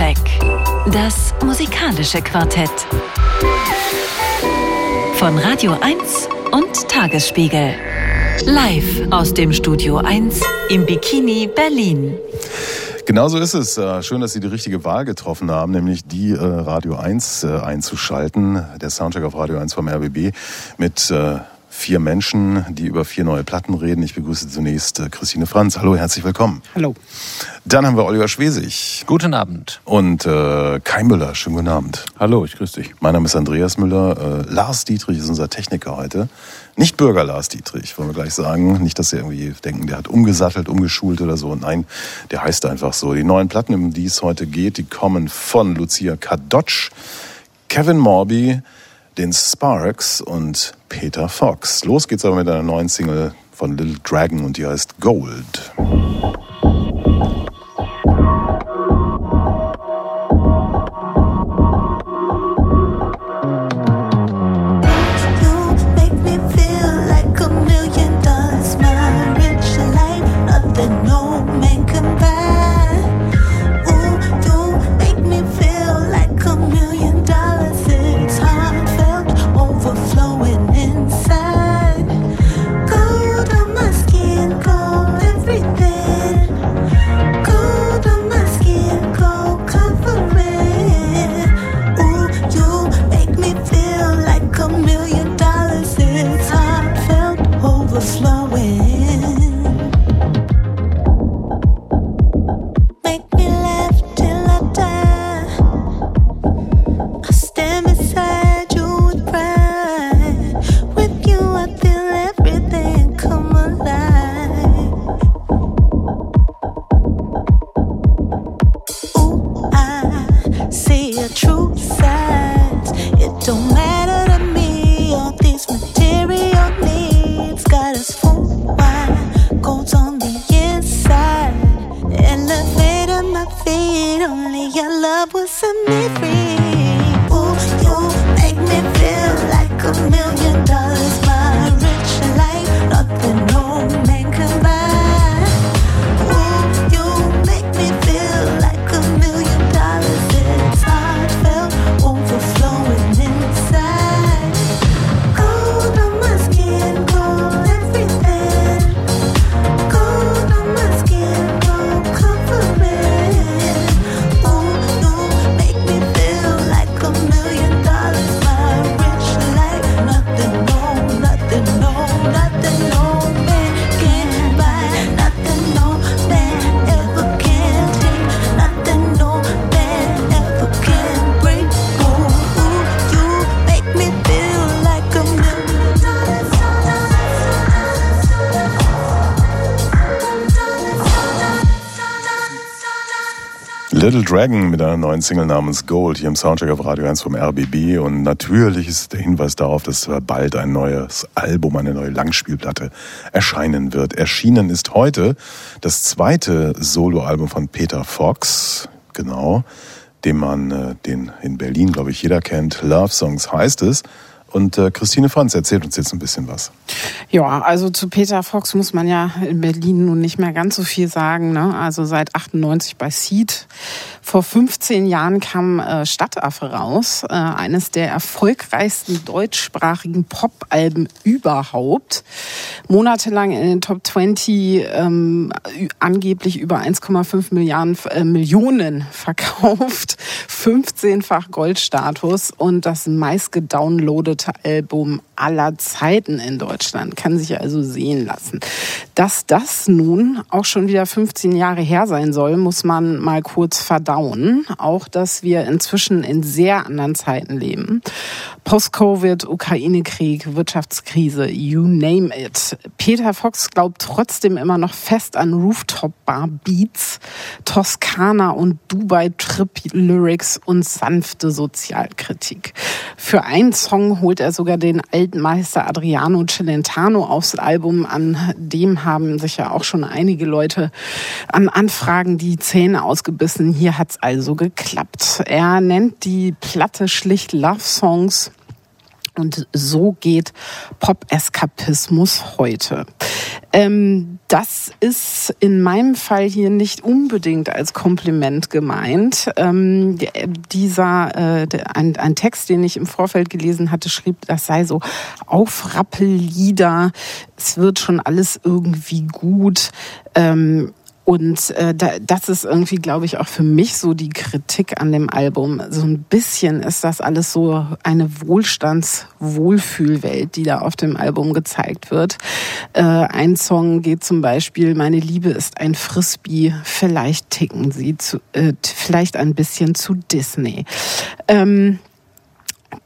Soundcheck. 0.00 0.16
Das 0.92 1.34
musikalische 1.44 2.22
Quartett. 2.22 2.70
Von 5.16 5.38
Radio 5.38 5.76
1 5.78 6.28
und 6.52 6.88
Tagesspiegel. 6.88 7.74
Live 8.46 9.02
aus 9.10 9.34
dem 9.34 9.52
Studio 9.52 9.98
1 9.98 10.40
im 10.70 10.86
Bikini 10.86 11.50
Berlin. 11.54 12.16
Genauso 13.04 13.38
ist 13.38 13.52
es. 13.52 13.76
Äh, 13.76 14.02
schön, 14.02 14.22
dass 14.22 14.32
Sie 14.32 14.40
die 14.40 14.46
richtige 14.46 14.84
Wahl 14.84 15.04
getroffen 15.04 15.50
haben, 15.50 15.72
nämlich 15.72 16.06
die 16.06 16.30
äh, 16.30 16.38
Radio 16.38 16.96
1 16.96 17.44
äh, 17.44 17.58
einzuschalten. 17.58 18.64
Der 18.80 18.88
Soundcheck 18.88 19.24
auf 19.24 19.34
Radio 19.36 19.58
1 19.58 19.74
vom 19.74 19.86
RBB 19.86 20.34
mit 20.78 21.12
vier 21.80 21.98
Menschen, 21.98 22.66
die 22.68 22.84
über 22.84 23.06
vier 23.06 23.24
neue 23.24 23.42
Platten 23.42 23.72
reden. 23.72 24.02
Ich 24.02 24.14
begrüße 24.14 24.50
zunächst 24.50 25.00
Christine 25.10 25.46
Franz. 25.46 25.78
Hallo, 25.78 25.96
herzlich 25.96 26.22
willkommen. 26.26 26.60
Hallo. 26.74 26.94
Dann 27.64 27.86
haben 27.86 27.96
wir 27.96 28.04
Oliver 28.04 28.28
Schwesig. 28.28 29.04
Guten 29.06 29.32
Abend. 29.32 29.80
Und 29.86 30.26
äh, 30.26 30.78
Kai 30.84 31.02
Müller. 31.04 31.34
Schönen 31.34 31.56
guten 31.56 31.68
Abend. 31.68 32.04
Hallo, 32.18 32.44
ich 32.44 32.56
grüße 32.56 32.82
dich. 32.82 32.94
Mein 33.00 33.14
Name 33.14 33.24
ist 33.24 33.34
Andreas 33.34 33.78
Müller. 33.78 34.44
Äh, 34.46 34.52
Lars 34.52 34.84
Dietrich 34.84 35.18
ist 35.18 35.28
unser 35.30 35.48
Techniker 35.48 35.96
heute. 35.96 36.28
Nicht 36.76 36.98
Bürger 36.98 37.24
Lars 37.24 37.48
Dietrich, 37.48 37.96
wollen 37.96 38.10
wir 38.10 38.14
gleich 38.14 38.34
sagen. 38.34 38.82
Nicht, 38.82 38.98
dass 38.98 39.10
Sie 39.10 39.16
irgendwie 39.16 39.54
denken, 39.64 39.86
der 39.86 39.96
hat 39.96 40.08
umgesattelt, 40.08 40.68
umgeschult 40.68 41.22
oder 41.22 41.38
so. 41.38 41.54
Nein, 41.54 41.86
der 42.30 42.44
heißt 42.44 42.66
einfach 42.66 42.92
so. 42.92 43.14
Die 43.14 43.24
neuen 43.24 43.48
Platten, 43.48 43.72
um 43.72 43.94
die 43.94 44.04
es 44.04 44.20
heute 44.20 44.46
geht, 44.46 44.76
die 44.76 44.84
kommen 44.84 45.28
von 45.28 45.74
Lucia 45.74 46.16
Kadocz, 46.16 46.90
Kevin 47.70 47.96
Morby, 47.96 48.60
den 49.18 49.32
Sparks 49.32 50.20
und 50.20 50.72
Peter 50.88 51.28
Fox. 51.28 51.84
Los 51.84 52.08
geht's 52.08 52.24
aber 52.24 52.36
mit 52.36 52.48
einer 52.48 52.62
neuen 52.62 52.88
Single 52.88 53.34
von 53.52 53.76
Little 53.76 53.98
Dragon 54.02 54.44
und 54.44 54.56
die 54.56 54.66
heißt 54.66 55.00
Gold. 55.00 55.72
Little 194.10 194.24
Dragon 194.24 194.70
mit 194.70 194.82
einer 194.82 194.96
neuen 194.96 195.22
Single 195.22 195.46
namens 195.46 195.86
Gold 195.86 196.18
hier 196.18 196.26
im 196.26 196.34
Soundcheck 196.34 196.68
auf 196.70 196.84
Radio 196.84 197.06
1 197.06 197.22
vom 197.22 197.36
RBB. 197.36 198.00
Und 198.00 198.24
natürlich 198.24 198.88
ist 198.88 199.12
der 199.12 199.20
Hinweis 199.20 199.54
darauf, 199.54 199.84
dass 199.84 200.10
bald 200.26 200.56
ein 200.56 200.72
neues 200.72 201.28
Album, 201.36 201.76
eine 201.76 201.94
neue 201.94 202.10
Langspielplatte 202.10 202.90
erscheinen 203.30 203.92
wird. 203.92 204.14
Erschienen 204.14 204.68
ist 204.68 204.94
heute 204.94 205.36
das 205.80 206.02
zweite 206.02 206.72
Soloalbum 206.76 207.46
von 207.46 207.68
Peter 207.68 208.02
Fox, 208.02 208.88
genau, 209.12 209.62
dem 210.24 210.38
man 210.38 210.72
äh, 210.72 210.94
den 211.06 211.30
in 211.42 211.56
Berlin, 211.56 211.92
glaube 211.92 212.10
ich, 212.10 212.20
jeder 212.20 212.40
kennt. 212.40 212.82
Love 212.82 213.12
Songs 213.12 213.52
heißt 213.52 213.82
es. 213.82 214.02
Und 214.52 214.78
äh, 214.78 214.90
Christine 214.90 215.28
Franz 215.28 215.54
erzählt 215.54 215.84
uns 215.84 215.96
jetzt 215.96 216.12
ein 216.12 216.18
bisschen 216.18 216.48
was. 216.48 216.72
Ja, 217.30 217.60
also 217.60 217.90
zu 217.90 218.08
Peter 218.08 218.42
Fox 218.42 218.74
muss 218.74 218.92
man 218.92 219.06
ja 219.06 219.30
in 219.48 219.60
Berlin 219.60 220.06
nun 220.06 220.20
nicht 220.20 220.38
mehr 220.38 220.52
ganz 220.52 220.76
so 220.76 220.82
viel 220.82 221.08
sagen. 221.08 221.52
Ne? 221.52 221.74
Also 221.76 222.04
seit 222.04 222.34
98 222.34 222.96
bei 222.96 223.10
Seed. 223.10 223.66
Vor 224.22 224.42
15 224.42 225.06
Jahren 225.06 225.40
kam 225.40 225.80
äh, 225.80 226.06
Stadtaffe 226.06 226.72
raus, 226.72 227.24
äh, 227.28 227.32
eines 227.32 227.90
der 227.90 228.08
erfolgreichsten 228.10 229.24
deutschsprachigen 229.24 230.24
Pop-Alben 230.24 231.08
überhaupt. 231.24 232.22
Monatelang 232.88 233.52
in 233.52 233.62
den 233.62 233.80
Top 233.80 234.06
20 234.06 234.84
ähm, 234.92 235.52
angeblich 235.98 236.60
über 236.60 236.78
1,5 236.78 237.54
Milliarden 237.54 237.96
äh, 238.10 238.24
Millionen 238.24 239.06
verkauft, 239.10 240.16
15-fach 240.48 241.50
Goldstatus 241.50 242.52
und 242.56 242.86
das 242.86 243.06
meistgedownloadete 243.06 244.39
Album 244.64 245.20
aller 245.36 245.76
Zeiten 245.78 246.38
in 246.38 246.58
Deutschland. 246.58 247.16
Kann 247.16 247.38
sich 247.38 247.60
also 247.60 247.82
sehen 247.82 248.26
lassen. 248.26 248.60
Dass 249.14 249.46
das 249.46 249.88
nun 249.88 250.42
auch 250.50 250.64
schon 250.64 250.88
wieder 250.88 251.06
15 251.06 251.56
Jahre 251.56 251.80
her 251.80 252.06
sein 252.06 252.32
soll, 252.32 252.56
muss 252.56 252.84
man 252.84 253.18
mal 253.18 253.42
kurz 253.42 253.82
verdauen. 253.82 254.66
Auch, 254.78 255.08
dass 255.08 255.42
wir 255.42 255.64
inzwischen 255.66 256.22
in 256.22 256.42
sehr 256.42 256.86
anderen 256.86 257.14
Zeiten 257.14 257.58
leben. 257.58 258.02
Post-Covid, 258.64 259.48
Ukraine-Krieg, 259.48 260.54
Wirtschaftskrise, 260.54 261.50
you 261.50 261.82
name 261.82 262.30
it. 262.36 262.76
Peter 262.98 263.34
Fox 263.34 263.70
glaubt 263.70 264.02
trotzdem 264.02 264.56
immer 264.56 264.78
noch 264.78 264.94
fest 264.94 265.36
an 265.36 265.54
Rooftop-Bar-Beats, 265.54 267.20
Toskana 267.64 268.50
und 268.50 268.78
Dubai-Trip-Lyrics 268.88 270.60
und 270.64 270.84
sanfte 270.84 271.50
Sozialkritik. 271.50 272.74
Für 273.16 273.44
einen 273.44 273.72
Song 273.72 274.20
holt 274.30 274.38
er 274.38 274.52
sogar 274.52 274.76
den 274.76 275.02
alten 275.10 275.44
Adriano 275.88 276.44
Celentano 276.44 277.24
aufs 277.24 277.56
Album. 277.56 278.06
An 278.06 278.36
dem 278.56 279.04
haben 279.04 279.40
sich 279.40 279.56
ja 279.56 279.72
auch 279.72 279.82
schon 279.82 280.04
einige 280.04 280.44
Leute 280.44 280.92
an 281.48 281.68
Anfragen 281.68 282.38
die 282.38 282.56
Zähne 282.56 283.02
ausgebissen. 283.02 283.72
Hier 283.72 283.98
hat's 283.98 284.22
also 284.22 284.54
geklappt. 284.54 285.42
Er 285.46 285.80
nennt 285.80 286.24
die 286.24 286.54
Platte 286.60 287.08
schlicht 287.08 287.52
Love 287.52 287.80
Songs 287.80 288.52
Und 289.40 289.66
so 289.72 290.16
geht 290.20 290.52
Pop-Eskapismus 290.98 292.58
heute. 292.58 293.06
Ähm, 293.72 294.38
das 294.48 294.92
ist 295.00 295.54
in 295.60 295.80
meinem 295.80 296.14
Fall 296.14 296.48
hier 296.48 296.70
nicht 296.70 297.02
unbedingt 297.02 297.70
als 297.70 297.94
Kompliment 297.94 298.68
gemeint. 298.68 299.50
Ähm, 299.56 300.18
dieser 300.72 301.62
äh, 301.62 301.68
ein, 301.94 302.16
ein 302.16 302.34
Text, 302.34 302.68
den 302.68 302.82
ich 302.82 302.96
im 302.96 303.06
Vorfeld 303.06 303.48
gelesen 303.48 303.90
hatte, 303.90 304.08
schrieb, 304.08 304.36
das 304.46 304.66
sei 304.66 304.84
so 304.84 305.00
Aufrappellieder. 305.46 307.12
Es 307.56 307.78
wird 307.78 307.98
schon 307.98 308.20
alles 308.20 308.60
irgendwie 308.62 309.22
gut. 309.22 309.90
Ähm, 310.34 310.92
und 311.24 311.70
äh, 311.70 311.94
da, 311.94 312.18
das 312.20 312.48
ist 312.48 312.64
irgendwie, 312.64 312.96
glaube 312.96 313.24
ich, 313.24 313.38
auch 313.38 313.46
für 313.46 313.62
mich 313.62 313.96
so 313.96 314.14
die 314.14 314.30
Kritik 314.30 315.00
an 315.00 315.12
dem 315.12 315.30
Album. 315.30 315.80
So 315.90 316.02
ein 316.02 316.24
bisschen 316.24 316.82
ist 316.82 317.04
das 317.04 317.20
alles 317.20 317.52
so 317.52 317.86
eine 318.02 318.28
Wohlstands-Wohlfühlwelt, 318.40 320.56
die 320.56 320.64
da 320.64 320.80
auf 320.80 320.96
dem 320.96 321.16
Album 321.16 321.52
gezeigt 321.52 322.10
wird. 322.10 322.38
Äh, 322.94 323.02
ein 323.02 323.54
Song 323.56 324.02
geht 324.02 324.24
zum 324.24 324.40
Beispiel, 324.40 324.96
meine 324.96 325.20
Liebe 325.20 325.50
ist 325.50 325.80
ein 325.80 325.94
Frisbee, 325.94 326.74
vielleicht 326.84 327.50
ticken 327.50 327.92
sie 327.92 328.16
zu, 328.16 328.40
äh, 328.52 328.72
vielleicht 328.82 329.36
ein 329.36 329.54
bisschen 329.54 329.94
zu 329.94 330.14
Disney. 330.14 330.86
Ähm, 331.46 332.00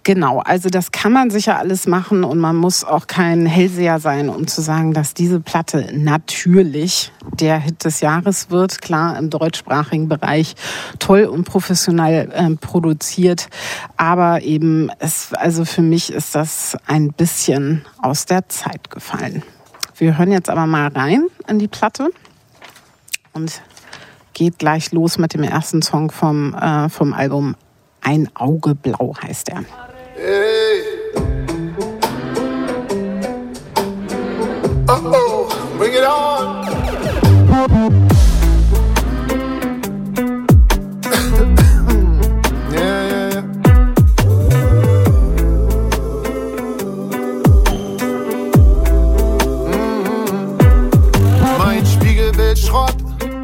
Genau, 0.03 0.41
also 0.41 0.69
das 0.69 0.93
kann 0.93 1.13
man 1.13 1.31
sicher 1.31 1.59
alles 1.59 1.87
machen 1.87 2.25
und 2.25 2.39
man 2.39 2.57
muss 2.57 2.85
auch 2.85 3.07
kein 3.07 3.45
Hellseher 3.45 4.01
sein, 4.01 4.29
um 4.29 4.47
zu 4.47 4.63
sagen, 4.63 4.95
dass 4.95 5.15
diese 5.15 5.41
Platte 5.41 5.91
natürlich 5.95 7.13
der 7.39 7.59
Hit 7.59 7.85
des 7.85 8.01
Jahres 8.01 8.51
wird. 8.51 8.81
Klar, 8.81 9.19
im 9.19 9.31
deutschsprachigen 9.31 10.09
Bereich 10.09 10.55
toll 10.99 11.25
und 11.25 11.45
professionell 11.45 12.31
äh, 12.33 12.51
produziert, 12.57 13.49
aber 13.97 14.43
eben, 14.43 14.91
es, 15.01 15.33
also 15.35 15.65
für 15.65 15.83
mich 15.83 16.13
ist 16.13 16.35
das 16.35 16.77
ein 16.87 17.13
bisschen 17.13 17.85
aus 18.01 18.27
der 18.27 18.49
Zeit 18.49 18.91
gefallen. 18.91 19.43
Wir 19.97 20.19
hören 20.19 20.33
jetzt 20.33 20.51
aber 20.51 20.67
mal 20.67 20.89
rein 20.89 21.27
in 21.47 21.59
die 21.59 21.69
Platte 21.69 22.11
und 23.33 23.63
geht 24.33 24.59
gleich 24.59 24.93
los 24.93 25.19
mit 25.19 25.35
dem 25.35 25.43
ersten 25.43 25.83
Song 25.83 26.11
vom, 26.11 26.55
äh, 26.55 26.89
vom 26.89 27.13
Album 27.13 27.55
ein 28.05 28.29
Auge 28.35 28.75
blau 28.75 29.15
heißt 29.21 29.49
er. 29.49 29.65
Hey. 30.15 30.83
Uh 34.87 35.13
oh, 35.13 35.49
bring 35.79 35.95
it 35.95 36.05
on. 36.05 36.65
Mhm. 42.67 43.45
Spiegelbild 51.87 52.59
Schrott. 52.59 52.95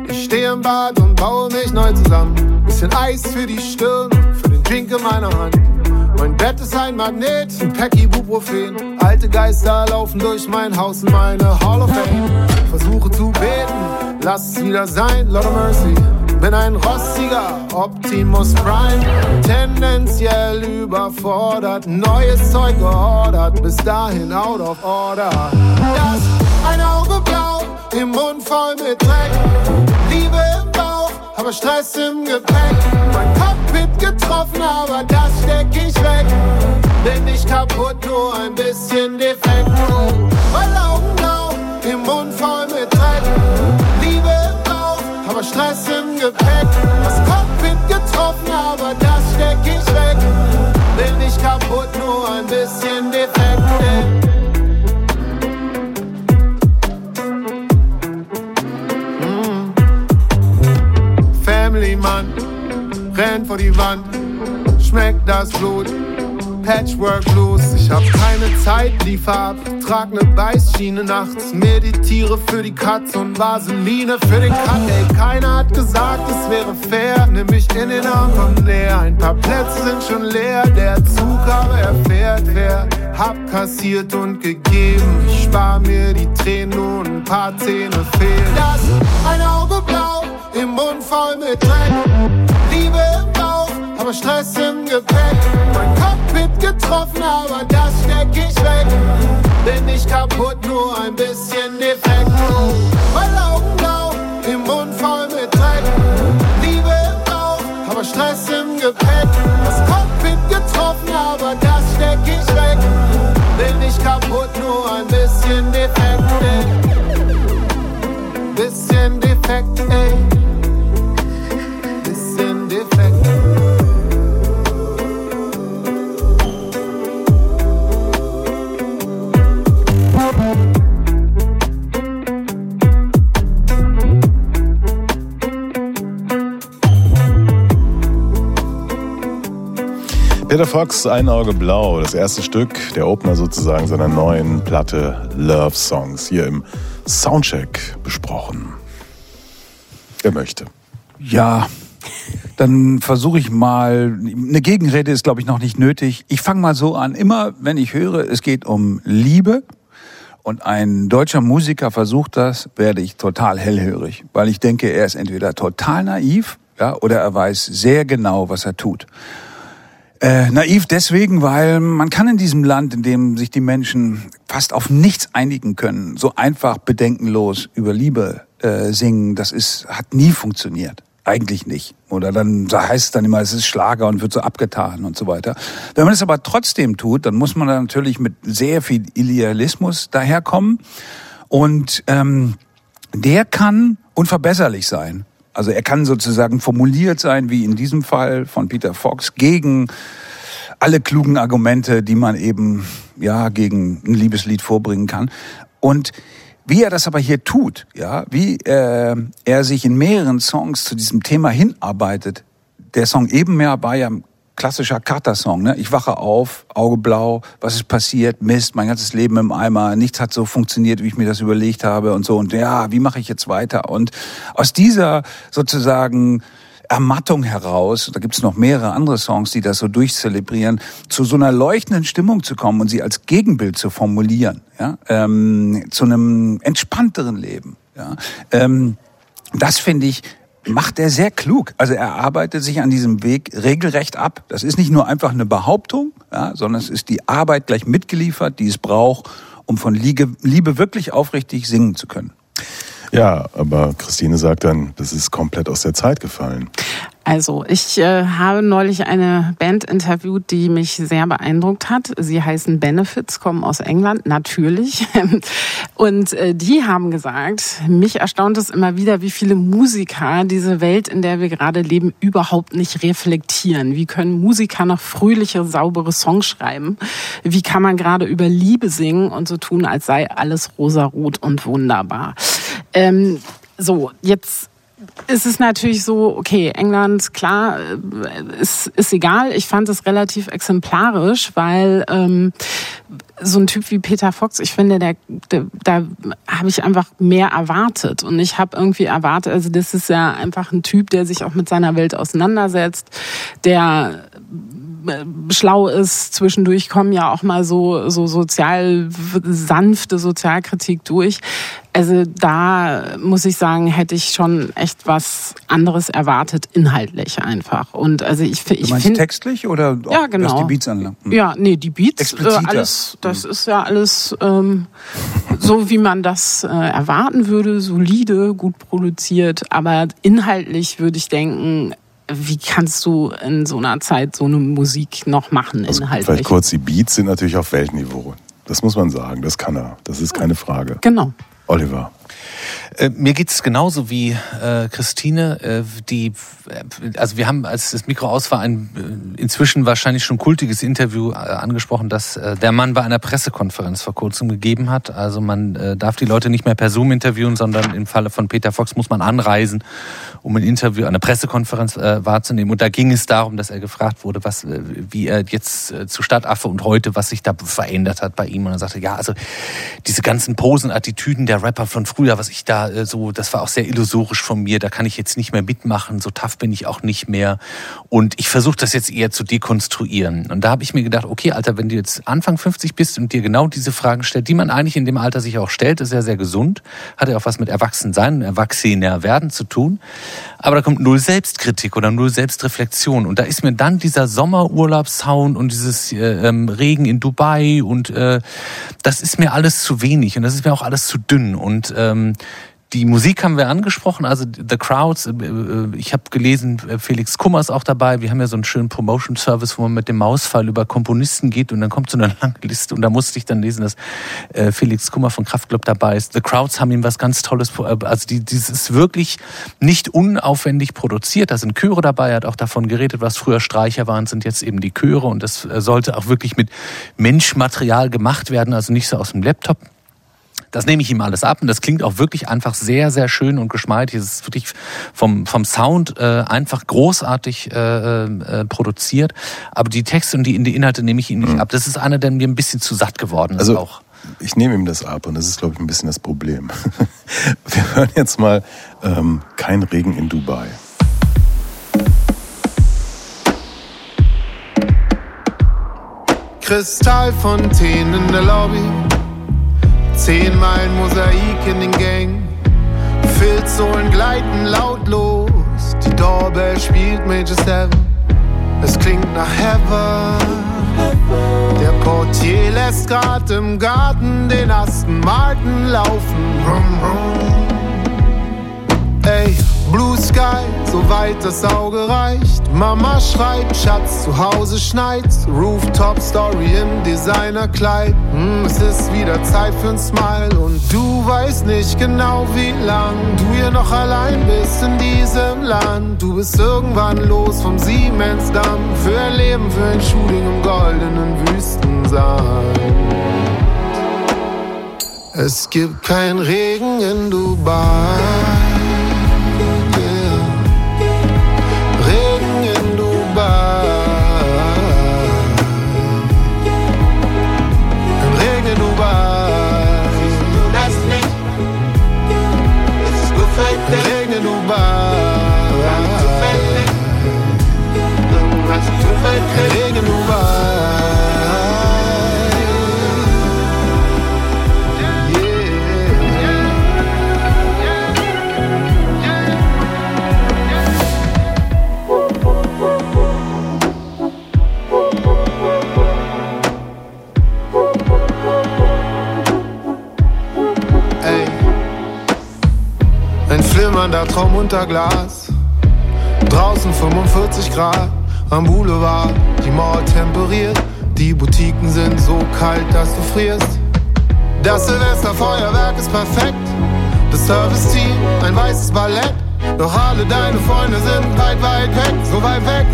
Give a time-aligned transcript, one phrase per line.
[0.08, 2.62] Ich stehe im Bad und baue mich neu zusammen.
[2.66, 4.10] Bisschen Eis für die Stirn
[4.90, 5.56] Drink in meiner Hand.
[6.19, 8.98] Mein Bett ist ein Magnet, ein Pack Ibuprofen.
[8.98, 12.31] Alte Geister laufen durch mein Haus in meine Hall of Fame.
[12.70, 15.94] Versuche zu beten, lass es wieder sein, Lord of Mercy.
[16.40, 19.00] Bin ein rostiger Optimus Prime,
[19.42, 21.87] tendenziell überfordert.
[21.87, 25.31] Neues Zeug geordert, bis dahin out of order.
[25.31, 30.00] Das ein Auge blau, im Mund voll mit Dreck.
[31.40, 32.76] Aber Stress im Gepäck.
[33.14, 36.26] Mein Cockpit getroffen, aber das steck ich weg.
[37.02, 39.70] Bin nicht kaputt, nur ein bisschen defekt.
[40.52, 41.54] Weil Augen blau,
[41.90, 43.25] im Mund voll mit Dreck.
[44.02, 45.00] Liebe im Bauch,
[45.31, 46.69] aber Stress im Gepäck.
[47.04, 50.19] Das Cockpit getroffen, aber das steck ich weg.
[50.98, 53.00] Bin nicht kaputt, nur ein bisschen
[63.20, 64.05] rennt vor die Wand,
[64.81, 65.87] schmeckt das Blut,
[66.64, 67.75] Patchwork Blues.
[67.75, 69.56] Ich hab keine Zeit, liefer ab,
[69.87, 74.88] trag ne Beißschiene nachts, meditiere für die Katz und Vaseline für den Cut.
[74.88, 79.00] Ey, keiner hat gesagt, es wäre fair, nimm mich in den Arm, komm näher.
[79.00, 82.88] Ein paar Plätze sind schon leer, der Zug aber erfährt, wer
[83.19, 85.26] hab kassiert und gegeben.
[85.28, 88.55] Ich spar mir die Tränen, nur ein paar Zähne fehlen.
[88.56, 88.81] Das
[89.31, 90.23] ein Auge blau
[90.55, 92.09] im Mund voll mit Dreck.
[94.00, 95.37] Aber Stress im Gepäck.
[95.75, 98.87] Mein Cockpit getroffen, aber das steck ich weg.
[99.64, 102.31] Bin nicht kaputt, nur ein bisschen defekt.
[103.12, 104.12] Weil Augen blau,
[104.50, 105.85] im Mund voll mit Dreck.
[106.62, 107.61] Liebe im Bauch,
[107.91, 109.29] aber Stress im Gepäck.
[109.67, 111.69] Das Cockpit getroffen, aber das
[140.61, 145.75] Peter Fox, Ein Auge Blau, das erste Stück, der Opener sozusagen seiner neuen Platte Love
[145.75, 146.64] Songs, hier im
[147.09, 148.69] Soundcheck besprochen.
[150.21, 150.67] Wer möchte?
[151.19, 151.67] Ja,
[152.59, 156.26] dann versuche ich mal, eine Gegenrede ist, glaube ich, noch nicht nötig.
[156.29, 159.62] Ich fange mal so an, immer wenn ich höre, es geht um Liebe
[160.43, 165.14] und ein deutscher Musiker versucht das, werde ich total hellhörig, weil ich denke, er ist
[165.14, 169.07] entweder total naiv ja, oder er weiß sehr genau, was er tut.
[170.22, 174.74] Äh, naiv deswegen, weil man kann in diesem Land, in dem sich die Menschen fast
[174.74, 179.34] auf nichts einigen können, so einfach bedenkenlos über Liebe äh, singen.
[179.34, 181.02] Das ist hat nie funktioniert.
[181.24, 181.94] Eigentlich nicht.
[182.10, 185.26] Oder dann heißt es dann immer, es ist Schlager und wird so abgetan und so
[185.26, 185.54] weiter.
[185.94, 190.10] Wenn man es aber trotzdem tut, dann muss man dann natürlich mit sehr viel Idealismus
[190.10, 190.80] daherkommen.
[191.48, 192.56] Und ähm,
[193.14, 195.24] der kann unverbesserlich sein.
[195.52, 199.88] Also er kann sozusagen formuliert sein, wie in diesem Fall von Peter Fox, gegen
[200.78, 205.30] alle klugen Argumente, die man eben ja gegen ein Liebeslied vorbringen kann.
[205.80, 206.12] Und
[206.66, 210.95] wie er das aber hier tut, ja, wie äh, er sich in mehreren Songs zu
[210.95, 212.45] diesem Thema hinarbeitet.
[212.95, 214.11] Der Song eben mehr war ja
[214.61, 215.62] klassischer Kater-Song.
[215.62, 215.75] Ne?
[215.76, 218.43] Ich wache auf, Auge blau, was ist passiert?
[218.43, 221.83] Mist, mein ganzes Leben im Eimer, nichts hat so funktioniert, wie ich mir das überlegt
[221.83, 222.37] habe und so.
[222.37, 223.88] Und ja, wie mache ich jetzt weiter?
[223.88, 224.11] Und
[224.52, 226.43] aus dieser sozusagen
[226.90, 231.52] Ermattung heraus, da gibt's noch mehrere andere Songs, die das so durchzelebrieren, zu so einer
[231.52, 234.99] leuchtenden Stimmung zu kommen und sie als Gegenbild zu formulieren, ja?
[235.09, 237.79] ähm, zu einem entspannteren Leben.
[237.97, 238.17] Ja?
[238.50, 238.99] Ähm,
[239.55, 240.23] das finde ich
[240.67, 241.75] macht er sehr klug.
[241.79, 244.45] Also er arbeitet sich an diesem Weg regelrecht ab.
[244.49, 248.59] Das ist nicht nur einfach eine Behauptung, ja, sondern es ist die Arbeit gleich mitgeliefert,
[248.59, 249.31] die es braucht,
[249.67, 252.33] um von Liebe wirklich aufrichtig singen zu können.
[253.12, 256.71] Ja, aber Christine sagt dann, das ist komplett aus der Zeit gefallen.
[257.30, 262.10] Also, ich äh, habe neulich eine Band interviewt, die mich sehr beeindruckt hat.
[262.18, 265.06] Sie heißen Benefits, kommen aus England, natürlich.
[265.94, 271.06] Und äh, die haben gesagt, mich erstaunt es immer wieder, wie viele Musiker diese Welt,
[271.06, 273.94] in der wir gerade leben, überhaupt nicht reflektieren.
[273.94, 276.96] Wie können Musiker noch fröhliche, saubere Songs schreiben?
[277.44, 281.64] Wie kann man gerade über Liebe singen und so tun, als sei alles rosarot und
[281.64, 282.34] wunderbar?
[282.92, 283.38] Ähm,
[283.78, 284.69] so, jetzt
[285.26, 289.52] ist es natürlich so, okay, England, klar, äh, ist, ist egal.
[289.52, 292.52] Ich fand es relativ exemplarisch, weil ähm,
[293.40, 295.16] so ein Typ wie Peter Fox, ich finde, der,
[295.50, 296.04] der da
[296.47, 298.23] habe ich einfach mehr erwartet.
[298.23, 301.54] Und ich habe irgendwie erwartet, also das ist ja einfach ein Typ, der sich auch
[301.54, 303.09] mit seiner Welt auseinandersetzt,
[303.64, 304.25] der
[305.50, 306.35] schlau ist.
[306.35, 309.09] Zwischendurch kommen ja auch mal so, so sozial
[309.42, 311.40] sanfte Sozialkritik durch.
[311.92, 317.95] Also da muss ich sagen, hätte ich schon echt was anderes erwartet, inhaltlich einfach.
[317.95, 321.16] Und also ich, ich finde textlich oder ja genau die Beats anlangen?
[321.25, 321.33] Hm.
[321.33, 323.50] Ja, nee, die Beats, äh, alles, das hm.
[323.50, 324.87] ist ja alles ähm,
[325.59, 329.64] so, wie man das äh, erwarten würde, solide, gut produziert.
[329.71, 331.95] Aber inhaltlich würde ich denken,
[332.32, 336.06] wie kannst du in so einer Zeit so eine Musik noch machen also?
[336.06, 338.34] Vielleicht kurz, die Beats sind natürlich auf Weltniveau.
[338.66, 339.96] Das muss man sagen, das kann er.
[340.04, 340.99] Das ist keine Frage.
[341.00, 341.32] Genau.
[341.66, 342.12] Oliver.
[342.97, 345.61] Äh, mir geht's genauso wie äh, Christine.
[345.62, 346.33] Äh, die,
[346.69, 350.83] äh, also wir haben, als das Mikro aus war, ein äh, inzwischen wahrscheinlich schon kultiges
[350.83, 355.11] Interview äh, angesprochen, das äh, der Mann bei einer Pressekonferenz vor kurzem gegeben hat.
[355.11, 358.49] Also man äh, darf die Leute nicht mehr per Zoom interviewen, sondern im Falle von
[358.49, 359.83] Peter Fox muss man anreisen,
[360.43, 362.71] um ein Interview, eine Pressekonferenz äh, wahrzunehmen.
[362.71, 366.07] Und da ging es darum, dass er gefragt wurde, was, äh, wie er jetzt äh,
[366.07, 368.67] zu Stadtaffe und heute, was sich da verändert hat bei ihm.
[368.67, 369.33] Und er sagte, ja, also
[370.07, 373.69] diese ganzen Posenattitüden der Rapper von früher, was ich da äh, so, das war auch
[373.69, 376.87] sehr illusorisch von mir, da kann ich jetzt nicht mehr mitmachen, so tough bin ich
[376.87, 377.59] auch nicht mehr.
[378.09, 380.50] Und ich versuche das jetzt eher zu dekonstruieren.
[380.50, 383.33] Und da habe ich mir gedacht, okay, Alter, wenn du jetzt Anfang 50 bist und
[383.33, 386.12] dir genau diese Fragen stellt, die man eigentlich in dem Alter sich auch stellt, ist
[386.12, 386.83] ja sehr gesund,
[387.16, 390.00] hat ja auch was mit Erwachsensein und Erwachsener werden zu tun.
[390.59, 393.26] Aber da kommt null Selbstkritik oder null Selbstreflexion.
[393.26, 398.11] Und da ist mir dann dieser Sommerurlaubssound und dieses äh, ähm, Regen in Dubai und
[398.11, 398.40] äh,
[399.02, 401.54] das ist mir alles zu wenig und das ist mir auch alles zu dünn.
[401.54, 402.35] Und ähm,
[402.92, 405.26] die Musik haben wir angesprochen, also The Crowds.
[405.26, 408.20] Äh, äh, ich habe gelesen, äh, Felix Kummer ist auch dabei.
[408.20, 411.70] Wir haben ja so einen schönen Promotion-Service, wo man mit dem Mausfall über Komponisten geht
[411.73, 413.97] und dann kommt so eine lange Liste und da musste ich dann lesen, dass
[414.73, 416.32] Felix Kummer von Kraftclub dabei ist.
[416.32, 419.38] The Crowds haben ihm was ganz Tolles, also die, dieses ist wirklich
[419.78, 421.50] nicht unaufwendig produziert.
[421.50, 424.62] Da sind Chöre dabei, er hat auch davon geredet, was früher Streicher waren, sind jetzt
[424.62, 426.70] eben die Chöre und das sollte auch wirklich mit
[427.16, 429.78] Menschmaterial gemacht werden, also nicht so aus dem Laptop.
[430.70, 433.58] Das nehme ich ihm alles ab und das klingt auch wirklich einfach sehr, sehr schön
[433.58, 434.14] und geschmeidig.
[434.14, 434.66] Es ist wirklich
[435.12, 439.32] vom, vom Sound äh, einfach großartig äh, äh, produziert.
[439.72, 441.60] Aber die Texte und die, die Inhalte nehme ich ihm nicht mhm.
[441.60, 441.70] ab.
[441.70, 444.02] Das ist einer, der mir ein bisschen zu satt geworden ist also, auch.
[444.38, 446.70] Ich nehme ihm das ab und das ist, glaube ich, ein bisschen das Problem.
[447.66, 448.62] Wir hören jetzt mal
[449.02, 450.66] ähm, Kein Regen in Dubai.
[456.60, 459.19] Kristallfontänen in der Lobby
[460.20, 462.46] Zehnmal Mosaik in den Gängen.
[463.38, 465.50] Filzsohlen gleiten lautlos.
[466.04, 467.88] Die Doorbell spielt Major Seven.
[468.82, 470.36] Es klingt nach Heaven.
[471.80, 476.60] Der Portier lässt grad im Garten den Aston Martin laufen.
[479.24, 479.56] Ey,
[479.92, 482.62] Blue Sky, so weit das Auge reicht.
[482.73, 485.25] Mama schreibt, Schatz, zu Hause schneit.
[485.49, 488.14] Rooftop Story im Designerkleid.
[488.32, 493.16] Hm, es ist wieder Zeit für ein Smile und du weißt nicht genau wie lang
[493.37, 496.23] du hier noch allein bist in diesem Land.
[496.23, 502.78] Du bist irgendwann los vom Siemensdamm für ein Leben, für ein Shooting im goldenen Wüstensand.
[505.32, 508.69] Es gibt kein Regen in Dubai.
[554.32, 555.49] Traum unter Glas.
[556.49, 558.08] Draußen 45 Grad
[558.50, 559.34] am Boulevard,
[559.64, 560.80] die Mauer temperiert.
[561.18, 563.80] Die Boutiquen sind so kalt, dass du frierst.
[564.62, 566.54] Das Silvesterfeuerwerk ist perfekt.
[567.32, 569.34] Das Service-Team, ein weißes Ballett.
[569.78, 572.87] Doch alle deine Freunde sind weit, weit weg, so weit weg.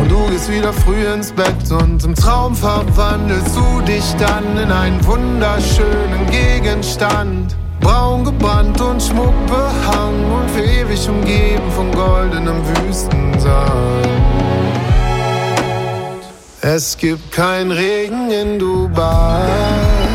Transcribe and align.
Und 0.00 0.10
du 0.10 0.26
gehst 0.30 0.50
wieder 0.50 0.72
früh 0.72 1.06
ins 1.06 1.32
Bett 1.32 1.70
und 1.70 2.02
im 2.02 2.14
Traum 2.14 2.54
verwandelst 2.54 3.54
du 3.54 3.80
dich 3.82 4.14
dann 4.18 4.56
in 4.56 4.72
einen 4.72 5.04
wunderschönen 5.06 6.30
Gegenstand. 6.30 7.57
Braun 7.88 8.22
gebrannt 8.22 8.78
und 8.82 9.02
Schmuck 9.02 9.32
behangen 9.46 10.30
und 10.30 10.50
für 10.50 10.62
ewig 10.62 11.08
umgeben 11.08 11.72
von 11.74 11.90
goldenem 11.90 12.60
Wüstensand. 12.68 14.06
Es 16.60 16.98
gibt 16.98 17.32
kein 17.32 17.70
Regen 17.70 18.30
in 18.30 18.58
Dubai. 18.58 20.07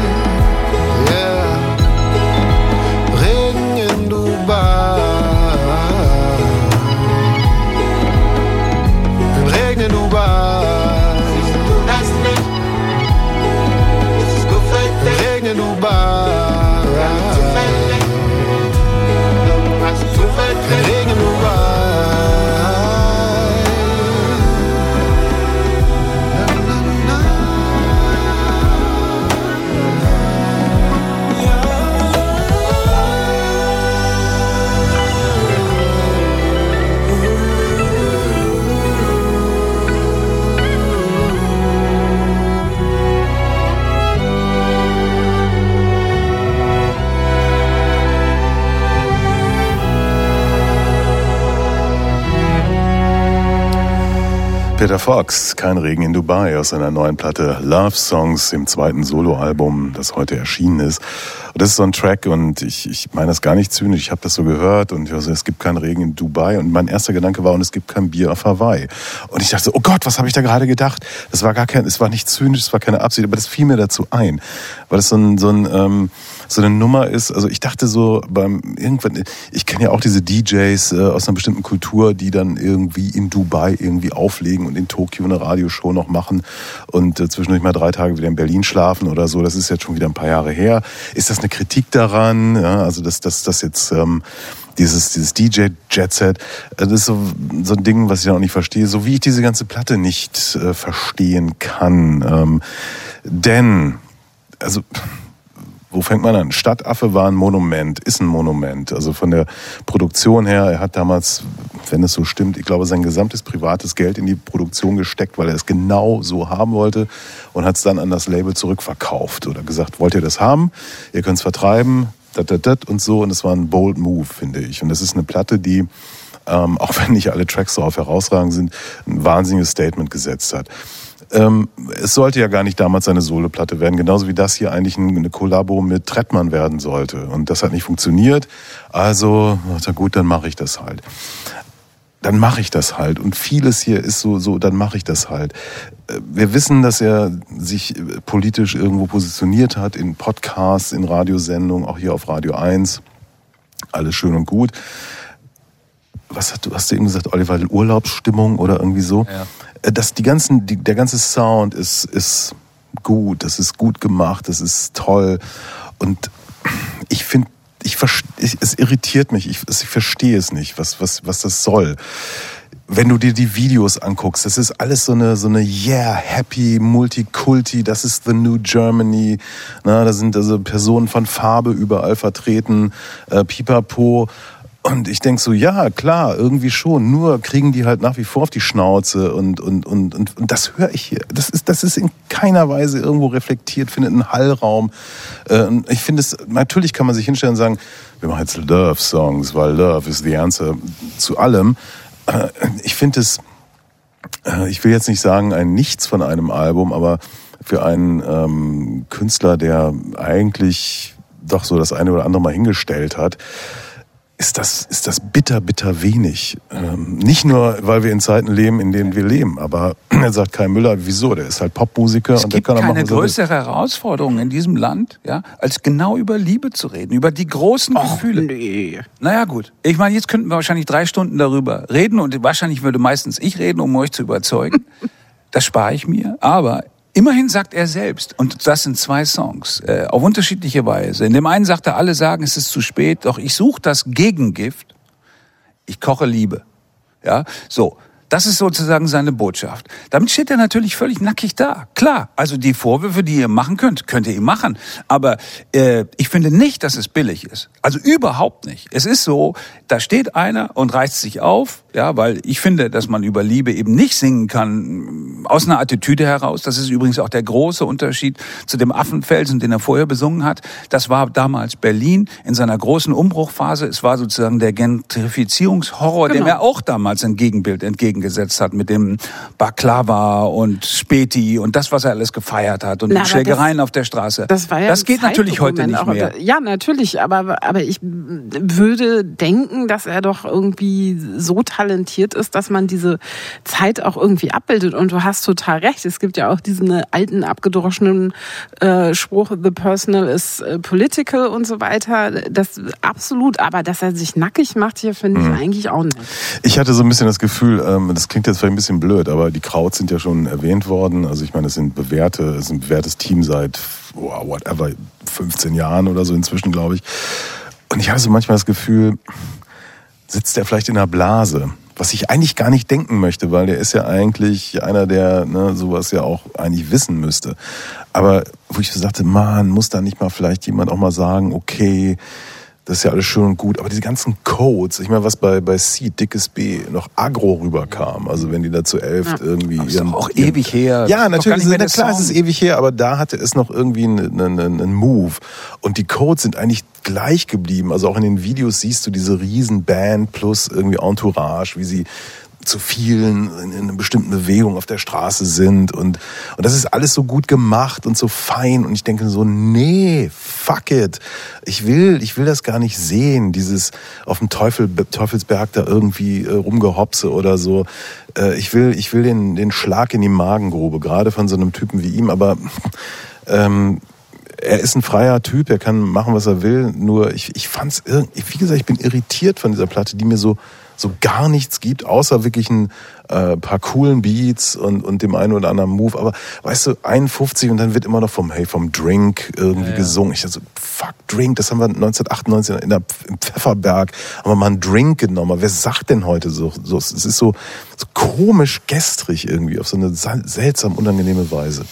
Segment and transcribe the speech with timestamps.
[54.83, 59.93] Peter Fox, Kein Regen in Dubai aus seiner neuen Platte Love Songs, dem zweiten Soloalbum,
[59.95, 60.99] das heute erschienen ist.
[61.53, 64.11] Und das ist so ein Track und ich, ich meine das gar nicht zynisch, ich
[64.11, 66.89] habe das so gehört und ich so, es gibt keinen Regen in Dubai und mein
[66.89, 68.89] erster Gedanke war, und es gibt kein Bier auf Hawaii.
[69.29, 71.05] Und ich dachte, oh Gott, was habe ich da gerade gedacht?
[71.31, 73.63] Das war gar kein, es war nicht zynisch, es war keine Absicht, aber das fiel
[73.63, 74.41] mir dazu ein,
[74.89, 76.11] weil das so ein, so ein ähm,
[76.53, 77.31] so eine Nummer ist.
[77.31, 81.35] Also ich dachte so beim irgendwann, ich kenne ja auch diese DJs äh, aus einer
[81.35, 86.07] bestimmten Kultur, die dann irgendwie in Dubai irgendwie auflegen und in Tokio eine Radioshow noch
[86.07, 86.43] machen
[86.91, 89.41] und äh, zwischendurch mal drei Tage wieder in Berlin schlafen oder so.
[89.41, 90.81] Das ist jetzt schon wieder ein paar Jahre her.
[91.15, 92.55] Ist das eine Kritik daran?
[92.55, 94.23] Ja, also dass das, das jetzt ähm,
[94.77, 96.37] dieses, dieses DJ Jet Set,
[96.77, 97.19] äh, das ist so,
[97.63, 100.55] so ein Ding, was ich auch nicht verstehe, so wie ich diese ganze Platte nicht
[100.55, 102.23] äh, verstehen kann.
[102.27, 102.61] Ähm,
[103.23, 103.95] denn,
[104.59, 104.81] also
[105.93, 106.51] wo fängt man an?
[106.51, 108.91] Stadtaffe war ein Monument, ist ein Monument.
[108.91, 109.45] Also von der
[109.85, 111.43] Produktion her, er hat damals,
[111.89, 115.49] wenn es so stimmt, ich glaube, sein gesamtes privates Geld in die Produktion gesteckt, weil
[115.49, 117.07] er es genau so haben wollte
[117.53, 120.71] und hat es dann an das Label zurückverkauft oder gesagt, wollt ihr das haben?
[121.13, 123.21] Ihr könnt es vertreiben, dat, dat, dat und so.
[123.21, 124.81] Und es war ein bold Move, finde ich.
[124.81, 125.85] Und das ist eine Platte, die
[126.45, 128.73] ähm, auch wenn nicht alle Tracks darauf herausragend sind,
[129.07, 130.67] ein wahnsinniges Statement gesetzt hat.
[131.31, 131.69] Ähm,
[132.01, 135.29] es sollte ja gar nicht damals eine Soloplatte werden, genauso wie das hier eigentlich eine
[135.29, 137.25] Kollabo mit Trettmann werden sollte.
[137.25, 138.47] Und das hat nicht funktioniert.
[138.91, 141.01] Also, na gut, dann mache ich das halt.
[142.21, 143.19] Dann mache ich das halt.
[143.19, 145.53] Und vieles hier ist so, so, dann mache ich das halt.
[146.07, 151.97] Äh, wir wissen, dass er sich politisch irgendwo positioniert hat, in Podcasts, in Radiosendungen, auch
[151.97, 153.01] hier auf Radio 1.
[153.91, 154.71] Alles schön und gut
[156.35, 159.25] was hast du, hast du eben gesagt, Oliver, Urlaubsstimmung oder irgendwie so?
[159.29, 159.45] Ja.
[159.83, 162.55] Das, die ganzen, die, der ganze Sound ist, ist
[163.03, 165.39] gut, das ist gut gemacht, das ist toll.
[165.99, 166.31] Und
[167.09, 167.49] ich finde,
[167.83, 167.97] ich,
[168.37, 171.97] ich, es irritiert mich, ich, ich verstehe es nicht, was, was, was das soll
[172.87, 176.79] wenn du dir die Videos anguckst, das ist alles so eine, so eine yeah, happy,
[176.79, 179.37] Multikulti, das ist the new Germany.
[179.83, 182.93] Na, da sind also Personen von Farbe überall vertreten,
[183.29, 184.27] äh, pipapo.
[184.85, 187.09] Und ich denk so, ja, klar, irgendwie schon.
[187.09, 190.51] Nur kriegen die halt nach wie vor auf die Schnauze und, und, und, und, und
[190.51, 191.21] das höre ich hier.
[191.33, 194.91] Das ist, das ist in keiner Weise irgendwo reflektiert, findet einen Hallraum.
[195.47, 197.79] Äh, und ich finde es, natürlich kann man sich hinstellen und sagen,
[198.19, 200.75] wir machen jetzt Love-Songs, weil Love is the answer
[201.17, 201.77] zu allem.
[202.25, 202.49] Äh,
[202.83, 203.39] Ich finde es,
[204.45, 207.19] äh, ich will jetzt nicht sagen ein Nichts von einem Album, aber
[207.63, 213.37] für einen ähm, Künstler, der eigentlich doch so das eine oder andere mal hingestellt hat,
[214.37, 216.57] ist das, ist das bitter, bitter wenig.
[216.71, 220.53] Ähm, nicht nur, weil wir in Zeiten leben, in denen wir leben, aber er sagt
[220.53, 221.35] Kai Müller, wieso?
[221.35, 223.17] Der ist halt Popmusiker Es und der gibt kann auch machen, keine will.
[223.17, 227.95] größere Herausforderung in diesem Land, ja, als genau über Liebe zu reden, über die großen
[227.95, 228.41] Gefühle.
[228.41, 229.01] Nee.
[229.19, 229.71] Naja, gut.
[229.83, 233.59] Ich meine, jetzt könnten wir wahrscheinlich drei Stunden darüber reden und wahrscheinlich würde meistens ich
[233.59, 234.85] reden, um euch zu überzeugen.
[235.51, 236.35] Das spare ich mir.
[236.41, 241.25] Aber immerhin sagt er selbst, und das sind zwei Songs, äh, auf unterschiedliche Weise.
[241.25, 244.05] In dem einen sagt er, alle sagen, es ist zu spät, doch ich suche das
[244.05, 244.95] Gegengift.
[245.85, 246.63] Ich koche Liebe.
[247.23, 247.97] Ja, so.
[248.33, 249.89] Das ist sozusagen seine Botschaft.
[250.09, 251.87] Damit steht er natürlich völlig nackig da.
[251.93, 254.79] Klar, also die Vorwürfe, die ihr machen könnt, könnt ihr ihm machen.
[255.07, 255.37] Aber
[255.71, 257.69] äh, ich finde nicht, dass es billig ist.
[257.83, 258.87] Also überhaupt nicht.
[258.89, 259.53] Es ist so,
[259.87, 263.71] da steht einer und reißt sich auf, ja, weil ich finde, dass man über Liebe
[263.71, 266.63] eben nicht singen kann aus einer Attitüde heraus.
[266.63, 270.61] Das ist übrigens auch der große Unterschied zu dem Affenfelsen, den er vorher besungen hat.
[270.89, 273.85] Das war damals Berlin in seiner großen Umbruchphase.
[273.85, 276.47] Es war sozusagen der Gentrifizierungshorror, dem Genau.
[276.47, 277.83] er auch damals ein Gegenbild
[278.23, 279.17] entgegengesetzt hat mit dem
[279.57, 284.03] Baklava und Späti und das, was er alles gefeiert hat und Na, Schlägereien auf der
[284.03, 284.45] Straße.
[284.47, 286.05] Das war ja das geht natürlich heute nicht auch.
[286.05, 286.33] mehr.
[286.39, 292.69] Ja, natürlich, aber, aber ich würde denken, dass er doch irgendwie so talentiert ist, dass
[292.69, 293.19] man diese
[293.63, 294.93] Zeit auch irgendwie abbildet.
[294.93, 296.05] Und du hast total recht.
[296.05, 298.33] Es gibt ja auch diesen alten, abgedroschenen
[298.79, 302.31] äh, Spruch, the personal is äh, political und so weiter.
[302.49, 305.53] Das absolut, aber dass er sich nackig macht hier, finde Mhm.
[305.55, 306.17] ich eigentlich auch nicht.
[306.61, 309.29] Ich hatte so ein bisschen das Gefühl, ähm, das klingt jetzt vielleicht ein bisschen blöd,
[309.29, 311.25] aber die Krauts sind ja schon erwähnt worden.
[311.25, 313.79] Also ich meine, es sind bewährte, es ist ein bewährtes Team seit
[314.13, 314.91] wow, whatever
[315.25, 317.03] 15 Jahren oder so inzwischen, glaube ich.
[317.89, 319.17] Und ich hatte so manchmal das Gefühl,
[320.27, 323.77] sitzt er vielleicht in einer Blase, was ich eigentlich gar nicht denken möchte, weil der
[323.77, 327.55] ist ja eigentlich einer, der ne, sowas ja auch eigentlich wissen müsste.
[328.13, 331.53] Aber wo ich so sagte, man, muss da nicht mal vielleicht jemand auch mal sagen,
[331.53, 332.17] okay,
[332.85, 335.61] das ist ja alles schön und gut, aber diese ganzen Codes, ich meine, was bei,
[335.61, 339.79] bei Seed, dickes B, noch agro rüberkam, also wenn die da zu elf irgendwie...
[339.79, 341.05] Aber ist ihren- auch ihren- ewig her.
[341.07, 344.03] Ja, natürlich, na der klar, es ist ewig her, aber da hatte es noch irgendwie
[344.03, 345.33] einen, einen, einen Move.
[345.79, 347.93] Und die Codes sind eigentlich gleich geblieben.
[347.93, 352.03] Also auch in den Videos siehst du diese riesen Band plus irgendwie Entourage, wie sie
[352.65, 356.19] zu vielen in, in einer bestimmten Bewegung auf der Straße sind und,
[356.57, 360.29] und das ist alles so gut gemacht und so fein und ich denke so, nee,
[360.33, 361.19] fuck it.
[361.65, 363.91] Ich will, ich will das gar nicht sehen, dieses
[364.25, 367.85] auf dem Teufel, Teufelsberg da irgendwie äh, rumgehopse oder so.
[368.37, 371.73] Äh, ich will, ich will den, den Schlag in die Magengrube, gerade von so einem
[371.73, 372.57] Typen wie ihm, aber
[373.47, 373.99] ähm,
[374.63, 376.93] er ist ein freier Typ, er kann machen, was er will.
[376.95, 380.37] Nur ich, ich fand's irgendwie, wie gesagt, ich bin irritiert von dieser Platte, die mir
[380.37, 380.57] so
[380.95, 382.91] so gar nichts gibt, außer wirklich ein
[383.29, 386.17] äh, paar coolen Beats und, und dem einen oder anderen Move.
[386.19, 389.91] Aber weißt du, 51 und dann wird immer noch vom Hey, vom Drink irgendwie Ja,
[389.91, 389.95] ja.
[389.97, 390.33] gesungen.
[390.33, 394.55] Ich dachte so, fuck Drink, das haben wir 1998 in der, im Pfefferberg, haben wir
[394.55, 395.51] mal einen Drink genommen.
[395.51, 396.71] Aber wer sagt denn heute so?
[396.83, 397.53] so es ist so,
[397.97, 401.85] so komisch gestrig irgendwie, auf so eine sel- seltsam unangenehme Weise.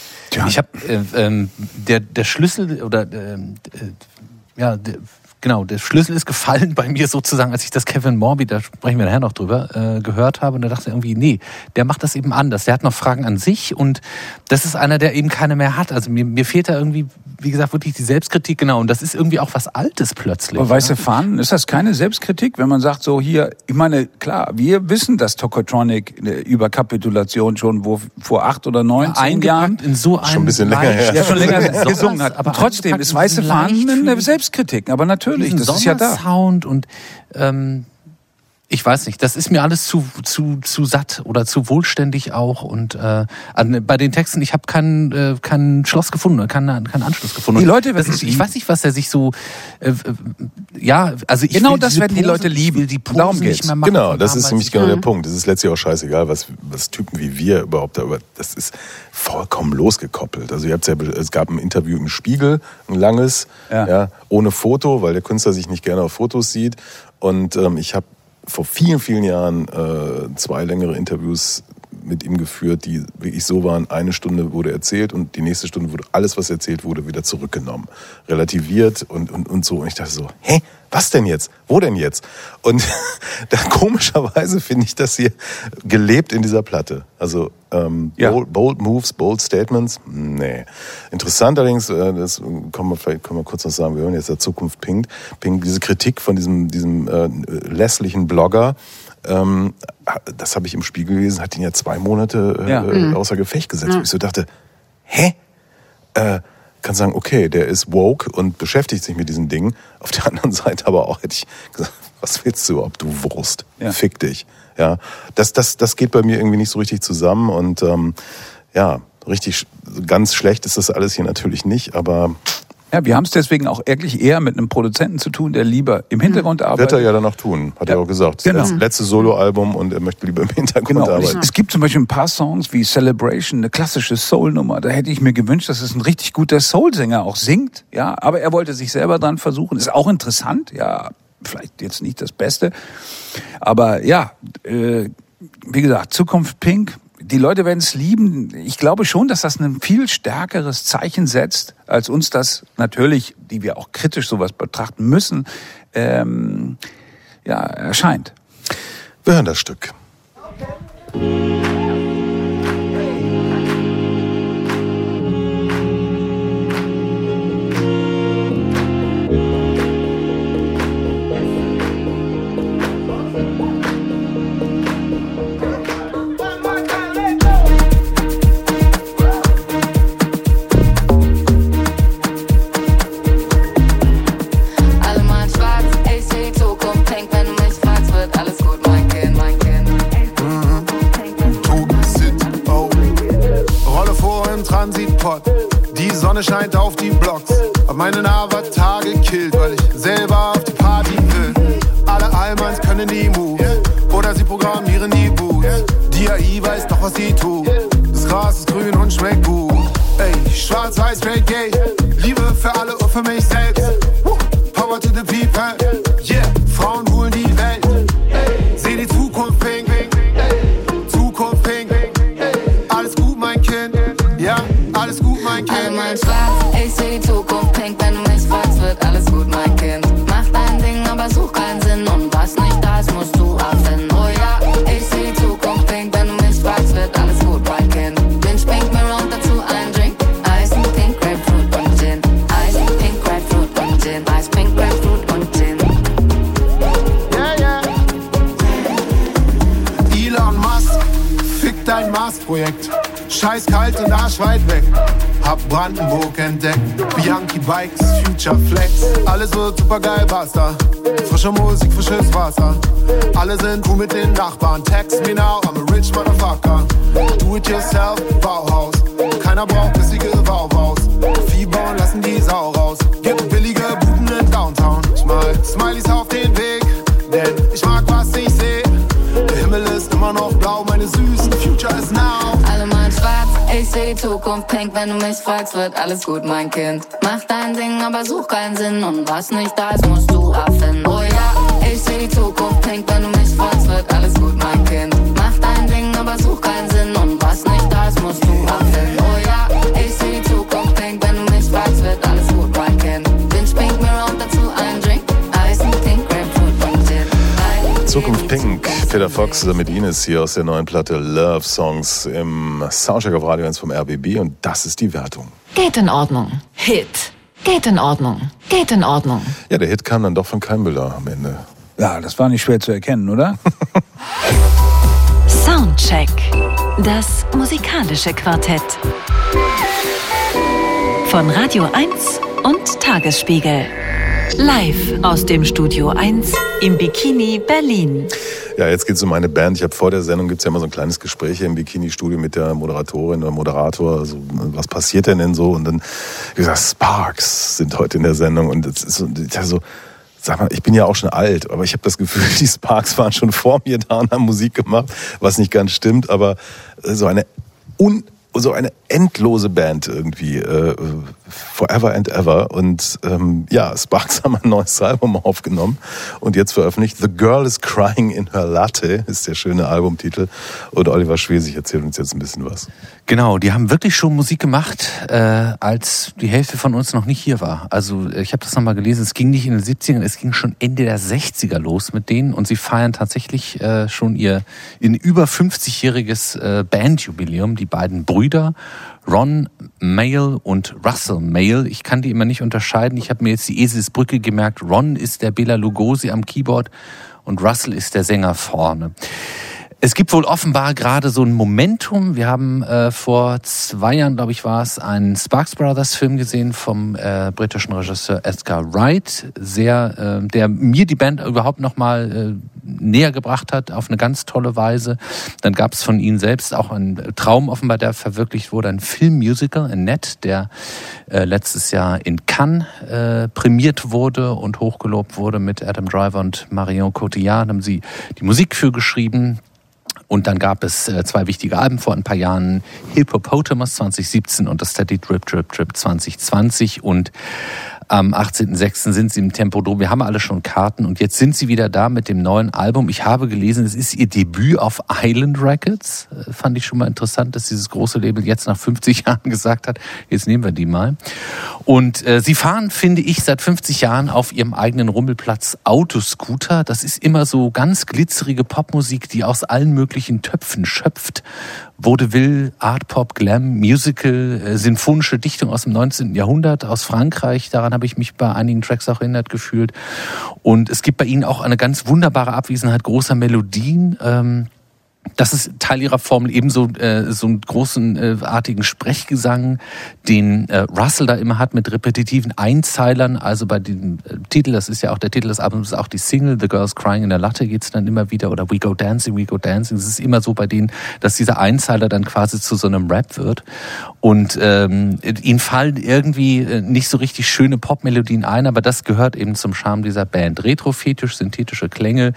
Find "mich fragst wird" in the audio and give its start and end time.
285.26-285.96, 293.30-294.14, 301.54-302.28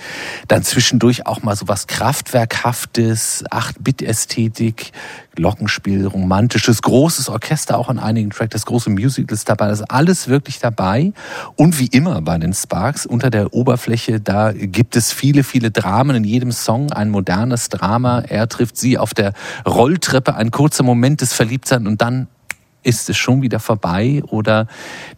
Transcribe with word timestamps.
dann 0.49 0.62
zwischendurch 0.62 1.27
auch 1.27 1.42
mal 1.42 1.55
so 1.55 1.68
was 1.68 1.87
Kraftwerkhaftes, 1.87 3.44
8-Bit-Ästhetik, 3.51 4.92
Glockenspiel, 5.35 6.07
romantisches, 6.07 6.83
großes 6.83 7.29
Orchester 7.29 7.79
auch 7.79 7.88
an 7.88 7.99
einigen 7.99 8.31
Tracks, 8.31 8.53
das 8.53 8.66
große 8.66 8.90
Musical 8.90 9.35
ist 9.35 9.49
dabei, 9.49 9.68
das 9.68 9.81
ist 9.81 9.90
alles 9.90 10.29
wirklich 10.29 10.59
dabei. 10.59 11.12
Und 11.57 11.79
wie 11.79 11.87
immer 11.87 12.20
bei 12.23 12.38
den 12.38 12.53
Sparks, 12.53 13.07
unter 13.07 13.31
der 13.31 13.53
Oberfläche, 13.53 14.20
da 14.20 14.53
gibt 14.53 14.97
es 14.97 15.12
viele, 15.12 15.44
viele 15.44 15.70
Dramen 15.70 16.16
in 16.16 16.25
jedem 16.25 16.53
Song, 16.53 16.92
ein 16.92 17.11
modernes 17.11 17.68
Drama. 17.68 18.20
Er 18.20 18.49
trifft 18.49 18.77
sie 18.77 18.99
auf 18.99 19.14
der 19.14 19.33
Rolltreppe, 19.66 20.35
ein 20.35 20.51
kurzer 20.51 20.83
Moment 20.83 21.20
des 21.20 21.33
Verliebtsein 21.33 21.87
und 21.87 22.01
dann 22.01 22.29
ist 22.85 23.11
es 23.11 23.16
schon 23.16 23.42
wieder 23.42 23.59
vorbei 23.59 24.23
oder 24.29 24.66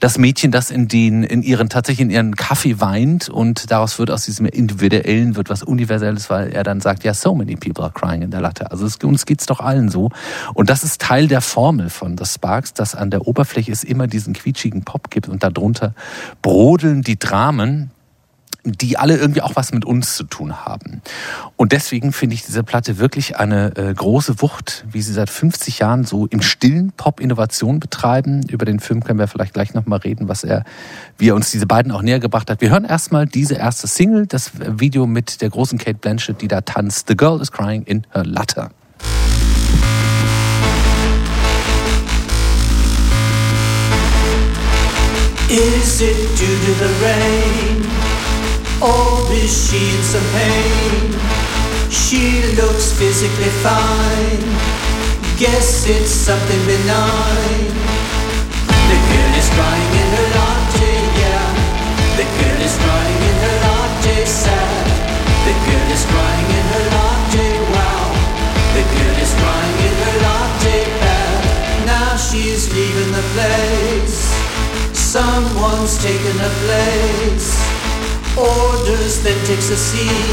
das 0.01 0.19
Mädchen, 0.19 0.51
das 0.51 0.71
in 0.71 0.89
den 0.89 1.23
in 1.23 1.43
ihren 1.43 1.69
tatsächlich 1.69 2.05
in 2.05 2.11
ihren 2.11 2.37
Kaffee 2.37 2.81
weint 2.81 3.29
und 3.29 3.71
daraus 3.71 3.99
wird 3.99 4.11
aus 4.11 4.25
diesem 4.25 4.47
individuellen 4.47 5.37
wird 5.37 5.51
was 5.51 5.63
universelles, 5.63 6.31
weil 6.31 6.53
er 6.53 6.63
dann 6.63 6.81
sagt, 6.81 7.05
ja, 7.05 7.13
so 7.13 7.35
many 7.35 7.57
people 7.57 7.85
are 7.85 7.93
crying 7.93 8.23
in 8.23 8.31
der 8.31 8.41
Latte. 8.41 8.71
Also 8.71 8.87
es, 8.87 8.97
uns 8.97 9.27
geht's 9.27 9.47
doch 9.47 9.61
allen 9.61 9.89
so 9.89 10.11
und 10.55 10.71
das 10.71 10.85
ist 10.85 11.01
Teil 11.01 11.29
der 11.29 11.41
Formel 11.41 11.91
von 11.91 12.17
The 12.17 12.25
Sparks, 12.25 12.73
dass 12.73 12.95
an 12.95 13.11
der 13.11 13.27
Oberfläche 13.27 13.73
es 13.73 13.85
immer 13.85 14.07
diesen 14.07 14.35
quietschigen 14.35 14.85
Pop 14.85 15.11
gibt 15.11 15.29
und 15.29 15.43
darunter 15.43 15.95
brodeln 16.43 17.03
die 17.03 17.19
Dramen, 17.19 17.91
die 18.67 18.99
alle 18.99 19.17
irgendwie 19.17 19.43
auch 19.43 19.57
was 19.57 19.73
mit 19.73 19.85
uns 19.85 20.17
zu 20.17 20.25
tun 20.25 20.65
haben. 20.65 21.01
Und 21.57 21.73
deswegen 21.73 22.13
finde 22.13 22.35
ich 22.35 22.45
diese 22.45 22.63
Platte 22.63 22.99
wirklich 22.99 23.37
eine 23.37 23.77
äh, 23.77 23.95
große 23.95 24.41
Wucht, 24.43 24.85
wie 24.91 25.03
sie 25.03 25.13
seit 25.13 25.31
50 25.31 25.79
Jahren 25.79 26.05
so 26.05 26.27
im 26.27 26.43
stillen 26.43 26.93
Pop-Innovation 26.93 27.81
betreiben. 27.81 28.43
Über 28.49 28.65
den 28.65 28.81
Film 28.81 29.03
können 29.03 29.19
wir 29.19 29.29
vielleicht 29.29 29.55
gleich 29.55 29.75
nochmal 29.75 30.01
reden, 30.01 30.29
was 30.29 30.45
er, 30.45 30.65
wie 31.17 31.29
er 31.29 31.35
uns 31.35 31.51
diese 31.51 31.67
beiden 31.67 31.93
auch 31.93 32.03
näher 32.03 32.21
gebracht 32.21 32.51
hat. 32.51 32.61
Wir 32.61 32.71
hören 32.71 32.85
erstmal 32.85 33.27
diese 33.27 33.55
erste 33.55 33.87
Single, 33.87 34.27
das 34.27 34.53
Video 34.55 35.07
mit 35.07 35.41
der 35.41 35.51
großen 35.51 35.79
Kate 35.79 35.99
Blanchett, 35.99 36.41
die 36.43 36.49
da 36.49 36.61
tanzt. 36.61 37.09
The 37.09 37.17
Girl 37.17 37.41
is 37.41 37.53
Crying 37.53 37.85
in 37.85 38.07
Her 38.13 38.25
Latte. 38.25 38.71
Is 45.49 46.01
it 46.01 46.17
due 46.37 46.47
to 46.47 46.75
the 46.75 46.89
rain? 47.05 47.96
Or 48.83 49.33
is 49.33 49.71
she 49.71 49.79
in 49.79 50.03
some 50.03 50.27
pain? 50.33 51.13
She 51.91 52.43
looks 52.57 52.93
physically 52.93 53.49
fine. 53.65 54.43
Guess 55.39 55.89
it's 55.89 56.11
something 56.11 56.67
benign. 56.67 57.86
see. 79.87 80.26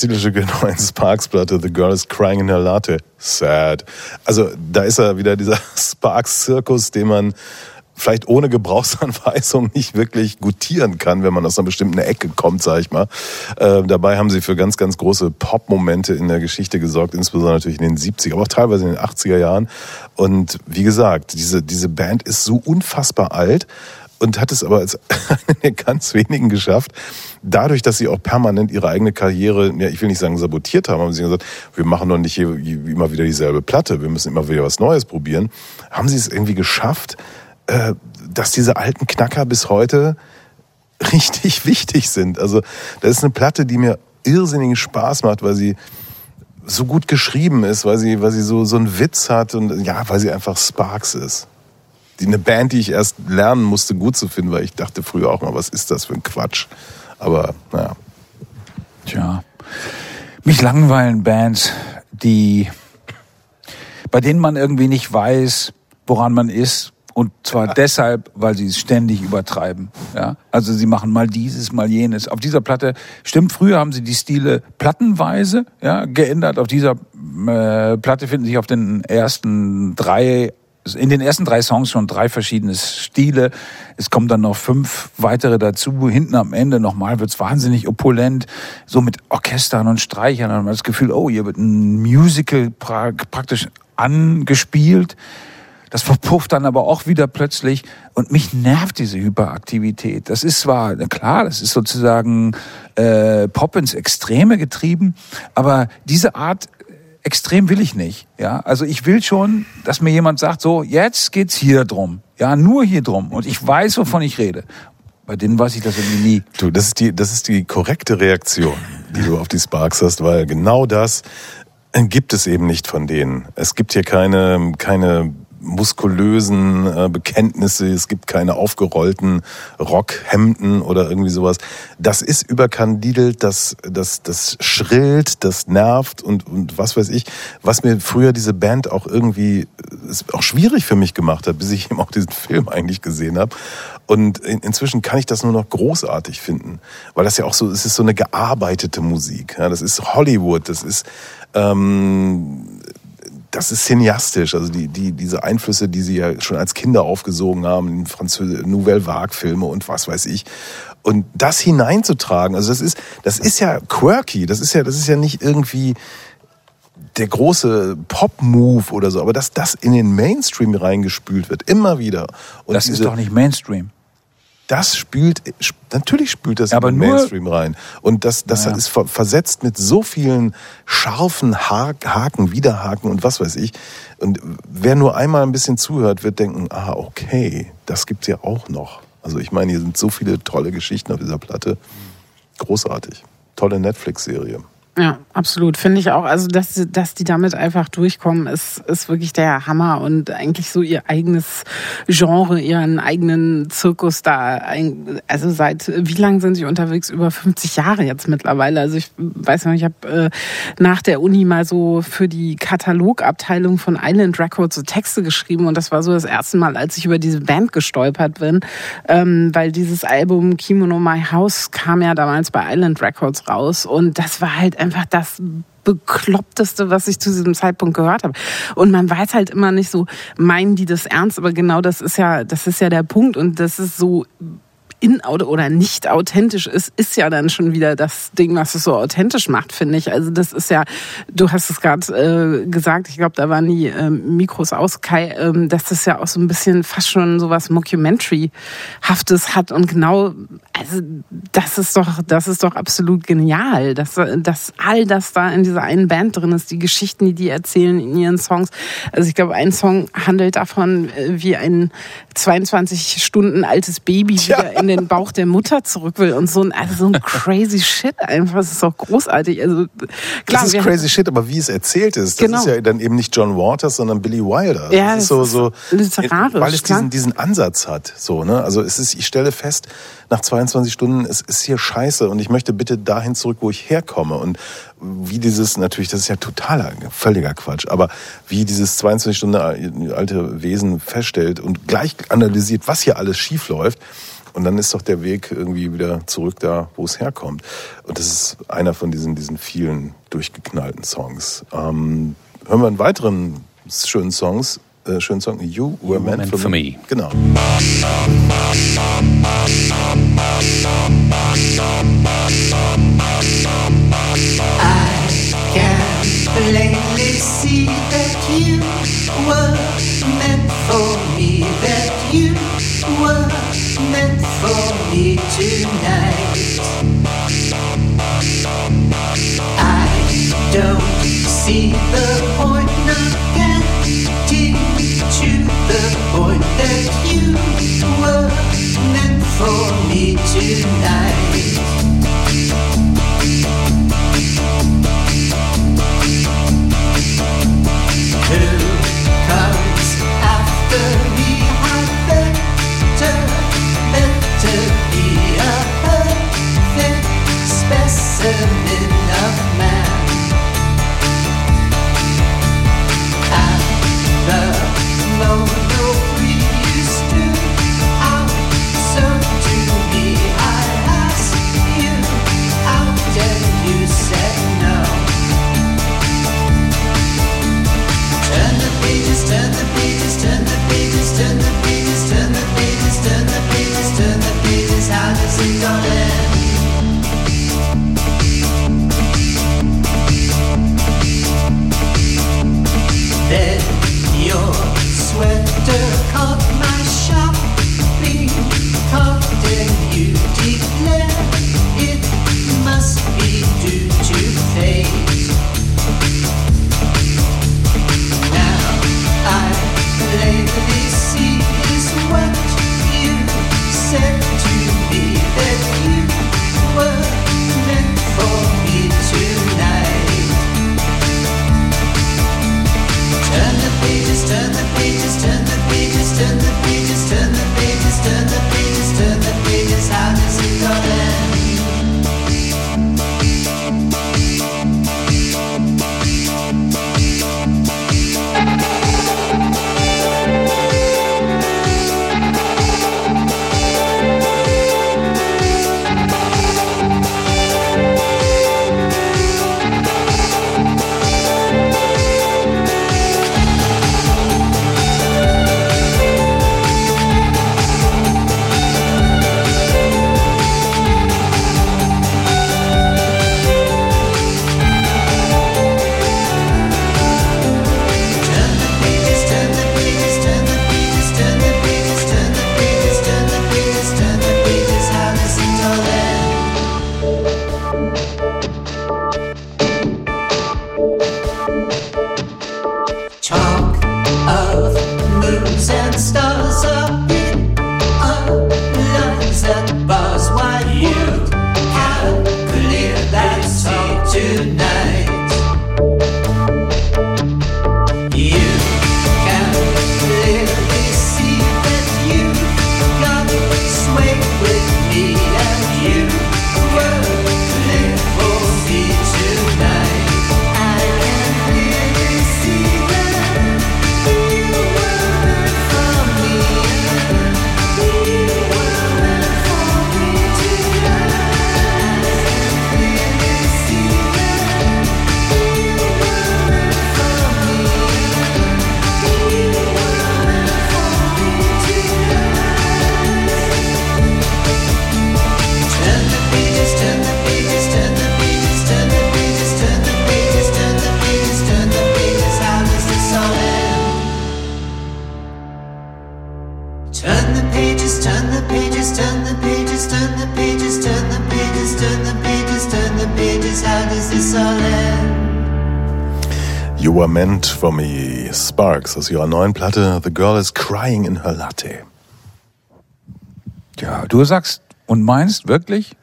Ja, 0.00 0.08
Titelstück 0.08 0.34
der 0.34 0.46
neuen 0.62 0.78
Sparks-Platte, 0.78 1.60
The 1.60 1.70
Girl 1.70 1.92
is 1.92 2.08
Crying 2.08 2.40
in 2.40 2.48
Her 2.48 2.58
Latte. 2.58 2.98
Sad. 3.18 3.84
Also 4.24 4.48
da 4.72 4.82
ist 4.82 4.98
er 4.98 5.18
wieder 5.18 5.36
dieser 5.36 5.58
Sparks-Zirkus, 5.76 6.90
den 6.90 7.08
man 7.08 7.34
vielleicht 7.94 8.26
ohne 8.26 8.48
Gebrauchsanweisung 8.48 9.70
nicht 9.74 9.94
wirklich 9.94 10.38
gutieren 10.38 10.96
kann, 10.96 11.22
wenn 11.22 11.34
man 11.34 11.44
aus 11.44 11.58
einer 11.58 11.66
bestimmten 11.66 11.98
Ecke 11.98 12.30
kommt, 12.30 12.62
sag 12.62 12.80
ich 12.80 12.90
mal. 12.90 13.08
Äh, 13.58 13.82
dabei 13.82 14.16
haben 14.16 14.30
sie 14.30 14.40
für 14.40 14.56
ganz, 14.56 14.78
ganz 14.78 14.96
große 14.96 15.32
Pop-Momente 15.32 16.14
in 16.14 16.28
der 16.28 16.40
Geschichte 16.40 16.80
gesorgt, 16.80 17.14
insbesondere 17.14 17.56
natürlich 17.56 17.78
in 17.78 17.94
den 17.94 17.98
70er, 17.98 18.32
aber 18.32 18.42
auch 18.42 18.48
teilweise 18.48 18.84
in 18.84 18.94
den 18.94 19.00
80er 19.00 19.36
Jahren. 19.36 19.68
Und 20.16 20.58
wie 20.66 20.82
gesagt, 20.82 21.34
diese, 21.34 21.62
diese 21.62 21.90
Band 21.90 22.22
ist 22.22 22.44
so 22.44 22.56
unfassbar 22.64 23.32
alt 23.32 23.66
und 24.20 24.38
hat 24.38 24.52
es 24.52 24.62
aber 24.62 24.78
als 24.78 24.98
eine 25.28 25.54
der 25.62 25.72
ganz 25.72 26.14
wenigen 26.14 26.48
geschafft, 26.48 26.92
dadurch, 27.42 27.82
dass 27.82 27.98
sie 27.98 28.06
auch 28.06 28.22
permanent 28.22 28.70
ihre 28.70 28.88
eigene 28.88 29.12
Karriere, 29.12 29.72
ja, 29.78 29.88
ich 29.88 30.00
will 30.00 30.08
nicht 30.08 30.18
sagen 30.18 30.38
sabotiert 30.38 30.88
haben, 30.88 31.00
haben 31.00 31.12
sie 31.12 31.22
gesagt, 31.22 31.44
wir 31.74 31.84
machen 31.84 32.08
doch 32.08 32.18
nicht 32.18 32.38
immer 32.38 33.10
wieder 33.10 33.24
dieselbe 33.24 33.62
Platte, 33.62 34.02
wir 34.02 34.08
müssen 34.08 34.28
immer 34.28 34.48
wieder 34.48 34.62
was 34.62 34.78
Neues 34.78 35.04
probieren, 35.04 35.50
haben 35.90 36.08
sie 36.08 36.16
es 36.16 36.28
irgendwie 36.28 36.54
geschafft, 36.54 37.16
äh, 37.66 37.94
dass 38.28 38.52
diese 38.52 38.76
alten 38.76 39.06
Knacker 39.06 39.46
bis 39.46 39.68
heute 39.68 40.16
richtig 41.12 41.66
wichtig 41.66 42.10
sind. 42.10 42.38
Also 42.38 42.60
das 43.00 43.12
ist 43.12 43.24
eine 43.24 43.32
Platte, 43.32 43.66
die 43.66 43.78
mir 43.78 43.98
irrsinnigen 44.22 44.76
Spaß 44.76 45.22
macht, 45.22 45.42
weil 45.42 45.54
sie 45.54 45.76
so 46.66 46.84
gut 46.84 47.08
geschrieben 47.08 47.64
ist, 47.64 47.86
weil 47.86 47.96
sie, 47.96 48.20
weil 48.20 48.30
sie 48.32 48.42
so, 48.42 48.66
so 48.66 48.76
einen 48.76 48.98
Witz 48.98 49.30
hat 49.30 49.54
und 49.54 49.82
ja, 49.82 50.06
weil 50.08 50.20
sie 50.20 50.30
einfach 50.30 50.58
Sparks 50.58 51.14
ist 51.14 51.48
eine 52.26 52.38
Band, 52.38 52.72
die 52.72 52.80
ich 52.80 52.90
erst 52.90 53.16
lernen 53.28 53.62
musste, 53.62 53.94
gut 53.94 54.16
zu 54.16 54.28
finden, 54.28 54.52
weil 54.52 54.64
ich 54.64 54.74
dachte 54.74 55.02
früher 55.02 55.30
auch 55.30 55.42
mal, 55.42 55.54
was 55.54 55.68
ist 55.68 55.90
das 55.90 56.06
für 56.06 56.14
ein 56.14 56.22
Quatsch. 56.22 56.66
Aber 57.18 57.54
naja. 57.72 57.96
Tja. 59.06 59.44
Mich 60.44 60.62
langweilen 60.62 61.22
Bands, 61.22 61.72
die 62.12 62.68
bei 64.10 64.20
denen 64.20 64.40
man 64.40 64.56
irgendwie 64.56 64.88
nicht 64.88 65.12
weiß, 65.12 65.72
woran 66.06 66.32
man 66.32 66.48
ist. 66.48 66.92
Und 67.12 67.32
zwar 67.42 67.74
deshalb, 67.74 68.30
weil 68.34 68.56
sie 68.56 68.66
es 68.66 68.78
ständig 68.78 69.22
übertreiben. 69.22 69.90
Ja? 70.14 70.36
Also 70.50 70.72
sie 70.72 70.86
machen 70.86 71.10
mal 71.10 71.26
dieses, 71.26 71.72
mal 71.72 71.88
jenes. 71.88 72.28
Auf 72.28 72.40
dieser 72.40 72.60
Platte, 72.60 72.94
stimmt, 73.24 73.52
früher 73.52 73.78
haben 73.78 73.92
sie 73.92 74.02
die 74.02 74.14
Stile 74.14 74.62
plattenweise 74.78 75.66
ja, 75.82 76.04
geändert. 76.06 76.58
Auf 76.58 76.66
dieser 76.66 76.92
äh, 76.92 77.96
Platte 77.98 78.28
finden 78.28 78.46
sich 78.46 78.58
auf 78.58 78.66
den 78.66 79.04
ersten 79.04 79.94
drei 79.96 80.52
in 80.94 81.10
den 81.10 81.20
ersten 81.20 81.44
drei 81.44 81.62
Songs 81.62 81.90
schon 81.90 82.06
drei 82.06 82.28
verschiedene 82.28 82.74
Stile. 82.74 83.50
Es 83.96 84.10
kommen 84.10 84.28
dann 84.28 84.40
noch 84.40 84.56
fünf 84.56 85.10
weitere 85.18 85.58
dazu. 85.58 86.08
Hinten 86.08 86.34
am 86.34 86.52
Ende 86.52 86.80
nochmal 86.80 87.20
wird's 87.20 87.38
wahnsinnig 87.38 87.86
opulent, 87.86 88.46
so 88.86 89.00
mit 89.00 89.18
Orchestern 89.28 89.86
und 89.86 90.00
Streichern. 90.00 90.48
Dann 90.48 90.58
hat 90.58 90.64
man 90.64 90.72
das 90.72 90.84
Gefühl, 90.84 91.12
oh, 91.12 91.28
hier 91.28 91.44
wird 91.44 91.58
ein 91.58 92.00
Musical 92.00 92.70
pra 92.70 93.12
praktisch 93.30 93.68
angespielt. 93.96 95.16
Das 95.90 96.02
verpufft 96.02 96.52
dann 96.52 96.64
aber 96.66 96.84
auch 96.84 97.06
wieder 97.06 97.26
plötzlich 97.26 97.82
und 98.14 98.30
mich 98.30 98.54
nervt 98.54 98.98
diese 99.00 99.18
Hyperaktivität. 99.18 100.30
Das 100.30 100.44
ist 100.44 100.60
zwar, 100.60 100.94
klar, 100.96 101.44
das 101.44 101.60
ist 101.62 101.72
sozusagen 101.72 102.52
äh, 102.94 103.48
Pop 103.48 103.74
ins 103.74 103.94
Extreme 103.94 104.56
getrieben, 104.56 105.14
aber 105.56 105.88
diese 106.04 106.36
Art 106.36 106.68
extrem 107.22 107.68
will 107.68 107.80
ich 107.80 107.94
nicht. 107.94 108.26
Ja, 108.38 108.60
also 108.60 108.84
ich 108.84 109.06
will 109.06 109.22
schon, 109.22 109.66
dass 109.84 110.00
mir 110.00 110.10
jemand 110.10 110.38
sagt, 110.38 110.60
so 110.60 110.82
jetzt 110.82 111.32
geht's 111.32 111.54
hier 111.54 111.84
drum. 111.84 112.20
Ja, 112.38 112.56
nur 112.56 112.84
hier 112.84 113.02
drum. 113.02 113.32
Und 113.32 113.46
ich 113.46 113.64
weiß, 113.64 113.98
wovon 113.98 114.22
ich 114.22 114.38
rede. 114.38 114.64
Bei 115.26 115.36
denen 115.36 115.58
weiß 115.58 115.76
ich 115.76 115.82
das 115.82 115.96
irgendwie 115.96 116.28
nie. 116.28 116.42
Du, 116.58 116.70
das 116.70 116.86
ist 116.86 117.00
die, 117.00 117.14
das 117.14 117.32
ist 117.32 117.48
die 117.48 117.64
korrekte 117.64 118.18
Reaktion, 118.18 118.74
die 119.14 119.22
du 119.22 119.38
auf 119.38 119.48
die 119.48 119.60
Sparks 119.60 120.02
hast, 120.02 120.22
weil 120.22 120.46
genau 120.46 120.86
das 120.86 121.22
gibt 121.92 122.32
es 122.32 122.46
eben 122.46 122.66
nicht 122.66 122.86
von 122.86 123.06
denen. 123.06 123.46
Es 123.54 123.74
gibt 123.74 123.92
hier 123.92 124.02
keine, 124.02 124.72
keine 124.78 125.34
muskulösen 125.60 126.86
äh, 126.86 127.08
Bekenntnisse, 127.08 127.88
es 127.88 128.08
gibt 128.08 128.26
keine 128.26 128.54
aufgerollten 128.54 129.42
Rockhemden 129.78 130.82
oder 130.82 131.08
irgendwie 131.08 131.30
sowas. 131.30 131.58
Das 131.98 132.22
ist 132.22 132.50
überkandidelt, 132.50 133.42
das, 133.42 133.76
das, 133.82 134.22
das 134.22 134.56
schrillt, 134.60 135.44
das 135.44 135.66
nervt 135.68 136.22
und, 136.22 136.46
und 136.46 136.78
was 136.78 136.96
weiß 136.96 137.10
ich, 137.10 137.24
was 137.62 137.82
mir 137.82 138.00
früher 138.00 138.32
diese 138.32 138.54
Band 138.54 138.90
auch 138.90 139.06
irgendwie 139.06 139.66
ist 140.08 140.34
auch 140.34 140.42
schwierig 140.42 140.84
für 140.84 140.96
mich 140.96 141.14
gemacht 141.14 141.46
hat, 141.46 141.58
bis 141.58 141.70
ich 141.70 141.86
eben 141.90 142.00
auch 142.00 142.10
diesen 142.10 142.30
Film 142.30 142.68
eigentlich 142.68 143.02
gesehen 143.02 143.38
habe. 143.38 143.54
Und 144.06 144.38
in, 144.38 144.58
inzwischen 144.58 145.02
kann 145.02 145.18
ich 145.18 145.26
das 145.26 145.44
nur 145.44 145.52
noch 145.52 145.68
großartig 145.68 146.40
finden, 146.40 146.80
weil 147.14 147.24
das 147.24 147.36
ja 147.36 147.44
auch 147.44 147.54
so, 147.54 147.70
es 147.70 147.86
ist 147.86 147.94
so 147.94 148.02
eine 148.02 148.14
gearbeitete 148.14 149.00
Musik. 149.00 149.56
Ja, 149.58 149.68
das 149.68 149.82
ist 149.82 150.14
Hollywood, 150.14 150.68
das 150.68 150.82
ist 150.82 151.06
ähm, 151.54 152.80
das 153.50 153.72
ist 153.72 153.84
cineastisch, 153.84 154.54
also 154.54 154.70
die, 154.70 154.88
die, 154.88 155.12
diese 155.12 155.42
Einflüsse, 155.42 155.88
die 155.88 156.02
sie 156.02 156.16
ja 156.16 156.40
schon 156.40 156.56
als 156.56 156.74
Kinder 156.74 157.02
aufgesogen 157.02 157.66
haben, 157.66 157.88
in 157.88 158.06
französische 158.06 158.68
Nouvelle 158.68 159.06
Vague-Filme 159.06 159.66
und 159.66 159.88
was 159.88 160.06
weiß 160.06 160.26
ich. 160.26 160.44
Und 161.02 161.24
das 161.34 161.58
hineinzutragen, 161.58 162.54
also 162.54 162.68
das 162.68 162.80
ist, 162.80 162.98
das 163.22 163.38
ist 163.38 163.58
ja 163.58 163.80
quirky, 163.80 164.46
das 164.46 164.60
ist 164.60 164.72
ja, 164.72 164.82
das 164.82 164.96
ist 164.96 165.08
ja 165.08 165.16
nicht 165.16 165.42
irgendwie 165.42 165.94
der 167.16 167.26
große 167.26 167.96
Pop-Move 168.08 168.92
oder 168.92 169.10
so, 169.10 169.20
aber 169.20 169.32
dass 169.32 169.50
das 169.50 169.74
in 169.74 169.92
den 169.92 170.14
Mainstream 170.14 170.74
reingespült 170.74 171.50
wird, 171.50 171.68
immer 171.68 171.98
wieder. 171.98 172.26
Und 172.66 172.74
das 172.74 172.88
ist 172.88 173.04
doch 173.04 173.16
nicht 173.16 173.32
Mainstream 173.32 173.90
das 174.70 174.96
spült, 174.96 175.42
natürlich 175.92 176.30
spült 176.30 176.60
das 176.60 176.72
aber 176.72 176.90
in 176.90 177.00
den 177.00 177.10
Mainstream 177.10 177.48
rein. 177.48 177.76
Und 178.02 178.24
das, 178.24 178.44
das 178.44 178.66
ja. 178.66 178.76
ist 178.76 178.88
versetzt 178.88 179.64
mit 179.64 179.76
so 179.76 180.02
vielen 180.02 180.54
scharfen 180.86 181.56
Haken, 181.58 182.52
Widerhaken 182.52 183.10
und 183.10 183.24
was 183.24 183.40
weiß 183.40 183.56
ich. 183.56 183.72
Und 184.18 184.38
wer 184.68 184.94
nur 184.94 185.16
einmal 185.16 185.42
ein 185.42 185.50
bisschen 185.50 185.76
zuhört, 185.76 186.22
wird 186.22 186.38
denken, 186.38 186.68
ah, 186.70 186.92
okay, 186.92 187.72
das 187.86 188.06
gibt's 188.06 188.28
ja 188.28 188.38
auch 188.44 188.68
noch. 188.68 189.00
Also 189.22 189.38
ich 189.38 189.50
meine, 189.50 189.72
hier 189.72 189.80
sind 189.80 189.96
so 189.96 190.08
viele 190.08 190.38
tolle 190.38 190.70
Geschichten 190.70 191.12
auf 191.12 191.18
dieser 191.18 191.38
Platte. 191.38 191.76
Großartig. 192.58 193.24
Tolle 193.56 193.80
Netflix-Serie. 193.80 194.62
Ja, 194.98 195.20
absolut. 195.32 195.76
Finde 195.76 196.00
ich 196.00 196.10
auch. 196.10 196.24
Also, 196.24 196.48
dass, 196.48 196.84
dass 196.90 197.14
die 197.14 197.22
damit 197.22 197.54
einfach 197.54 197.88
durchkommen, 197.88 198.48
ist, 198.48 198.78
ist 198.86 199.08
wirklich 199.08 199.32
der 199.32 199.66
Hammer 199.66 200.00
und 200.00 200.30
eigentlich 200.30 200.70
so 200.70 200.82
ihr 200.82 201.04
eigenes 201.06 201.62
Genre, 202.08 202.60
ihren 202.60 202.98
eigenen 202.98 203.70
Zirkus 203.70 204.22
da. 204.22 204.60
Also, 205.28 205.50
seit 205.50 205.90
wie 205.94 206.20
lang 206.20 206.40
sind 206.40 206.56
sie 206.56 206.64
unterwegs? 206.64 207.08
Über 207.08 207.30
50 207.30 207.76
Jahre 207.76 208.02
jetzt 208.02 208.26
mittlerweile. 208.26 208.80
Also, 208.80 208.96
ich 208.96 209.10
weiß 209.16 209.66
noch, 209.66 209.74
ich 209.74 209.84
habe 209.84 209.94
äh, 210.08 210.30
nach 210.80 211.02
der 211.02 211.22
Uni 211.22 211.44
mal 211.44 211.64
so 211.64 212.02
für 212.02 212.26
die 212.26 212.56
Katalogabteilung 212.56 213.78
von 213.78 213.98
Island 214.02 214.40
Records 214.40 214.74
so 214.74 214.82
Texte 214.82 215.22
geschrieben 215.22 215.66
und 215.66 215.76
das 215.76 215.92
war 215.92 216.02
so 216.02 216.12
das 216.12 216.24
erste 216.24 216.56
Mal, 216.56 216.76
als 216.76 216.96
ich 216.96 217.04
über 217.06 217.18
diese 217.18 217.40
Band 217.40 217.72
gestolpert 217.72 218.40
bin, 218.40 218.60
ähm, 219.08 219.50
weil 219.54 219.70
dieses 219.70 220.02
Album 220.02 220.56
Kimono 220.56 220.98
My 220.98 221.22
House 221.30 221.70
kam 221.70 222.02
ja 222.02 222.14
damals 222.14 222.50
bei 222.50 222.64
Island 222.74 223.00
Records 223.00 223.48
raus 223.48 223.86
und 223.86 224.18
das 224.18 224.40
war 224.40 224.58
halt 224.58 224.80
einfach 224.90 225.06
das 225.06 225.40
bekloppteste, 225.84 226.90
was 226.90 227.08
ich 227.08 227.18
zu 227.18 227.30
diesem 227.30 227.54
Zeitpunkt 227.54 227.96
gehört 227.96 228.24
habe. 228.24 228.34
Und 228.74 228.90
man 228.90 229.08
weiß 229.08 229.34
halt 229.34 229.50
immer 229.50 229.72
nicht 229.72 229.90
so, 229.90 230.06
meinen 230.36 230.76
die 230.76 230.84
das 230.84 231.06
ernst, 231.06 231.38
aber 231.38 231.52
genau 231.52 231.80
das 231.80 232.00
ist 232.00 232.18
ja, 232.18 232.44
das 232.44 232.66
ist 232.66 232.80
ja 232.80 232.88
der 232.88 233.02
Punkt 233.02 233.36
und 233.36 233.60
das 233.60 233.78
ist 233.78 233.96
so 233.96 234.26
in 235.00 235.20
oder 235.22 235.70
nicht 235.70 236.08
authentisch 236.08 236.66
ist, 236.66 236.92
ist 236.96 237.16
ja 237.16 237.30
dann 237.30 237.48
schon 237.48 237.72
wieder 237.72 237.96
das 237.96 238.30
Ding, 238.32 238.54
was 238.54 238.74
es 238.74 238.84
so 238.84 238.94
authentisch 238.94 239.48
macht, 239.48 239.72
finde 239.72 239.96
ich. 239.96 240.12
Also 240.12 240.30
das 240.30 240.52
ist 240.52 240.70
ja, 240.70 240.84
du 241.32 241.50
hast 241.50 241.70
es 241.70 241.80
gerade 241.80 242.62
äh, 242.64 242.66
gesagt, 242.66 243.08
ich 243.08 243.16
glaube, 243.16 243.34
da 243.34 243.48
waren 243.48 243.66
die 243.66 243.86
äh, 243.86 244.10
Mikros 244.10 244.72
aus, 244.72 245.00
Kai, 245.00 245.28
äh, 245.28 245.66
dass 245.68 245.84
das 245.84 246.04
ja 246.04 246.20
auch 246.20 246.26
so 246.26 246.38
ein 246.38 246.48
bisschen 246.48 246.84
fast 246.84 247.08
schon 247.08 247.40
so 247.40 247.48
was 247.48 247.70
Mockumentary-haftes 247.70 249.56
hat 249.56 249.72
und 249.72 249.88
genau, 249.88 250.34
also 250.78 251.00
das 251.52 251.78
ist 251.78 251.96
doch, 251.96 252.20
das 252.26 252.46
ist 252.46 252.62
doch 252.62 252.76
absolut 252.76 253.26
genial, 253.26 253.94
dass, 253.94 254.14
dass 254.38 254.72
all 254.76 255.06
das 255.06 255.32
da 255.32 255.50
in 255.50 255.64
dieser 255.64 255.82
einen 255.82 256.08
Band 256.08 256.36
drin 256.36 256.52
ist, 256.52 256.70
die 256.70 256.78
Geschichten, 256.78 257.24
die 257.24 257.34
die 257.34 257.48
erzählen 257.48 257.98
in 257.98 258.16
ihren 258.16 258.38
Songs. 258.38 258.68
Also 259.12 259.28
ich 259.28 259.34
glaube, 259.34 259.54
ein 259.54 259.72
Song 259.72 260.08
handelt 260.12 260.56
davon, 260.56 261.08
äh, 261.10 261.42
wie 261.42 261.56
ein 261.56 261.90
22 262.34 263.22
Stunden 263.22 263.64
altes 263.64 264.00
Baby 264.00 264.34
ja. 264.34 264.58
wieder 264.58 264.78
in 264.78 264.89
den 264.96 265.08
Bauch 265.08 265.32
der 265.32 265.46
Mutter 265.46 265.82
zurück 265.84 266.18
will 266.18 266.32
und 266.32 266.50
so 266.50 266.62
ein, 266.62 266.72
also 266.72 266.94
so 266.94 267.06
ein 267.06 267.20
crazy 267.20 267.80
Shit 267.80 268.18
einfach. 268.18 268.56
Das 268.56 268.72
ist 268.72 268.82
doch 268.82 268.96
großartig. 268.96 269.60
Also, 269.62 269.86
klar, 270.46 270.62
das 270.62 270.74
ist 270.74 270.82
crazy 270.82 271.08
Shit, 271.08 271.28
aber 271.28 271.48
wie 271.48 271.58
es 271.58 271.68
erzählt 271.68 272.16
ist, 272.16 272.40
das 272.40 272.46
genau. 272.46 272.58
ist 272.58 272.66
ja 272.66 272.80
dann 272.80 273.00
eben 273.00 273.14
nicht 273.14 273.34
John 273.34 273.56
Waters, 273.56 273.96
sondern 273.96 274.20
Billy 274.20 274.40
Wilder. 274.40 274.92
Ja, 274.92 275.14
das, 275.14 275.24
ist 275.24 275.28
so, 275.28 275.44
so 275.44 275.72
literarisch. 275.90 276.60
Weil 276.60 276.74
es 276.74 276.82
diesen, 276.82 277.10
diesen 277.10 277.38
Ansatz 277.38 277.88
hat. 277.88 278.12
So, 278.16 278.44
ne? 278.44 278.62
Also 278.62 278.82
es 278.82 278.98
ist, 278.98 279.14
ich 279.14 279.26
stelle 279.26 279.52
fest, 279.52 279.88
nach 280.30 280.40
22 280.40 280.92
Stunden, 280.92 281.26
es 281.26 281.40
ist 281.40 281.62
hier 281.62 281.76
scheiße 281.76 282.28
und 282.28 282.38
ich 282.38 282.48
möchte 282.48 282.72
bitte 282.72 282.96
dahin 282.96 283.34
zurück, 283.34 283.58
wo 283.60 283.70
ich 283.70 283.90
herkomme. 283.90 284.36
Und 284.36 284.58
wie 285.00 285.38
dieses, 285.38 285.76
natürlich, 285.76 286.08
das 286.08 286.20
ist 286.20 286.28
ja 286.28 286.36
totaler, 286.36 286.92
völliger 287.10 287.52
Quatsch, 287.54 287.86
aber 287.88 288.08
wie 288.46 288.64
dieses 288.64 288.96
22 288.98 289.36
Stunden 289.36 290.12
alte 290.12 290.62
Wesen 290.62 291.00
feststellt 291.00 291.58
und 291.58 291.88
gleich 291.88 292.14
analysiert, 292.28 292.82
was 292.86 293.00
hier 293.02 293.16
alles 293.16 293.38
schief 293.38 293.68
läuft. 293.68 293.98
Und 294.52 294.64
dann 294.64 294.78
ist 294.78 294.92
doch 294.94 295.02
der 295.02 295.22
Weg 295.22 295.50
irgendwie 295.50 295.92
wieder 295.92 296.26
zurück 296.26 296.58
da, 296.60 296.88
wo 296.96 297.04
es 297.04 297.20
herkommt. 297.20 297.62
Und 298.04 298.18
das 298.18 298.26
ist 298.26 298.56
einer 298.68 298.94
von 298.94 299.10
diesen, 299.10 299.34
diesen 299.34 299.58
vielen 299.58 300.14
durchgeknallten 300.30 301.04
Songs. 301.04 301.64
Ähm, 301.72 302.34
hören 302.66 302.80
wir 302.80 302.86
einen 302.86 302.98
weiteren 302.98 303.64
schönen 303.88 304.30
Songs. 304.30 304.80
Äh, 305.06 305.20
schönen 305.20 305.40
Song, 305.40 305.60
You 305.60 305.96
Were 306.02 306.18
you 306.18 306.20
Meant, 306.20 306.38
meant 306.38 306.50
for, 306.50 306.58
for 306.58 306.70
me. 306.70 306.82
me. 306.92 306.98
Genau. 307.08 307.30
I 314.82 315.72
can 315.72 316.00
plainly 316.54 317.32
see 317.38 317.86
that 317.86 318.36
you 318.50 318.80
were 319.46 319.74
meant 320.38 320.70
for 320.86 321.16
me, 321.36 321.60
that 321.82 322.10
you 322.32 322.54
were 323.22 323.69
meant 324.10 324.40
for 324.60 324.84
me 325.10 325.36
tonight. 325.56 326.56
I 329.78 330.06
don't 330.72 331.00
see 331.48 331.92
the 331.92 332.30
point 332.58 332.90
of 333.18 333.30
getting 333.58 334.74
to 335.38 335.50
the 335.90 336.04
point 336.32 336.64
that 336.80 337.06
you 337.30 337.54
were 338.20 338.48
meant 339.12 339.42
for 339.58 339.82
me 340.08 340.36
tonight. 340.52 341.79
turn 381.40 381.56
the 381.56 381.72
bees, 381.84 382.30
turn 382.30 382.52
the 382.52 382.64
bees, 382.76 383.16
turn 383.24 383.46
the 383.46 383.60
bees, 383.72 384.08
turn 384.18 384.40
the 384.40 384.52
bees. 384.62 385.08
How 385.08 385.32
does 385.32 385.58
it 385.58 385.80
go 385.80 385.92
there? 386.08 386.29
Sparks 558.80 559.14
aus 559.18 559.30
ihrer 559.30 559.46
neuen 559.46 559.74
Platte 559.74 560.22
The 560.24 560.32
Girl 560.32 560.58
is 560.58 560.72
Crying 560.72 561.24
in 561.24 561.42
Her 561.42 561.52
Latte. 561.52 561.98
Ja, 563.98 564.24
du 564.24 564.42
sagst 564.42 564.80
und 565.04 565.22
meinst 565.22 565.68
wirklich, 565.68 566.16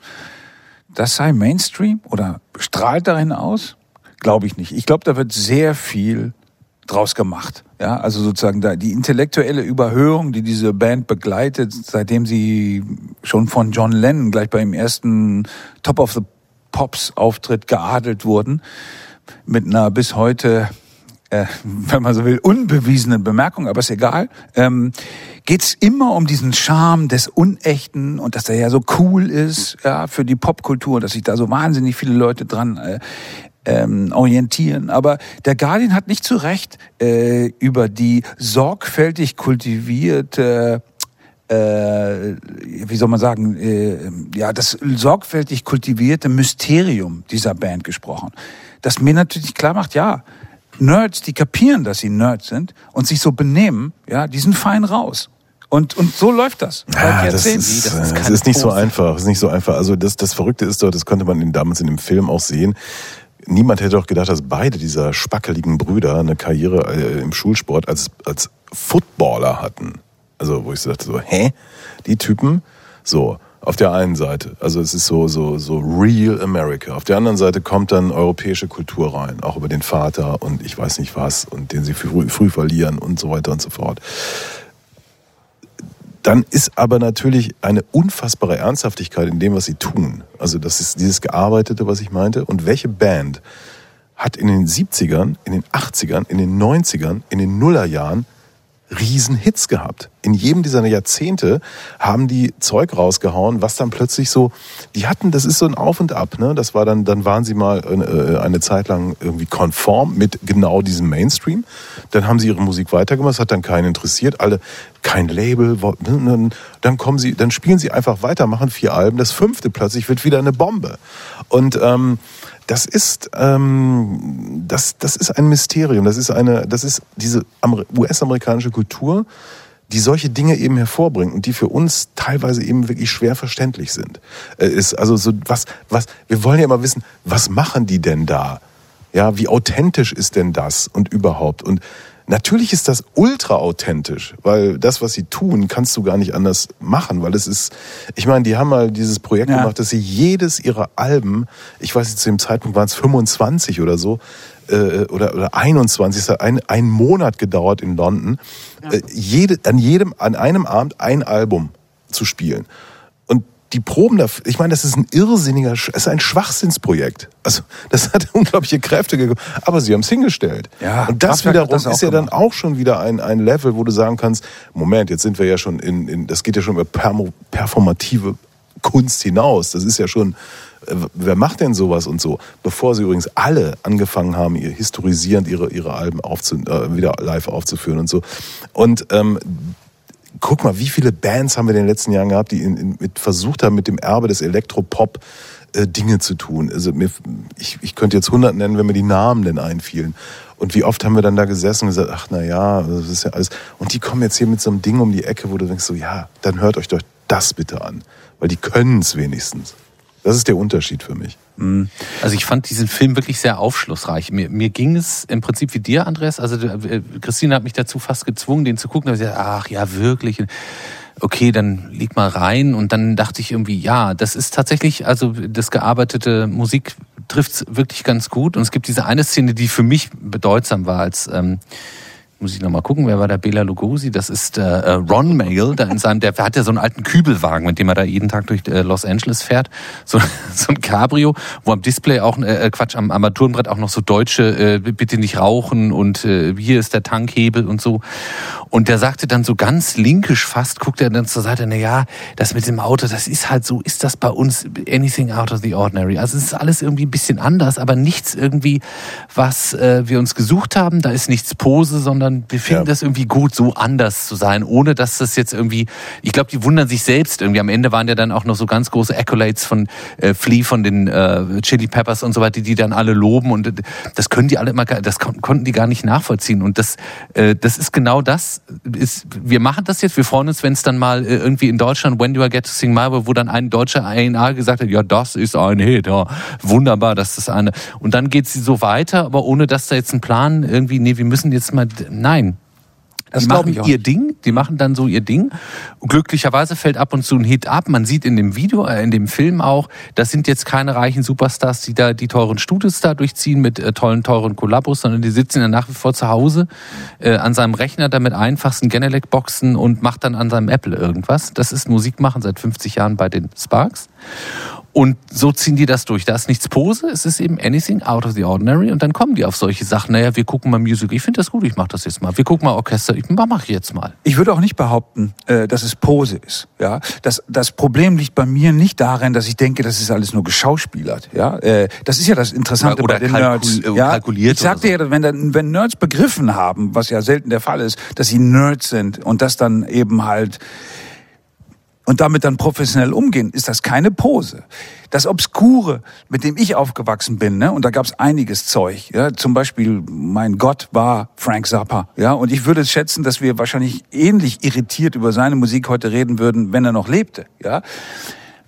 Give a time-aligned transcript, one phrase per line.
[0.91, 3.77] das sei Mainstream oder strahlt darin aus?
[4.21, 4.71] Glaube ich nicht.
[4.71, 6.33] Ich glaube, da wird sehr viel
[6.87, 7.63] draus gemacht.
[7.79, 12.83] Ja, also sozusagen da die intellektuelle Überhöhung, die diese Band begleitet, seitdem sie
[13.21, 15.43] schon von John Lennon gleich beim ersten
[15.83, 16.21] Top of the
[16.71, 18.63] Pops Auftritt geadelt wurden,
[19.45, 20.69] mit einer bis heute
[21.29, 24.91] äh, wenn man so will, unbewiesenen Bemerkung, aber ist egal, ähm,
[25.45, 30.07] geht immer um diesen Charme des Unechten und dass er ja so cool ist ja,
[30.07, 32.99] für die Popkultur, dass sich da so wahnsinnig viele Leute dran äh,
[33.65, 34.89] ähm, orientieren.
[34.89, 40.81] Aber der Guardian hat nicht zu Recht äh, über die sorgfältig kultivierte
[41.49, 43.97] äh, wie soll man sagen, äh,
[44.37, 48.31] ja, das sorgfältig kultivierte Mysterium dieser Band gesprochen.
[48.81, 50.23] Das mir natürlich klar macht, ja,
[50.79, 54.83] Nerds, die kapieren, dass sie Nerds sind und sich so benehmen, ja, die sind fein
[54.83, 55.29] raus.
[55.69, 56.85] Und, und so läuft das.
[56.93, 59.13] Ja, das ist, das ist, das ist nicht so einfach.
[59.13, 59.75] Das ist nicht so einfach.
[59.75, 62.75] Also das, das Verrückte ist doch, das konnte man damals in dem Film auch sehen.
[63.45, 68.07] Niemand hätte doch gedacht, dass beide dieser spackeligen Brüder eine Karriere äh, im Schulsport als,
[68.25, 69.93] als Footballer hatten.
[70.37, 71.51] Also, wo ich so dachte, so, hä?
[72.05, 72.61] Die Typen?
[73.03, 74.55] So, auf der einen Seite.
[74.59, 76.93] Also es ist so, so, so real America.
[76.93, 80.77] Auf der anderen Seite kommt dann europäische Kultur rein, auch über den Vater und ich
[80.77, 83.99] weiß nicht was und den sie früh, früh verlieren und so weiter und so fort.
[86.23, 90.23] Dann ist aber natürlich eine unfassbare Ernsthaftigkeit in dem, was sie tun.
[90.39, 92.43] Also das ist dieses Gearbeitete, was ich meinte.
[92.43, 93.41] Und welche Band
[94.15, 98.25] hat in den 70ern, in den 80ern, in den 90ern, in den Nullerjahren
[98.89, 100.09] Riesenhits gehabt.
[100.21, 101.59] In jedem dieser Jahrzehnte
[101.99, 104.51] haben die Zeug rausgehauen, was dann plötzlich so,
[104.95, 106.55] die hatten, das ist so ein Auf und Ab, ne?
[106.55, 110.81] Das war dann, dann waren sie mal äh, eine Zeit lang irgendwie konform mit genau
[110.81, 111.65] diesem Mainstream.
[112.11, 114.59] Dann haben sie ihre Musik weitergemacht, das hat dann keinen interessiert, alle
[115.01, 116.49] kein Label, ne, ne,
[116.81, 120.23] dann kommen sie, dann spielen sie einfach weiter, machen vier Alben, das fünfte plötzlich wird
[120.23, 120.97] wieder eine Bombe.
[121.49, 122.19] Und ähm,
[122.67, 126.05] das ist, ähm, das, das ist ein Mysterium.
[126.05, 127.45] Das ist eine, das ist diese
[127.95, 129.25] US-amerikanische Kultur,
[129.93, 134.19] die solche Dinge eben hervorbringt und die für uns teilweise eben wirklich schwer verständlich sind.
[134.57, 138.25] Äh, ist also so was, was, wir wollen ja immer wissen, was machen die denn
[138.25, 138.59] da?
[139.13, 141.63] Ja, wie authentisch ist denn das und überhaupt?
[141.63, 141.79] Und
[142.29, 146.67] Natürlich ist das ultra authentisch, weil das, was sie tun, kannst du gar nicht anders
[146.81, 147.73] machen, weil es ist,
[148.15, 149.59] ich meine, die haben mal dieses Projekt ja.
[149.59, 151.45] gemacht, dass sie jedes ihrer Alben,
[151.79, 154.19] ich weiß nicht, zu dem Zeitpunkt waren es 25 oder so,
[154.67, 158.39] äh, oder, oder 21, es hat ein, ein Monat gedauert in London,
[158.83, 158.91] ja.
[158.91, 161.69] äh, jede, an jedem, an einem Abend ein Album
[162.11, 162.65] zu spielen
[163.73, 167.29] die Proben dafür, ich meine, das ist ein irrsinniger, es ist ein Schwachsinnsprojekt.
[167.43, 169.39] Also, das hat unglaubliche Kräfte gegeben.
[169.63, 170.69] Aber sie haben es hingestellt.
[170.79, 172.29] Ja, und das wiederum das ist ja gemacht.
[172.31, 174.43] dann auch schon wieder ein, ein Level, wo du sagen kannst,
[174.73, 176.85] Moment, jetzt sind wir ja schon in, in das geht ja schon über
[177.51, 178.35] performative
[178.81, 179.71] Kunst hinaus.
[179.71, 180.35] Das ist ja schon,
[180.87, 182.39] äh, wer macht denn sowas und so?
[182.63, 187.47] Bevor sie übrigens alle angefangen haben, ihr historisierend ihre, ihre Alben aufzu, äh, wieder live
[187.47, 188.21] aufzuführen und so.
[188.73, 189.39] Und ähm,
[190.39, 192.97] guck mal, wie viele Bands haben wir in den letzten Jahren gehabt, die in, in,
[192.99, 195.19] mit, versucht haben, mit dem Erbe des Elektropop
[195.73, 196.71] äh, Dinge zu tun.
[196.71, 197.09] Also mir,
[197.57, 200.15] ich, ich könnte jetzt hundert nennen, wenn mir die Namen denn einfielen.
[200.57, 203.23] Und wie oft haben wir dann da gesessen und gesagt, ach na ja, das ist
[203.23, 203.49] ja alles.
[203.77, 205.83] Und die kommen jetzt hier mit so einem Ding um die Ecke, wo du denkst
[205.83, 208.03] so, ja, dann hört euch doch das bitte an,
[208.39, 209.75] weil die können es wenigstens.
[210.23, 211.37] Das ist der Unterschied für mich.
[211.57, 211.89] Mhm.
[212.21, 214.31] Also ich fand diesen Film wirklich sehr aufschlussreich.
[214.31, 216.39] Mir, mir ging es im Prinzip wie dir, Andreas.
[216.39, 219.07] Also äh, Christine hat mich dazu fast gezwungen, den zu gucken.
[219.07, 220.43] Da habe ich gesagt, ach ja, wirklich.
[221.19, 222.75] Okay, dann leg mal rein.
[222.75, 226.95] Und dann dachte ich irgendwie, ja, das ist tatsächlich, also das gearbeitete Musik
[227.27, 228.55] trifft's wirklich ganz gut.
[228.55, 231.59] Und es gibt diese eine Szene, die für mich bedeutsam war, als ähm,
[232.39, 234.11] muss ich nochmal gucken, wer war der Bela Lugosi?
[234.11, 237.03] Das ist äh, äh Ron Mail, der in seinem, der hat ja so einen alten
[237.03, 239.69] Kübelwagen, mit dem er da jeden Tag durch äh, Los Angeles fährt.
[240.05, 240.19] So,
[240.53, 241.33] so ein Cabrio,
[241.63, 245.17] wo am Display auch, äh, äh, Quatsch, am Armaturenbrett auch noch so deutsche, äh, bitte
[245.17, 248.01] nicht rauchen und äh, hier ist der Tankhebel und so.
[248.69, 252.05] Und der sagte dann so ganz linkisch fast, guckt er dann zur Seite, na ja,
[252.35, 255.61] das mit dem Auto, das ist halt so, ist das bei uns anything out of
[255.61, 256.17] the ordinary.
[256.17, 258.81] Also es ist alles irgendwie ein bisschen anders, aber nichts irgendwie,
[259.33, 261.01] was äh, wir uns gesucht haben.
[261.01, 262.85] Da ist nichts Pose, sondern sondern wir finden Ja.
[262.85, 265.85] das irgendwie gut, so anders zu sein, ohne dass das jetzt irgendwie,
[266.21, 267.59] ich glaube, die wundern sich selbst irgendwie.
[267.59, 270.83] Am Ende waren ja dann auch noch so ganz große Accolades von äh, Flea, von
[270.83, 273.71] den äh, Chili Peppers und so weiter, die die dann alle loben und
[274.15, 276.97] das können die alle immer, gar- das kon konnten die gar nicht nachvollziehen und das,
[277.33, 278.61] äh, das ist genau das.
[278.97, 281.77] Ist, wir machen das jetzt, wir freuen uns, wenn es dann mal äh, irgendwie in
[281.77, 284.81] Deutschland When Do I Get to Sing My Way, wo dann ein deutscher A&R gesagt
[284.81, 286.25] hat, ja, das ist ein Hit, ja,
[286.61, 287.71] wunderbar, das ist eine.
[287.99, 291.17] Und dann geht sie so weiter, aber ohne dass da jetzt ein Plan irgendwie, nee,
[291.17, 291.87] wir müssen jetzt mal,
[292.17, 292.57] nein.
[293.31, 295.51] Das die machen ihr Ding, die machen dann so ihr Ding.
[295.99, 297.89] Und glücklicherweise fällt ab und zu ein Hit ab.
[297.89, 301.23] Man sieht in dem Video, äh, in dem Film auch, das sind jetzt keine reichen
[301.23, 305.29] Superstars, die da die teuren Studios da durchziehen mit äh, tollen, teuren Kollabos, sondern die
[305.29, 306.67] sitzen ja nach wie vor zu Hause
[307.19, 311.53] äh, an seinem Rechner da mit einfachsten Genelec-Boxen und macht dann an seinem Apple irgendwas.
[311.53, 314.07] Das ist Musik machen seit 50 Jahren bei den Sparks.
[314.97, 316.25] Und so ziehen die das durch.
[316.25, 318.91] Da ist nichts Pose, es ist eben anything out of the ordinary.
[318.91, 320.13] Und dann kommen die auf solche Sachen.
[320.13, 321.15] Naja, wir gucken mal Musical.
[321.15, 322.35] Ich finde das gut, ich mache das jetzt mal.
[322.35, 323.15] Wir gucken mal Orchester.
[323.15, 324.15] Ich mache ich jetzt mal.
[324.23, 326.67] Ich würde auch nicht behaupten, äh, dass es Pose ist.
[326.79, 330.33] Ja, das, das Problem liegt bei mir nicht darin, dass ich denke, das ist alles
[330.33, 331.29] nur geschauspielert.
[331.31, 333.77] Ja, äh, das ist ja das Interessante Oder- oder bei den Nerds.
[333.77, 337.21] äh, Ja, kalkuliert ich sagte oder ja, wenn, dann- wenn Nerds begriffen haben, was ja
[337.21, 340.57] selten der Fall ist, dass sie Nerds sind und das dann eben halt
[342.07, 344.63] und damit dann professionell umgehen, ist das keine Pose.
[345.09, 349.11] Das Obskure, mit dem ich aufgewachsen bin, ne, und da gab's einiges Zeug.
[349.13, 352.07] Ja, zum Beispiel, mein Gott war Frank Zappa.
[352.15, 356.39] Ja, und ich würde schätzen, dass wir wahrscheinlich ähnlich irritiert über seine Musik heute reden
[356.39, 357.45] würden, wenn er noch lebte.
[357.61, 357.81] Ja,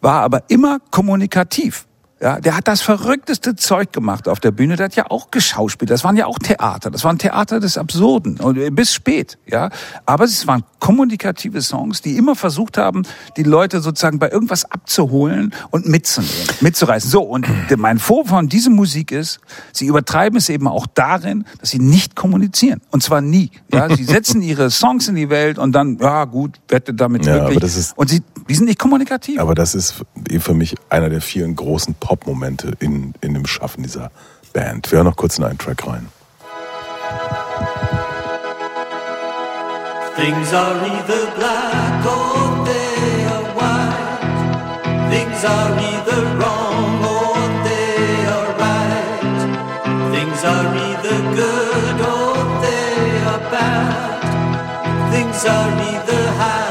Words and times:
war 0.02 0.22
aber 0.22 0.44
immer 0.50 0.80
kommunikativ. 0.92 1.88
Ja, 2.22 2.40
der 2.42 2.56
hat 2.58 2.68
das 2.68 2.82
verrückteste 2.82 3.56
Zeug 3.56 3.94
gemacht 3.94 4.28
auf 4.28 4.40
der 4.42 4.52
Bühne. 4.52 4.76
Der 4.76 4.86
hat 4.86 4.96
ja 4.96 5.06
auch 5.10 5.32
geschauspielt. 5.32 5.90
Das 5.90 6.04
waren 6.04 6.18
ja 6.18 6.26
auch 6.26 6.38
Theater. 6.38 6.92
Das 6.92 7.04
waren 7.06 7.18
Theater 7.18 7.60
des 7.62 7.78
Absurden 7.78 8.40
und 8.42 8.58
äh, 8.58 8.70
bis 8.72 8.94
spät. 8.94 9.38
Ja, 9.48 9.70
aber 10.06 10.26
es 10.26 10.46
waren 10.46 10.64
kommunikative 10.80 11.62
Songs, 11.62 12.02
die 12.02 12.18
immer 12.18 12.36
versucht 12.36 12.78
haben, 12.78 13.04
die 13.38 13.44
Leute 13.44 13.80
sozusagen 13.80 14.20
bei 14.20 14.30
irgendwas 14.30 14.66
abzuholen 14.70 15.54
und 15.72 15.88
mitzunehmen, 15.88 16.34
mitzureißen. 16.62 17.10
So 17.10 17.22
und 17.22 17.48
mein 17.78 18.00
Vorwurf 18.00 18.30
von 18.30 18.50
dieser 18.50 18.70
Musik 18.70 19.12
ist, 19.14 19.40
sie 19.72 19.86
übertreiben 19.86 20.38
es 20.38 20.50
eben 20.50 20.68
auch 20.68 20.88
darin, 20.88 21.46
dass 21.62 21.70
sie 21.70 21.80
nicht 21.80 22.16
kommunizieren 22.18 22.82
und 22.92 23.02
zwar 23.02 23.22
nie. 23.22 23.50
Ja, 23.74 23.94
sie 23.96 24.04
setzen 24.16 24.42
ihre 24.42 24.72
Songs 24.72 25.08
in 25.08 25.16
die 25.16 25.30
Welt 25.30 25.58
und 25.58 25.72
dann 25.72 25.98
ja 26.00 26.26
gut, 26.26 26.60
wette 26.68 26.94
damit 26.94 27.26
Ja, 27.26 27.34
glücklich. 27.38 27.58
aber 27.58 27.60
das 27.66 27.76
ist- 27.78 27.98
und 27.98 28.10
sie, 28.10 28.22
die 28.50 28.56
sind 28.56 28.66
nicht 28.66 28.80
kommunikativ. 28.80 29.40
Aber 29.40 29.56
das 29.56 29.74
ist 29.76 29.96
für 30.40 30.54
mich 30.54 30.76
einer 30.90 31.10
der 31.10 31.22
vielen 31.22 31.56
großen 31.56 31.96
Pop-Momente 32.10 32.72
in, 32.80 33.14
in 33.22 33.36
dem 33.36 33.46
Schaffen 33.46 33.84
dieser 33.84 34.10
Band. 34.52 34.92
Wir 34.92 34.98
hören 34.98 35.06
noch 35.06 35.16
kurz 35.16 35.38
in 35.38 35.44
einen 35.44 35.60
Track 35.60 35.86
rein. 35.86 36.08
Things 40.16 40.52
are 40.52 40.76
either 40.88 41.28
black 41.38 42.06
or 42.08 42.66
they 42.66 43.26
are 43.36 43.46
white. 43.60 45.12
Things 45.12 45.46
are 45.46 45.72
either 45.92 46.22
wrong 46.40 47.06
or 47.06 47.36
they 47.68 48.26
are 48.36 48.52
right. 48.58 50.12
Things 50.12 50.44
are 50.44 50.68
either 50.90 51.18
good 51.36 52.02
or 52.02 52.34
they 52.66 53.22
are 53.32 53.44
bad. 53.52 55.14
Things 55.14 55.46
are 55.46 55.72
either 55.94 56.32
happy 56.40 56.69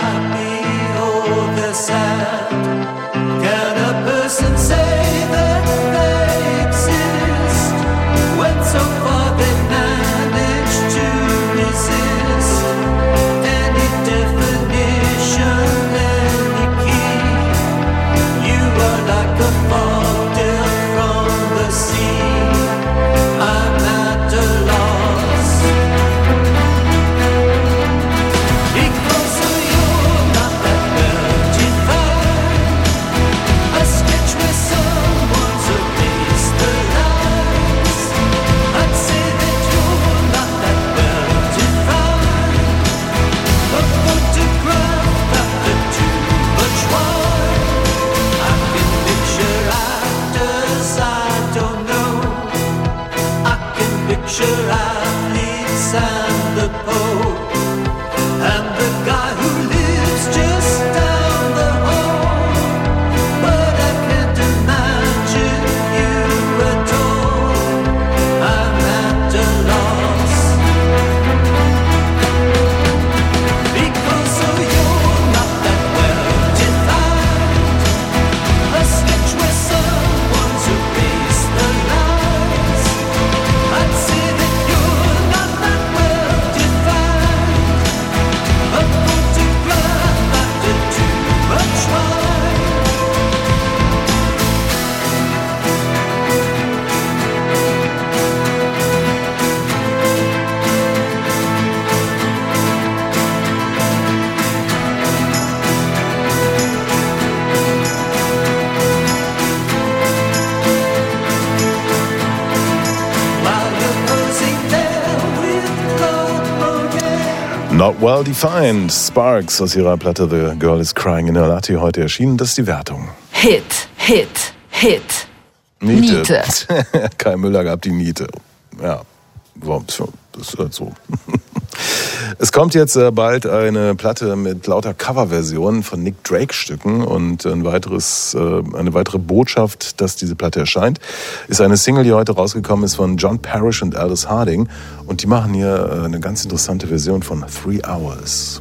well 118.01 118.23
defined. 118.23 118.91
Sparks 118.93 119.61
aus 119.61 119.75
ihrer 119.77 119.97
Platte 119.97 120.29
The 120.29 120.59
Girl 120.59 120.81
is 120.81 120.95
Crying 120.95 121.29
in 121.29 121.37
a 121.37 121.47
Latte 121.47 121.81
heute 121.81 122.03
erschienen. 122.03 122.37
Das 122.37 122.51
ist 122.51 122.59
die 122.59 122.67
Wertung. 122.67 123.09
Hit, 123.31 123.89
Hit, 123.97 124.55
Hit. 124.71 125.27
Niete. 125.81 126.23
Kai 127.19 127.37
Müller 127.37 127.65
gab 127.65 127.83
die 127.83 127.93
Niete. 127.93 128.27
Ja, 128.83 129.03
das 129.55 130.49
ist 130.49 130.59
halt 130.59 130.75
so. 130.75 130.93
Es 132.39 132.53
kommt 132.53 132.75
jetzt 132.75 132.97
äh, 132.97 133.11
bald 133.11 133.47
eine 133.47 133.95
Platte 133.95 134.37
mit 134.37 134.67
lauter 134.67 134.95
Coverversionen 134.95 135.83
von 135.83 136.03
Nick 136.03 136.23
Drake 136.25 136.55
Stücken 136.55 137.03
und 137.03 137.47
ein 137.47 137.65
weiteres, 137.65 138.35
äh, 138.35 138.39
eine 138.77 138.95
weitere 138.95 139.19
Botschaft, 139.19 140.01
dass 140.01 140.17
diese 140.17 140.37
Platte 140.37 140.61
erscheint, 140.61 141.01
ist 141.49 141.61
eine 141.61 141.77
Single, 141.77 142.05
die 142.05 142.13
heute 142.13 142.33
rausgekommen 142.33 142.85
ist 142.85 142.97
von 142.97 143.17
John 143.17 143.41
Parrish 143.41 143.83
und 143.83 143.97
Aldous 143.97 144.29
Harding 144.29 144.69
und 145.07 145.23
die 145.23 145.27
machen 145.27 145.55
hier 145.55 145.91
äh, 145.91 146.05
eine 146.05 146.21
ganz 146.21 146.45
interessante 146.45 146.87
Version 146.87 147.23
von 147.23 147.45
Three 147.47 147.81
Hours. 147.87 148.61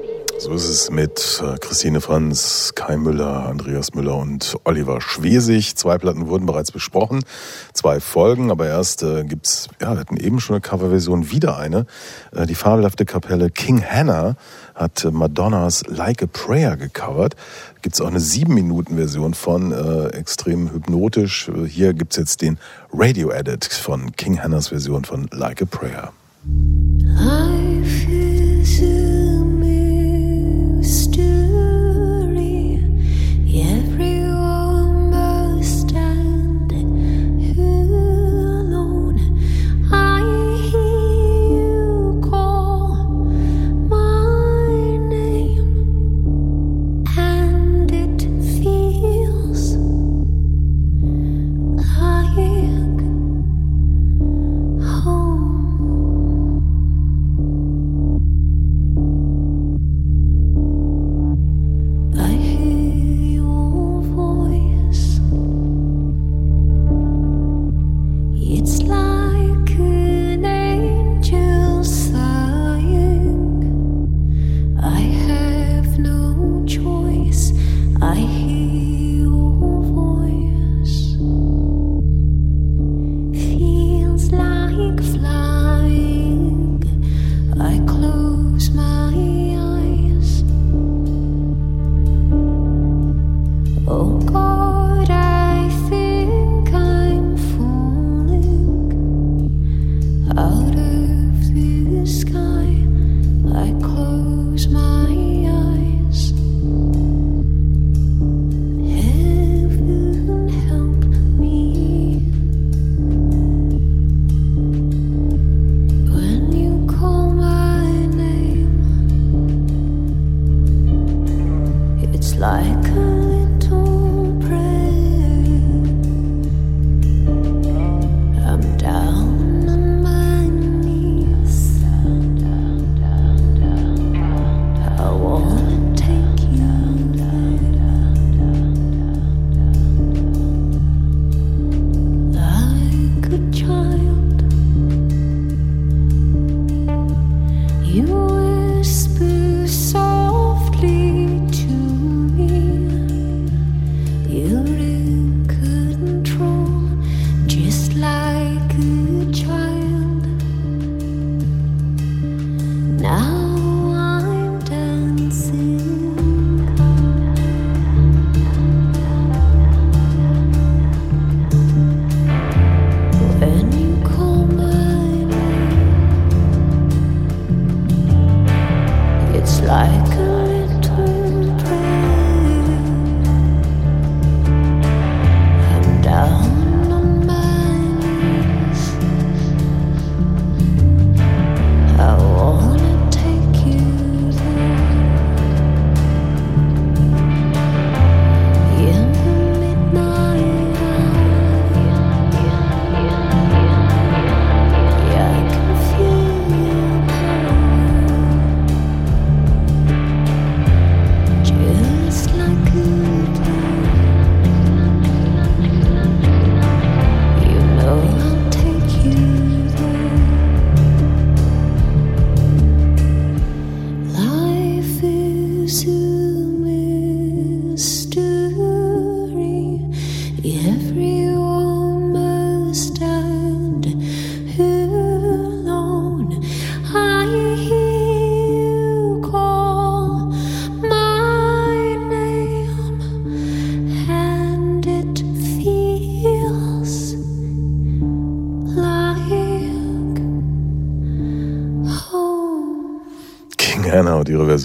So 0.41 0.53
ist 0.53 0.67
es 0.67 0.89
mit 0.89 1.39
äh, 1.45 1.55
Christine 1.59 2.01
Franz, 2.01 2.71
Kai 2.73 2.97
Müller, 2.97 3.45
Andreas 3.45 3.93
Müller 3.93 4.15
und 4.15 4.57
Oliver 4.63 4.99
Schwesig. 4.99 5.75
Zwei 5.75 5.99
Platten 5.99 6.29
wurden 6.29 6.47
bereits 6.47 6.71
besprochen, 6.71 7.23
zwei 7.73 7.99
Folgen, 7.99 8.49
aber 8.49 8.65
erst 8.65 9.03
äh, 9.03 9.23
gibt's, 9.23 9.69
ja, 9.79 9.91
wir 9.93 9.99
hatten 9.99 10.17
eben 10.17 10.39
schon 10.39 10.55
eine 10.55 10.61
Coverversion, 10.61 11.29
wieder 11.29 11.59
eine. 11.59 11.85
Äh, 12.35 12.47
die 12.47 12.55
fabelhafte 12.55 13.05
Kapelle 13.05 13.51
King 13.51 13.83
Hannah 13.87 14.35
hat 14.73 15.05
äh, 15.05 15.11
Madonnas 15.11 15.83
Like 15.85 16.23
a 16.23 16.25
Prayer 16.25 16.75
gecovert. 16.75 17.35
Gibt's 17.83 18.01
auch 18.01 18.07
eine 18.07 18.19
sieben 18.19 18.55
Minuten 18.55 18.95
Version 18.95 19.35
von, 19.35 19.71
äh, 19.71 20.07
extrem 20.07 20.73
hypnotisch. 20.73 21.49
Äh, 21.49 21.67
hier 21.67 21.93
gibt's 21.93 22.15
jetzt 22.15 22.41
den 22.41 22.57
Radio 22.91 23.29
Edit 23.29 23.65
von 23.65 24.15
King 24.15 24.41
Hannahs 24.41 24.69
Version 24.69 25.05
von 25.05 25.27
Like 25.31 25.61
a 25.61 25.65
Prayer. 25.65 26.11
Life 27.13 27.60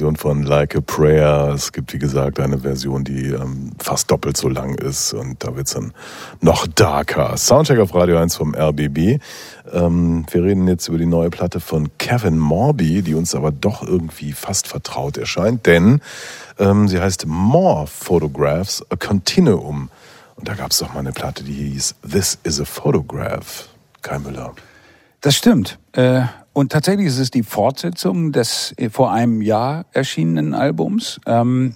Version 0.06 0.16
von 0.16 0.42
Like 0.44 0.76
a 0.76 0.80
Prayer. 0.80 1.52
Es 1.52 1.72
gibt, 1.72 1.92
wie 1.92 1.98
gesagt, 1.98 2.38
eine 2.38 2.60
Version, 2.60 3.02
die 3.02 3.30
ähm, 3.30 3.72
fast 3.78 4.08
doppelt 4.10 4.36
so 4.36 4.48
lang 4.48 4.76
ist 4.76 5.12
und 5.12 5.42
da 5.42 5.56
wird's 5.56 5.74
dann 5.74 5.92
noch 6.40 6.68
darker. 6.68 7.36
Soundcheck 7.36 7.80
auf 7.80 7.92
Radio 7.92 8.18
1 8.18 8.36
vom 8.36 8.54
RBB. 8.54 9.20
Ähm, 9.72 10.24
wir 10.30 10.44
reden 10.44 10.68
jetzt 10.68 10.86
über 10.86 10.98
die 10.98 11.06
neue 11.06 11.30
Platte 11.30 11.58
von 11.58 11.88
Kevin 11.98 12.38
Morby, 12.38 13.02
die 13.02 13.14
uns 13.14 13.34
aber 13.34 13.50
doch 13.50 13.82
irgendwie 13.82 14.32
fast 14.32 14.68
vertraut 14.68 15.16
erscheint, 15.16 15.66
denn 15.66 16.00
ähm, 16.58 16.86
sie 16.86 17.00
heißt 17.00 17.26
More 17.26 17.88
Photographs, 17.88 18.84
a 18.90 18.96
Continuum. 18.96 19.90
Und 20.36 20.46
da 20.46 20.54
gab's 20.54 20.78
doch 20.78 20.92
mal 20.92 21.00
eine 21.00 21.12
Platte, 21.12 21.42
die 21.42 21.52
hieß 21.52 21.96
This 22.08 22.38
is 22.44 22.60
a 22.60 22.64
Photograph. 22.64 23.68
Kai 24.02 24.20
Müller. 24.20 24.54
Das 25.20 25.34
stimmt. 25.34 25.78
Äh, 25.92 26.26
Und 26.56 26.72
tatsächlich 26.72 27.08
ist 27.08 27.18
es 27.18 27.30
die 27.30 27.42
Fortsetzung 27.42 28.32
des 28.32 28.72
äh, 28.78 28.88
vor 28.88 29.12
einem 29.12 29.42
Jahr 29.42 29.84
erschienenen 29.92 30.54
Albums. 30.54 31.20
Ähm, 31.26 31.74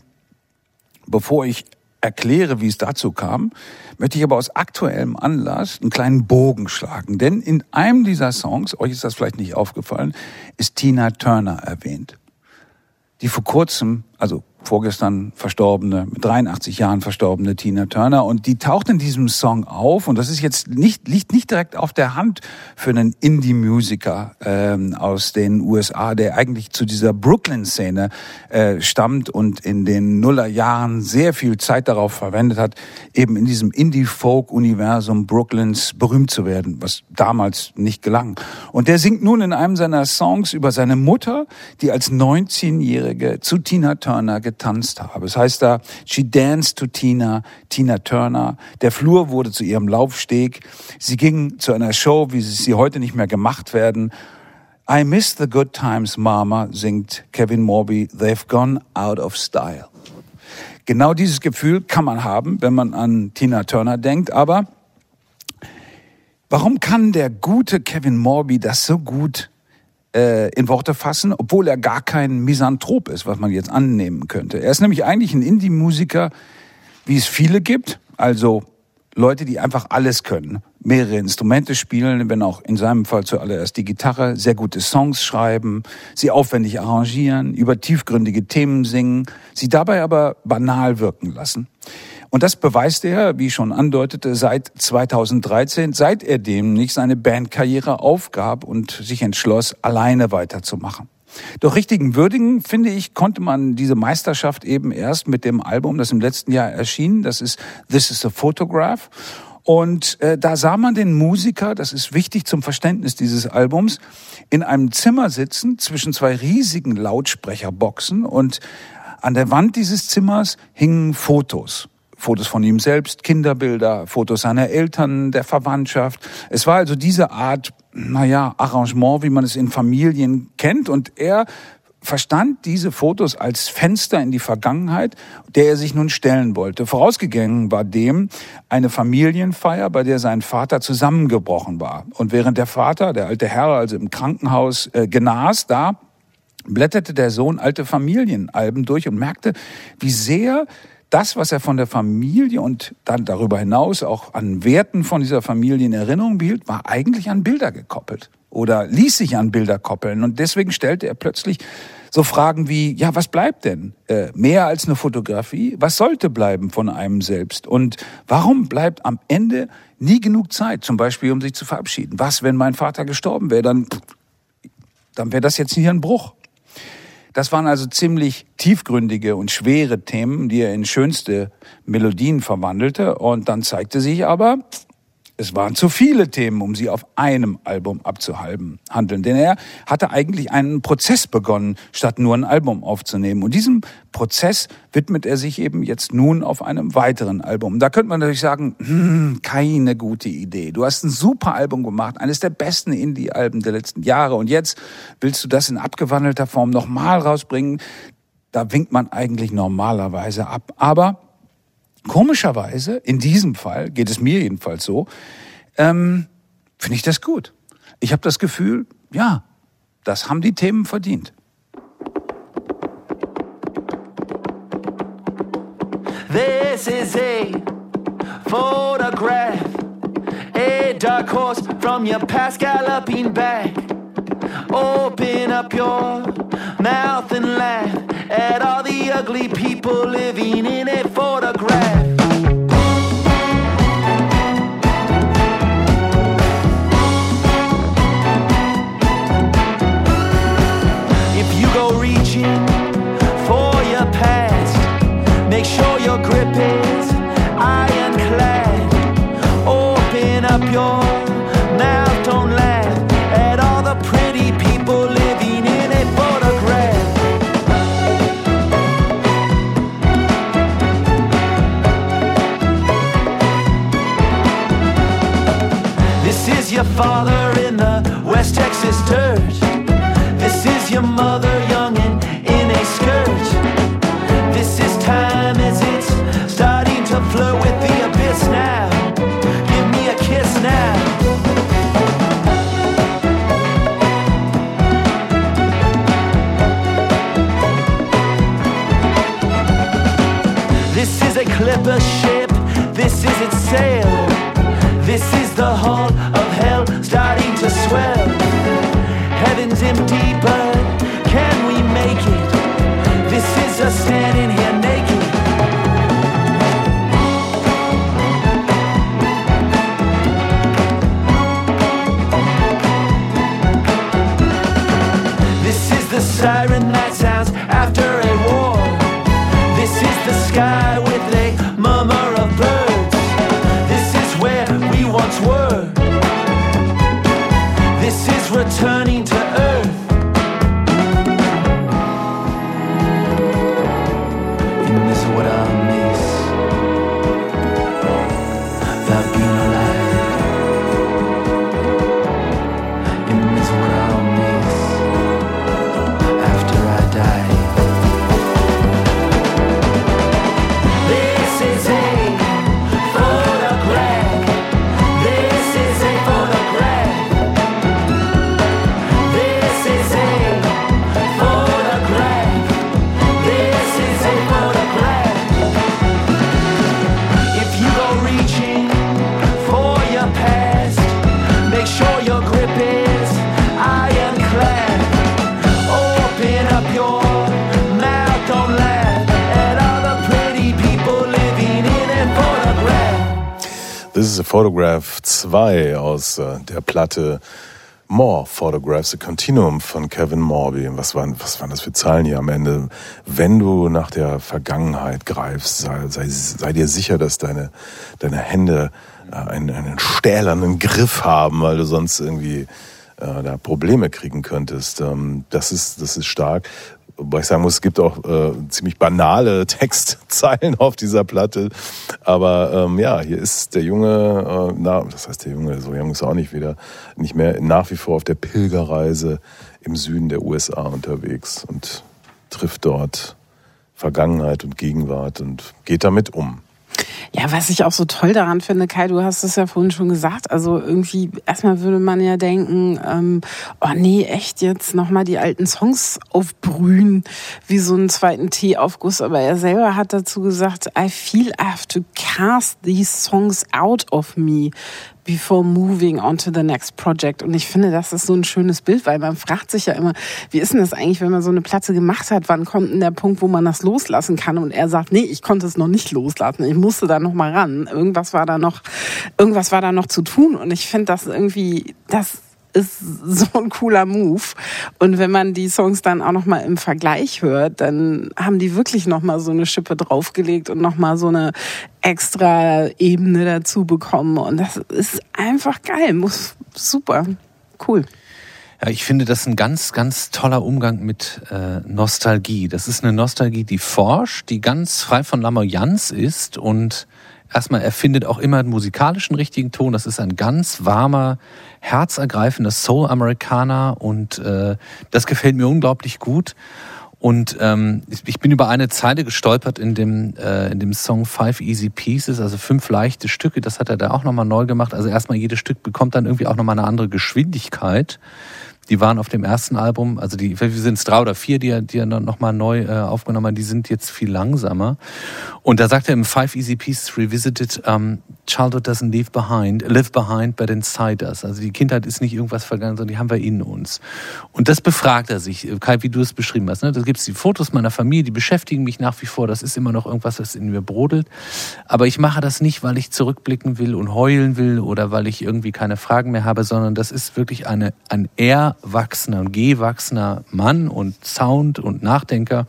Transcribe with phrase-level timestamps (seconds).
[1.07, 1.67] bevor ich
[2.01, 3.53] erkläre, wie es dazu kam,
[3.99, 7.19] möchte ich aber aus aktuellem Anlass einen kleinen Bogen schlagen.
[7.19, 10.15] Denn in einem dieser Songs, euch ist das vielleicht nicht aufgefallen,
[10.57, 12.17] ist Tina Turner erwähnt.
[13.21, 18.25] die vor kurzem, also vorgestern verstorbene, mit 83 Jahren verstorbene Tina Turner.
[18.25, 20.09] Und die taucht in diesem Song auf.
[20.09, 22.41] Und das ist jetzt nicht, liegt nicht direkt auf der Hand
[22.77, 28.11] für einen Indie-Musiker ähm, aus den USA, der eigentlich zu dieser Brooklyn-Szene
[28.49, 32.75] äh, stammt und in den Nullerjahren sehr viel Zeit darauf verwendet hat,
[33.15, 38.39] eben in diesem Indie-Folk-Universum Brooklyns berühmt zu werden, was damals nicht gelang.
[38.73, 41.47] Und der singt nun in einem seiner Songs über seine Mutter,
[41.81, 45.27] die als 19-Jährige zu Tina Turner getanzt habe.
[45.27, 48.57] Es heißt da, she danced to Tina, Tina Turner.
[48.81, 50.61] Der Flur wurde zu ihrem Laufsteg.
[50.99, 54.13] Sie ging zu einer Show, wie sie heute nicht mehr gemacht werden.
[54.91, 58.09] I miss the good times, Mama, singt Kevin Morby.
[58.09, 59.87] They've gone out of style.
[60.85, 64.67] Genau dieses Gefühl kann man haben, wenn man an Tina Turner denkt, aber
[66.49, 69.51] warum kann der gute Kevin Morby das so gut
[70.13, 74.59] in Worte fassen, obwohl er gar kein Misanthrop ist, was man jetzt annehmen könnte.
[74.59, 76.31] Er ist nämlich eigentlich ein Indie-Musiker,
[77.07, 78.65] wie es viele gibt, also
[79.17, 80.63] Leute, die einfach alles können.
[80.83, 85.83] Mehrere Instrumente spielen, wenn auch in seinem Fall zuallererst die Gitarre, sehr gute Songs schreiben,
[86.15, 91.67] sie aufwendig arrangieren, über tiefgründige Themen singen, sie dabei aber banal wirken lassen.
[92.31, 97.99] Und das beweist er, wie ich schon andeutete, seit 2013, seit er demnächst seine Bandkarriere
[97.99, 101.09] aufgab und sich entschloss, alleine weiterzumachen.
[101.61, 106.13] Doch richtigen würdigen, finde ich, konnte man diese Meisterschaft eben erst mit dem Album, das
[106.13, 107.23] im letzten Jahr erschien.
[107.23, 107.59] Das ist
[107.89, 109.11] This is a Photograph.
[109.63, 113.99] Und äh, da sah man den Musiker, das ist wichtig zum Verständnis dieses Albums,
[114.49, 118.61] in einem Zimmer sitzen zwischen zwei riesigen Lautsprecherboxen und
[119.21, 121.89] an der Wand dieses Zimmers hingen Fotos.
[122.17, 126.21] Fotos von ihm selbst, Kinderbilder, Fotos seiner Eltern, der Verwandtschaft.
[126.51, 130.89] Es war also diese Art, naja, Arrangement, wie man es in Familien kennt.
[130.89, 131.47] Und er
[132.03, 135.17] verstand diese Fotos als Fenster in die Vergangenheit,
[135.55, 136.87] der er sich nun stellen wollte.
[136.87, 138.29] Vorausgegangen war dem
[138.69, 142.07] eine Familienfeier, bei der sein Vater zusammengebrochen war.
[142.15, 146.01] Und während der Vater, der alte Herr, also im Krankenhaus äh, genas, da
[146.65, 149.53] blätterte der Sohn alte Familienalben durch und merkte,
[149.99, 150.67] wie sehr
[151.11, 155.43] das, was er von der Familie und dann darüber hinaus auch an Werten von dieser
[155.43, 160.23] Familie in Erinnerung behielt, war eigentlich an Bilder gekoppelt oder ließ sich an Bilder koppeln.
[160.25, 161.59] Und deswegen stellte er plötzlich
[162.11, 163.93] so Fragen wie, ja, was bleibt denn?
[164.09, 165.77] Äh, mehr als eine Fotografie?
[165.79, 167.67] Was sollte bleiben von einem selbst?
[167.67, 167.97] Und
[168.27, 172.19] warum bleibt am Ende nie genug Zeit, zum Beispiel, um sich zu verabschieden?
[172.19, 173.63] Was, wenn mein Vater gestorben wäre?
[173.63, 173.87] Dann,
[175.15, 176.35] dann wäre das jetzt hier ein Bruch.
[177.33, 181.53] Das waren also ziemlich tiefgründige und schwere Themen, die er in schönste
[181.85, 183.19] Melodien verwandelte.
[183.19, 184.59] Und dann zeigte sich aber,
[185.41, 189.23] es waren zu viele Themen, um sie auf einem Album abzuhalten, handeln.
[189.23, 193.43] Denn er hatte eigentlich einen Prozess begonnen, statt nur ein Album aufzunehmen.
[193.43, 193.81] Und diesem
[194.13, 197.79] Prozess widmet er sich eben jetzt nun auf einem weiteren Album.
[197.79, 200.73] Da könnte man natürlich sagen, hm, keine gute Idee.
[200.73, 204.35] Du hast ein super Album gemacht, eines der besten Indie-Alben der letzten Jahre.
[204.35, 204.77] Und jetzt
[205.23, 207.81] willst du das in abgewandelter Form nochmal rausbringen.
[208.53, 210.75] Da winkt man eigentlich normalerweise ab.
[210.77, 211.30] Aber
[212.09, 215.07] Komischerweise, in diesem Fall, geht es mir jedenfalls so,
[215.77, 216.27] ähm,
[216.79, 217.53] finde ich das gut.
[218.01, 219.45] Ich habe das Gefühl, ja,
[220.05, 221.33] das haben die Themen verdient.
[226.33, 227.53] This is a
[228.49, 229.61] photograph,
[230.55, 233.75] a dark horse from your past galloping back.
[234.73, 236.23] Open up your
[236.79, 242.20] mouth and laugh at all the ugly people living in a photograph.
[277.03, 277.97] Father in the
[278.27, 279.53] West Texas dirt.
[280.39, 282.17] This is your mother young and
[282.57, 283.47] in a skirt.
[284.53, 286.11] This is time as it's
[286.53, 288.91] starting to flirt with the abyss now.
[289.71, 290.93] Give me a kiss now.
[300.99, 302.51] This is a clipper ship,
[302.93, 304.20] this is its sail.
[309.91, 310.60] Empty,
[394.81, 397.41] Photograph 2 aus äh, der Platte
[398.09, 400.89] More Photographs, a Continuum von Kevin Morby.
[400.97, 402.89] Was waren, was waren das für Zahlen hier am Ende?
[403.27, 407.69] Wenn du nach der Vergangenheit greifst, sei, sei, sei dir sicher, dass deine,
[408.21, 408.91] deine Hände
[409.31, 412.67] äh, einen, einen stählernen Griff haben, weil du sonst irgendwie
[413.21, 415.01] äh, da Probleme kriegen könntest.
[415.01, 416.69] Ähm, das ist, das ist stark.
[417.17, 421.69] Wobei ich sagen muss, es gibt auch äh, ziemlich banale Textzeilen auf dieser Platte.
[422.23, 426.11] Aber ähm, ja, hier ist der Junge, äh, na, das heißt der Junge, so jung
[426.13, 426.77] ist er auch nicht wieder,
[427.17, 429.39] nicht mehr nach wie vor auf der Pilgerreise
[429.83, 432.03] im Süden der USA unterwegs und
[432.49, 433.37] trifft dort
[433.95, 436.61] Vergangenheit und Gegenwart und geht damit um.
[437.33, 440.09] Ja, was ich auch so toll daran finde, Kai, du hast es ja vorhin schon
[440.09, 440.51] gesagt.
[440.51, 443.41] Also irgendwie, erstmal würde man ja denken, ähm,
[443.81, 447.25] oh nee, echt jetzt nochmal die alten Songs aufbrühen,
[447.67, 449.23] wie so einen zweiten Teeaufguss.
[449.23, 454.07] Aber er selber hat dazu gesagt, I feel I have to cast these songs out
[454.11, 454.71] of me
[455.25, 457.43] before moving on to the next project.
[457.43, 460.13] Und ich finde, das ist so ein schönes Bild, weil man fragt sich ja immer,
[460.51, 463.01] wie ist denn das eigentlich, wenn man so eine Platte gemacht hat, wann kommt denn
[463.01, 464.59] der Punkt, wo man das loslassen kann?
[464.59, 466.65] Und er sagt, nee, ich konnte es noch nicht loslassen.
[466.65, 467.89] Ich musste da noch mal ran.
[467.91, 468.83] Irgendwas war da noch,
[469.39, 470.57] irgendwas war da noch zu tun.
[470.57, 472.39] Und ich finde das irgendwie, das
[472.73, 474.43] ist so ein cooler Move.
[474.99, 478.75] Und wenn man die Songs dann auch noch mal im Vergleich hört, dann haben die
[478.75, 481.53] wirklich noch mal so eine Schippe draufgelegt und noch mal so eine
[482.01, 484.39] extra Ebene dazu bekommen.
[484.39, 486.15] Und das ist einfach geil.
[486.15, 487.27] Muss super
[487.89, 488.05] cool.
[488.83, 492.69] Ja, ich finde das ein ganz, ganz toller Umgang mit äh, Nostalgie.
[492.69, 497.07] Das ist eine Nostalgie, die forscht, die ganz frei von Lamoyanz ist und
[497.53, 499.93] erstmal er findet auch immer einen musikalischen richtigen Ton.
[499.93, 501.39] Das ist ein ganz warmer,
[501.81, 504.77] herzergreifender Soul-Amerikaner und äh,
[505.11, 506.55] das gefällt mir unglaublich gut.
[507.21, 511.61] Und ähm, ich bin über eine Zeile gestolpert in dem, äh, in dem Song Five
[511.61, 513.61] Easy Pieces, also fünf leichte Stücke.
[513.61, 514.95] Das hat er da auch nochmal neu gemacht.
[514.95, 518.19] Also erstmal jedes Stück bekommt dann irgendwie auch nochmal eine andere Geschwindigkeit.
[518.91, 521.81] Die waren auf dem ersten Album, also die, sind es drei oder vier, die er,
[521.81, 524.99] die er nochmal neu äh, aufgenommen hat, die sind jetzt viel langsamer.
[525.63, 528.19] Und da sagt er im Five Easy Pieces Revisited, um,
[528.51, 531.45] Childhood doesn't leave behind, live behind, but inside us.
[531.45, 534.01] Also die Kindheit ist nicht irgendwas vergangen, sondern die haben wir in uns.
[534.53, 536.83] Und das befragt er sich, Kai, wie du es beschrieben hast.
[536.83, 536.93] Ne?
[536.93, 539.47] Da gibt's die Fotos meiner Familie, die beschäftigen mich nach wie vor.
[539.47, 541.29] Das ist immer noch irgendwas, was in mir brodelt.
[541.87, 545.43] Aber ich mache das nicht, weil ich zurückblicken will und heulen will oder weil ich
[545.43, 550.89] irgendwie keine Fragen mehr habe, sondern das ist wirklich eine, ein erwachsener und gewachsener Mann
[550.89, 552.67] und Sound und Nachdenker,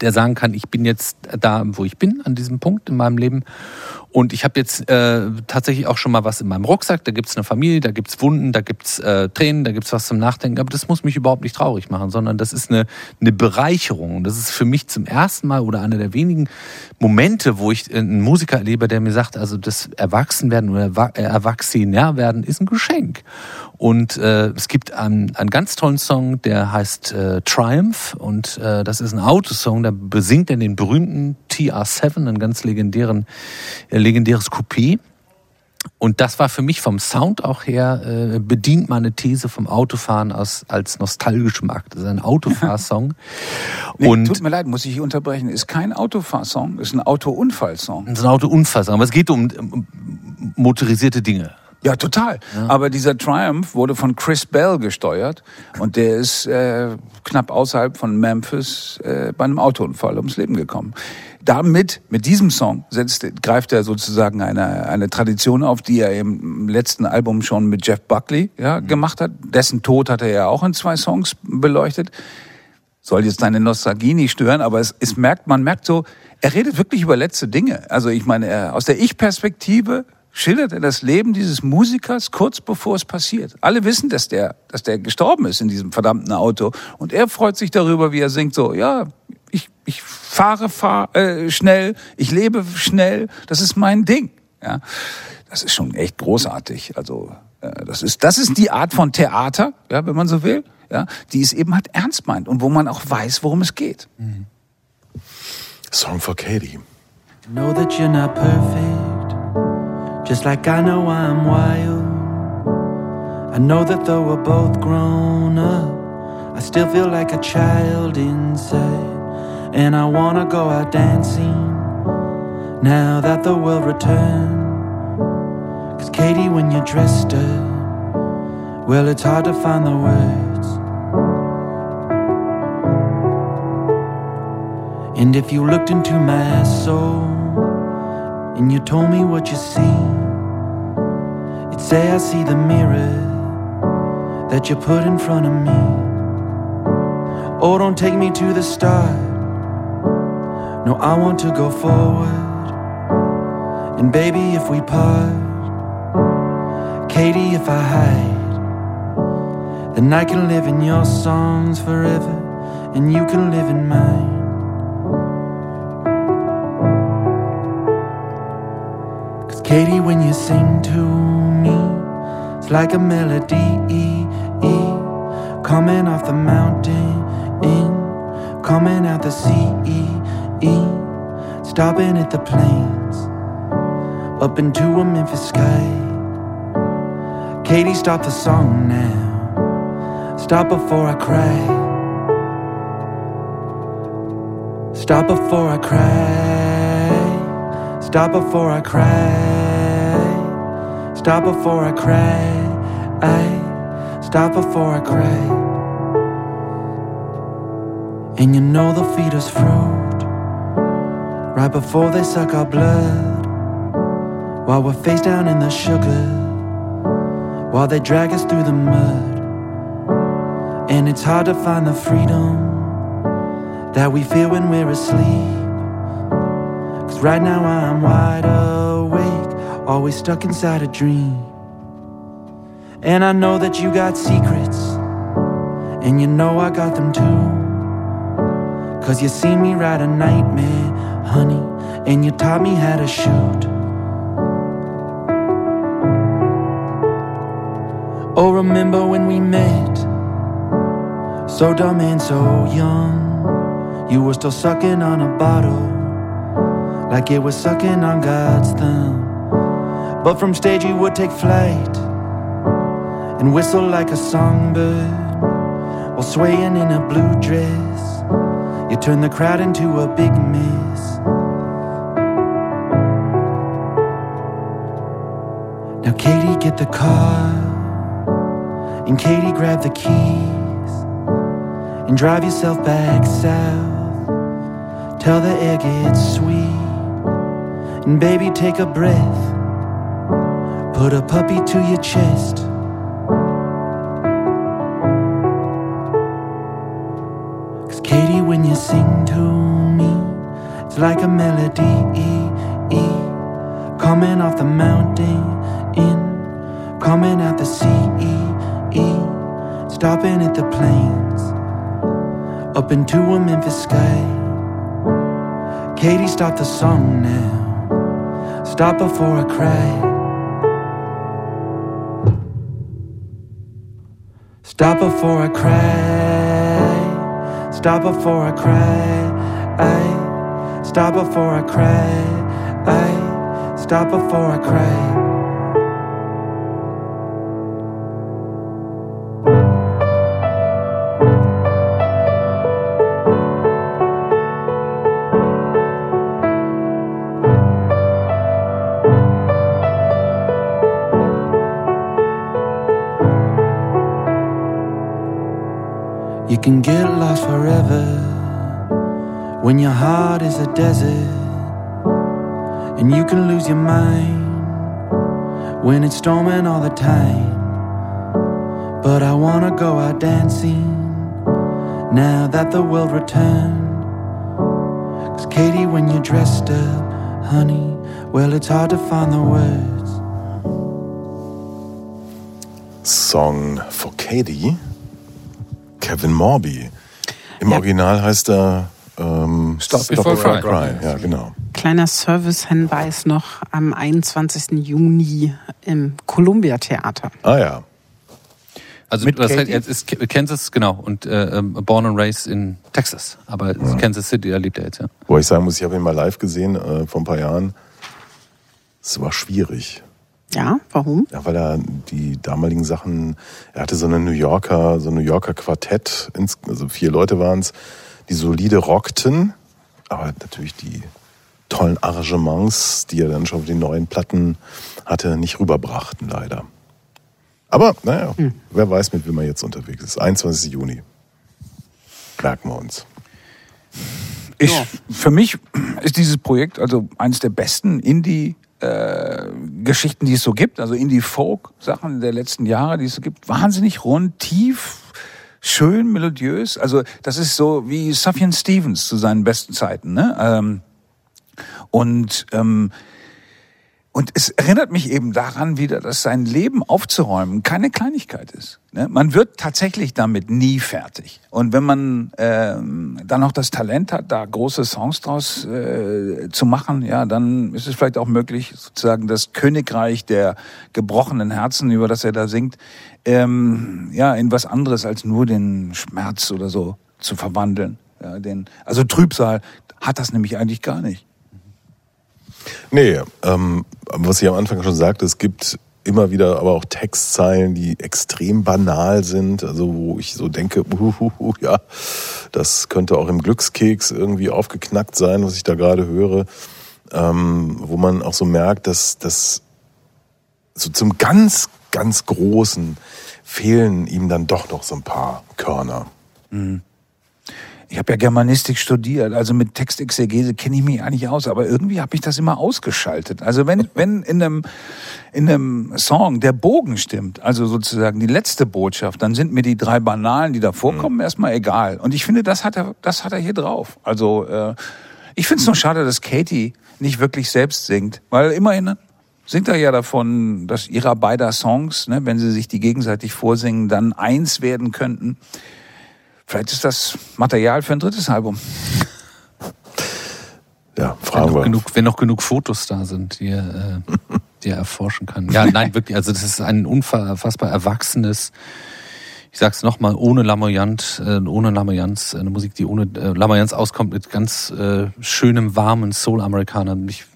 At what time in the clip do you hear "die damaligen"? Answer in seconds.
412.10-412.84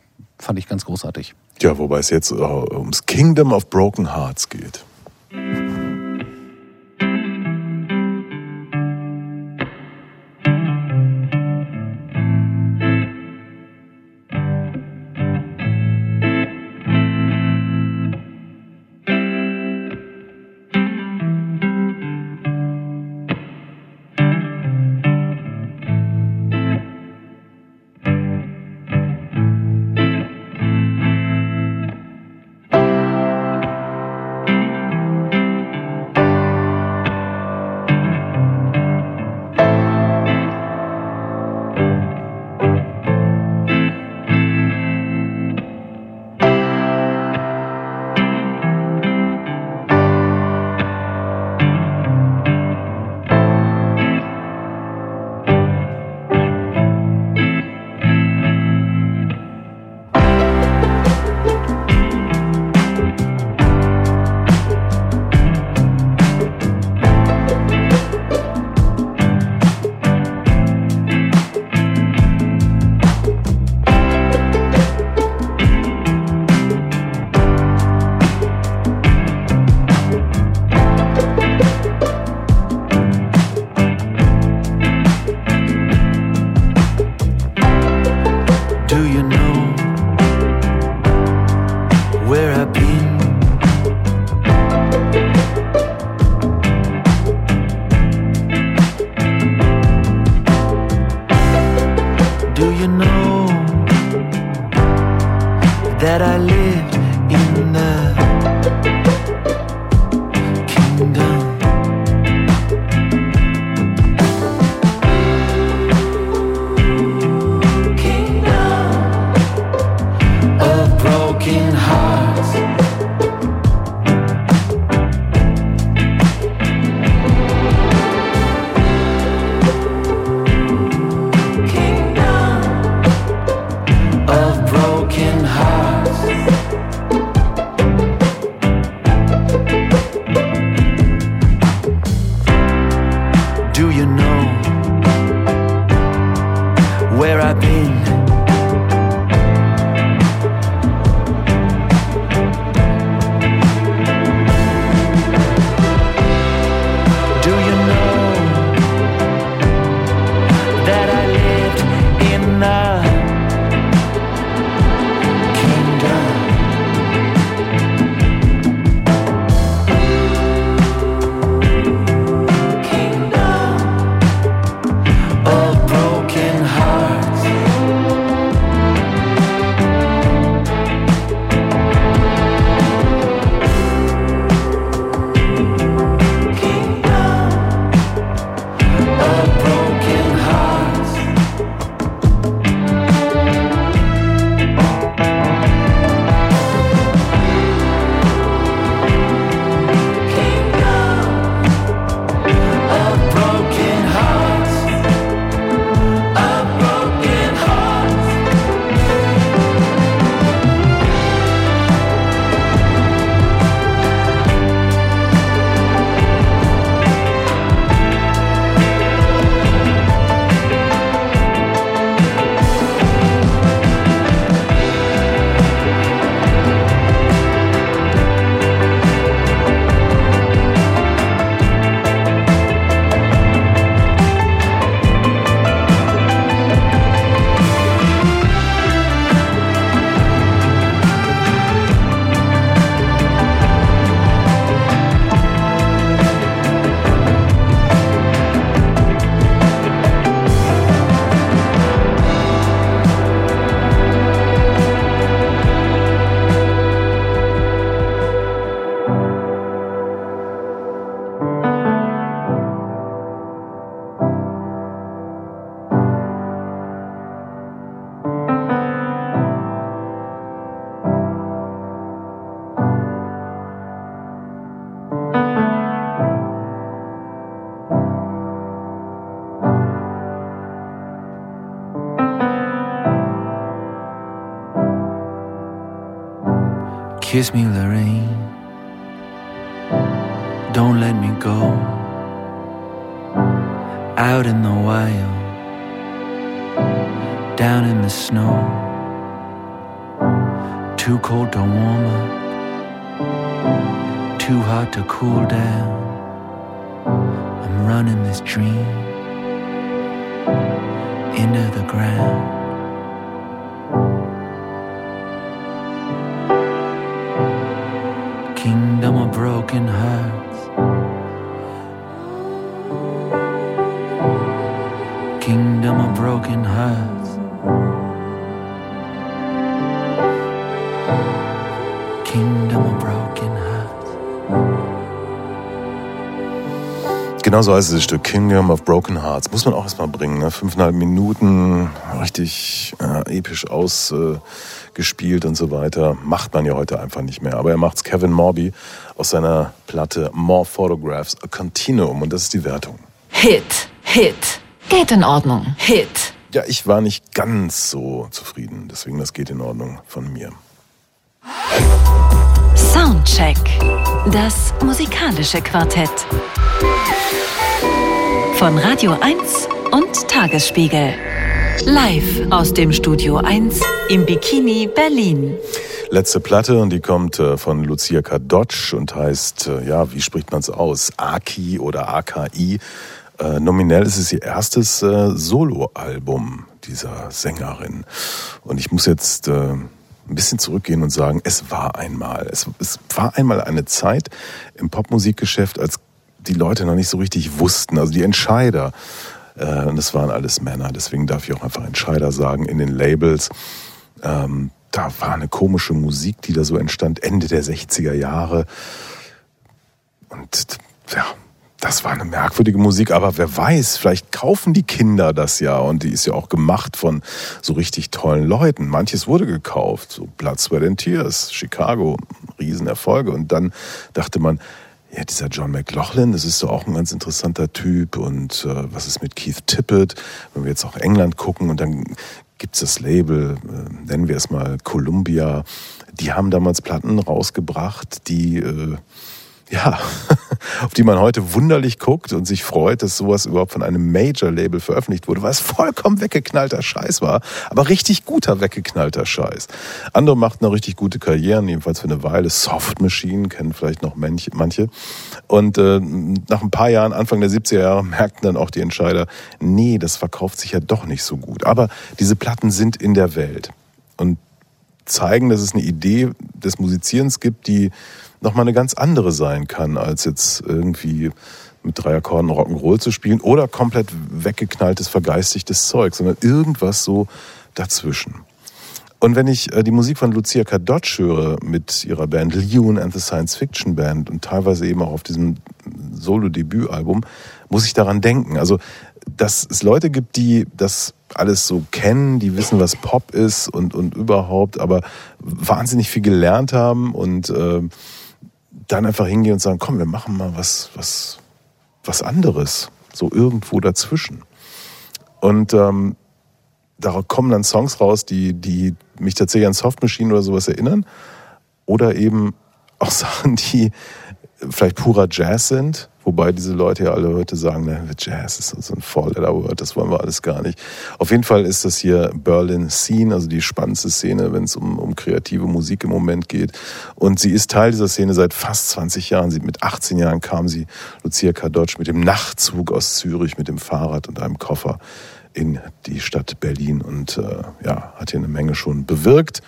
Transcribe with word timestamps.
fand 0.41 0.59
ich 0.59 0.66
ganz 0.66 0.86
großartig. 0.86 1.36
Ja, 1.62 1.78
wobei 1.78 2.01
es 2.01 2.11
jetzt 2.11 2.32
äh, 2.32 2.35
ums 2.35 3.07
Kingdom 3.07 3.53
of 3.53 3.70
Broken 3.70 4.12
Hearts 4.12 4.49
geht. 4.49 4.85
Kiss 287.45 287.53
me, 287.53 287.66
Lorraine. 287.66 287.84
Genauso 337.55 337.74
heißt 337.74 337.90
dieses 337.90 338.02
Stück 338.02 338.24
Kingdom 338.24 338.70
of 338.70 338.85
Broken 338.85 339.23
Hearts. 339.23 339.48
Muss 339.52 339.65
man 339.65 339.74
auch 339.74 339.85
erstmal 339.85 340.09
bringen. 340.09 340.39
Ne? 340.39 340.51
Fünfeinhalb 340.51 340.93
Minuten, 340.93 341.89
richtig 342.20 342.94
äh, 343.01 343.36
episch 343.36 343.70
ausgespielt 343.70 345.44
äh, 345.44 345.47
und 345.47 345.55
so 345.55 345.70
weiter. 345.70 346.16
Macht 346.24 346.52
man 346.52 346.65
ja 346.65 346.74
heute 346.74 346.98
einfach 346.98 347.23
nicht 347.23 347.43
mehr. 347.43 347.56
Aber 347.56 347.70
er 347.70 347.77
macht's 347.77 348.02
Kevin 348.02 348.32
Morby 348.32 348.73
aus 349.16 349.31
seiner 349.31 349.73
Platte 349.86 350.31
More 350.32 350.65
Photographs, 350.65 351.36
A 351.44 351.47
Continuum. 351.47 352.23
Und 352.23 352.32
das 352.32 352.43
ist 352.43 352.55
die 352.55 352.65
Wertung. 352.65 352.98
Hit, 353.28 353.89
Hit. 354.02 354.61
Geht 354.89 355.12
in 355.12 355.23
Ordnung. 355.23 355.77
Hit. 355.77 356.32
Ja, 356.52 356.65
ich 356.66 356.89
war 356.89 357.01
nicht 357.02 357.35
ganz 357.35 357.89
so 357.89 358.27
zufrieden. 358.32 358.89
Deswegen, 358.90 359.19
das 359.19 359.32
geht 359.32 359.51
in 359.51 359.61
Ordnung 359.61 360.01
von 360.09 360.32
mir. 360.32 360.51
Soundcheck. 362.75 363.59
Das 364.33 364.73
musikalische 364.83 365.61
Quartett. 365.61 366.09
Von 368.55 368.79
Radio 368.79 369.15
1 369.21 369.69
und 369.93 370.29
Tagesspiegel. 370.29 371.12
Live 371.85 372.51
aus 372.51 372.73
dem 372.73 372.93
Studio 372.93 373.37
1 373.37 373.79
im 374.09 374.25
Bikini 374.25 374.89
Berlin. 374.95 375.59
Letzte 376.09 376.41
Platte 376.41 376.81
und 376.81 376.91
die 376.91 377.01
kommt 377.01 377.39
äh, 377.39 377.59
von 377.59 377.85
Lucia 377.85 378.23
Kadocz 378.23 378.95
und 378.95 379.15
heißt, 379.15 379.66
äh, 379.66 379.87
ja, 379.87 380.11
wie 380.12 380.23
spricht 380.23 380.51
man 380.51 380.61
es 380.61 380.71
aus? 380.71 381.12
Aki 381.19 381.79
oder 381.79 382.09
AKI. 382.09 382.79
Äh, 383.39 383.61
nominell 383.61 384.05
ist 384.05 384.16
es 384.16 384.33
ihr 384.33 384.43
erstes 384.43 385.03
äh, 385.03 385.31
Soloalbum 385.35 386.65
dieser 386.85 387.31
Sängerin. 387.31 388.05
Und 388.62 388.79
ich 388.79 388.93
muss 388.93 389.05
jetzt 389.05 389.49
äh, 389.49 389.75
ein 390.28 390.34
bisschen 390.34 390.59
zurückgehen 390.59 391.02
und 391.02 391.10
sagen, 391.10 391.40
es 391.44 391.70
war 391.70 391.96
einmal. 391.96 392.48
Es, 392.51 392.66
es 392.78 392.98
war 393.14 393.36
einmal 393.36 393.60
eine 393.60 393.84
Zeit 393.84 394.30
im 394.74 394.90
Popmusikgeschäft, 394.90 395.78
als 395.78 395.98
die 396.38 396.55
Leute 396.55 396.84
noch 396.84 396.94
nicht 396.94 397.09
so 397.09 397.18
richtig 397.18 397.59
wussten, 397.59 397.98
also 397.98 398.12
die 398.12 398.22
Entscheider. 398.22 398.92
Äh, 399.56 399.84
und 399.84 399.98
es 399.98 400.14
waren 400.14 400.30
alles 400.30 400.60
Männer, 400.60 400.90
deswegen 400.92 401.26
darf 401.26 401.48
ich 401.48 401.55
auch 401.55 401.62
einfach 401.62 401.84
Entscheider 401.84 402.32
sagen 402.32 402.66
in 402.66 402.78
den 402.78 402.88
Labels. 402.88 403.51
Ähm, 404.22 404.70
da 404.90 405.12
war 405.18 405.34
eine 405.34 405.48
komische 405.48 405.92
Musik, 405.92 406.40
die 406.42 406.52
da 406.52 406.64
so 406.64 406.76
entstand, 406.76 407.22
Ende 407.22 407.48
der 407.48 407.62
60er 407.62 408.12
Jahre. 408.12 408.66
Und 410.28 410.78
ja, 411.12 411.24
das 411.85 412.02
war 412.02 412.12
eine 412.12 412.24
merkwürdige 412.24 412.78
Musik, 412.78 413.11
aber 413.11 413.36
wer 413.36 413.55
weiß, 413.55 413.98
vielleicht 413.98 414.32
kaufen 414.32 414.73
die 414.73 414.85
Kinder 414.85 415.35
das 415.35 415.61
ja 415.61 415.77
und 415.77 416.02
die 416.02 416.09
ist 416.09 416.24
ja 416.24 416.32
auch 416.32 416.48
gemacht 416.48 416.97
von 416.97 417.20
so 417.61 417.74
richtig 417.74 418.11
tollen 418.11 418.44
Leuten. 418.44 418.89
Manches 418.89 419.27
wurde 419.27 419.44
gekauft, 419.44 420.12
so 420.12 420.27
Blood, 420.39 420.59
Sweat 420.59 420.82
and 420.82 420.98
Tears, 420.98 421.52
Chicago, 421.52 422.16
Riesenerfolge. 422.59 423.32
Und 423.32 423.52
dann 423.52 423.74
dachte 424.15 424.40
man, 424.40 424.61
ja, 425.15 425.24
dieser 425.24 425.48
John 425.48 425.73
McLaughlin, 425.73 426.32
das 426.32 426.47
ist 426.47 426.62
doch 426.62 426.70
auch 426.70 426.86
ein 426.86 426.94
ganz 426.94 427.12
interessanter 427.12 427.70
Typ 427.70 428.16
und 428.16 428.65
äh, 428.65 428.90
was 428.90 429.06
ist 429.06 429.20
mit 429.20 429.36
Keith 429.36 429.66
Tippett, 429.66 430.15
wenn 430.55 430.65
wir 430.65 430.70
jetzt 430.70 430.86
auch 430.86 430.97
England 430.97 431.36
gucken 431.36 431.69
und 431.69 431.81
dann 431.82 432.16
gibt's 432.56 432.81
das 432.81 433.01
Label, 433.01 433.59
äh, 433.62 434.11
nennen 434.11 434.27
wir 434.27 434.36
es 434.36 434.48
mal 434.48 434.78
Columbia, 434.85 435.65
die 436.19 436.32
haben 436.32 436.51
damals 436.51 436.81
Platten 436.81 437.19
rausgebracht, 437.19 438.27
die 438.28 438.56
äh, 438.56 438.97
ja, 439.74 439.98
auf 440.82 440.94
die 440.94 441.02
man 441.02 441.18
heute 441.18 441.52
wunderlich 441.52 441.98
guckt 441.98 442.32
und 442.32 442.46
sich 442.46 442.62
freut, 442.62 443.02
dass 443.02 443.16
sowas 443.16 443.46
überhaupt 443.46 443.72
von 443.72 443.82
einem 443.82 444.12
Major-Label 444.12 444.80
veröffentlicht 444.80 445.28
wurde, 445.28 445.42
weil 445.42 445.51
es 445.51 445.60
vollkommen 445.60 446.20
weggeknallter 446.20 446.80
Scheiß 446.80 447.20
war, 447.20 447.40
aber 447.70 447.88
richtig 447.88 448.24
guter 448.24 448.60
weggeknallter 448.60 449.26
Scheiß. 449.26 449.66
Andere 450.12 450.36
machten 450.36 450.64
noch 450.64 450.72
richtig 450.72 450.96
gute 450.96 451.18
Karrieren, 451.18 451.68
jedenfalls 451.68 452.01
für 452.01 452.09
eine 452.09 452.22
Weile. 452.22 452.48
Soft 452.51 453.01
Machine 453.01 453.48
kennen 453.48 453.72
vielleicht 453.72 454.02
noch 454.02 454.14
manche. 454.14 454.88
Und 455.48 455.76
äh, 455.78 456.01
nach 456.48 456.62
ein 456.62 456.70
paar 456.70 456.88
Jahren, 456.88 457.12
Anfang 457.12 457.40
der 457.40 457.51
70er 457.51 457.80
Jahre, 457.80 458.05
merkten 458.05 458.42
dann 458.42 458.56
auch 458.56 458.70
die 458.70 458.80
Entscheider, 458.80 459.26
nee, 459.60 459.98
das 459.98 460.16
verkauft 460.16 460.60
sich 460.60 460.72
ja 460.72 460.80
doch 460.80 461.05
nicht 461.05 461.24
so 461.24 461.36
gut. 461.36 461.64
Aber 461.64 461.88
diese 462.20 462.36
Platten 462.36 462.70
sind 462.70 462.96
in 462.96 463.14
der 463.14 463.34
Welt 463.34 463.70
und 464.16 464.38
zeigen, 465.05 465.48
dass 465.48 465.60
es 465.60 465.74
eine 465.74 465.82
Idee 465.82 466.30
des 466.55 466.78
Musizierens 466.78 467.40
gibt, 467.40 467.66
die 467.66 467.90
nochmal 468.45 468.62
eine 468.62 468.73
ganz 468.73 468.95
andere 468.95 469.33
sein 469.33 469.66
kann, 469.66 469.97
als 469.97 470.25
jetzt 470.25 470.62
irgendwie 470.66 471.31
mit 471.83 472.03
drei 472.03 472.16
Akkorden 472.16 472.51
Rock'n'Roll 472.51 473.01
zu 473.01 473.11
spielen 473.11 473.41
oder 473.41 473.69
komplett 473.69 474.09
weggeknalltes, 474.31 475.09
vergeistigtes 475.09 475.89
Zeug, 475.89 476.15
sondern 476.15 476.37
irgendwas 476.41 477.05
so 477.05 477.27
dazwischen. 477.75 478.37
Und 479.21 479.37
wenn 479.37 479.47
ich 479.47 479.73
äh, 479.73 479.83
die 479.83 479.91
Musik 479.91 480.19
von 480.19 480.33
Lucia 480.33 480.65
Kadocz 480.65 481.19
höre 481.19 481.57
mit 481.65 482.05
ihrer 482.05 482.27
Band 482.27 482.55
Leon 482.55 482.99
and 482.99 483.12
the 483.15 483.21
Science 483.21 483.57
Fiction 483.57 483.97
Band 483.97 484.29
und 484.29 484.43
teilweise 484.43 484.87
eben 484.87 485.03
auch 485.03 485.12
auf 485.12 485.23
diesem 485.23 485.57
Solo-Debütalbum, 486.12 487.23
muss 487.71 487.87
ich 487.87 487.95
daran 487.95 488.21
denken. 488.21 488.59
Also, 488.59 488.79
dass 489.37 489.66
es 489.71 489.83
Leute 489.83 490.11
gibt, 490.11 490.37
die 490.37 490.66
das 490.77 491.15
alles 491.35 491.66
so 491.66 491.83
kennen, 491.91 492.39
die 492.39 492.57
wissen, 492.57 492.79
was 492.79 492.97
Pop 492.97 493.31
ist 493.33 493.69
und, 493.69 493.95
und 493.95 494.15
überhaupt, 494.15 494.79
aber 494.79 495.01
wahnsinnig 495.39 496.11
viel 496.11 496.23
gelernt 496.23 496.73
haben 496.73 497.15
und 497.15 497.49
äh, 497.49 497.81
dann 498.89 499.06
einfach 499.06 499.27
hingehen 499.27 499.55
und 499.55 499.59
sagen, 499.61 499.78
komm, 499.78 499.98
wir 499.98 500.06
machen 500.06 500.36
mal 500.36 500.56
was, 500.56 500.90
was, 500.94 501.39
was 502.05 502.23
anderes, 502.23 502.90
so 503.12 503.31
irgendwo 503.31 503.81
dazwischen. 503.81 504.43
Und 505.40 505.74
ähm, 505.74 506.16
da 506.98 507.23
kommen 507.27 507.51
dann 507.51 507.65
Songs 507.65 508.01
raus, 508.01 508.24
die, 508.24 508.55
die 508.55 508.94
mich 509.19 509.35
tatsächlich 509.35 509.66
an 509.66 509.73
Soft 509.74 510.02
Machine 510.02 510.32
oder 510.32 510.43
sowas 510.43 510.69
erinnern. 510.69 511.05
Oder 511.86 512.15
eben 512.16 512.55
auch 512.98 513.11
Sachen, 513.11 513.56
die 513.56 513.93
vielleicht 514.70 514.97
purer 514.97 515.28
Jazz 515.31 515.69
sind, 515.69 516.09
wobei 516.24 516.52
diese 516.52 516.72
Leute 516.72 517.05
ja 517.05 517.12
alle 517.12 517.34
heute 517.34 517.56
sagen, 517.56 517.84
ne, 517.84 518.09
Jazz 518.18 518.59
ist 518.59 518.70
so 518.70 518.94
ein 518.94 519.01
Four-Letter-Word, 519.01 519.80
das 519.80 519.96
wollen 519.96 520.10
wir 520.10 520.20
alles 520.20 520.42
gar 520.42 520.62
nicht. 520.62 520.78
Auf 521.18 521.30
jeden 521.30 521.44
Fall 521.44 521.64
ist 521.64 521.84
das 521.84 521.96
hier 521.96 522.30
Berlin 522.34 522.90
Scene, 522.90 523.34
also 523.34 523.46
die 523.46 523.62
spannendste 523.62 524.10
Szene, 524.10 524.52
wenn 524.52 524.64
es 524.64 524.76
um, 524.76 524.98
um 524.98 525.14
kreative 525.14 525.66
Musik 525.66 526.05
im 526.05 526.10
Moment 526.10 526.48
geht. 526.48 526.72
Und 527.14 527.38
sie 527.38 527.51
ist 527.51 527.70
Teil 527.70 527.90
dieser 527.90 528.09
Szene 528.09 528.34
seit 528.34 528.55
fast 528.55 528.90
20 528.90 529.30
Jahren. 529.30 529.51
Sie, 529.51 529.60
mit 529.60 529.82
18 529.82 530.18
Jahren 530.18 530.40
kam 530.40 530.68
sie, 530.68 530.86
Lucia 531.22 531.52
Kadocz, 531.52 531.98
mit 531.98 532.09
dem 532.09 532.20
Nachtzug 532.20 532.92
aus 532.92 533.16
Zürich, 533.16 533.59
mit 533.59 533.68
dem 533.68 533.78
Fahrrad 533.78 534.28
und 534.28 534.40
einem 534.40 534.59
Koffer 534.59 534.98
in 535.55 535.78
die 536.06 536.20
Stadt 536.20 536.59
Berlin 536.60 537.01
und 537.01 537.38
äh, 537.38 537.62
ja, 537.84 538.12
hat 538.16 538.32
hier 538.32 538.40
eine 538.40 538.48
Menge 538.48 538.74
schon 538.74 539.06
bewirkt. 539.06 539.62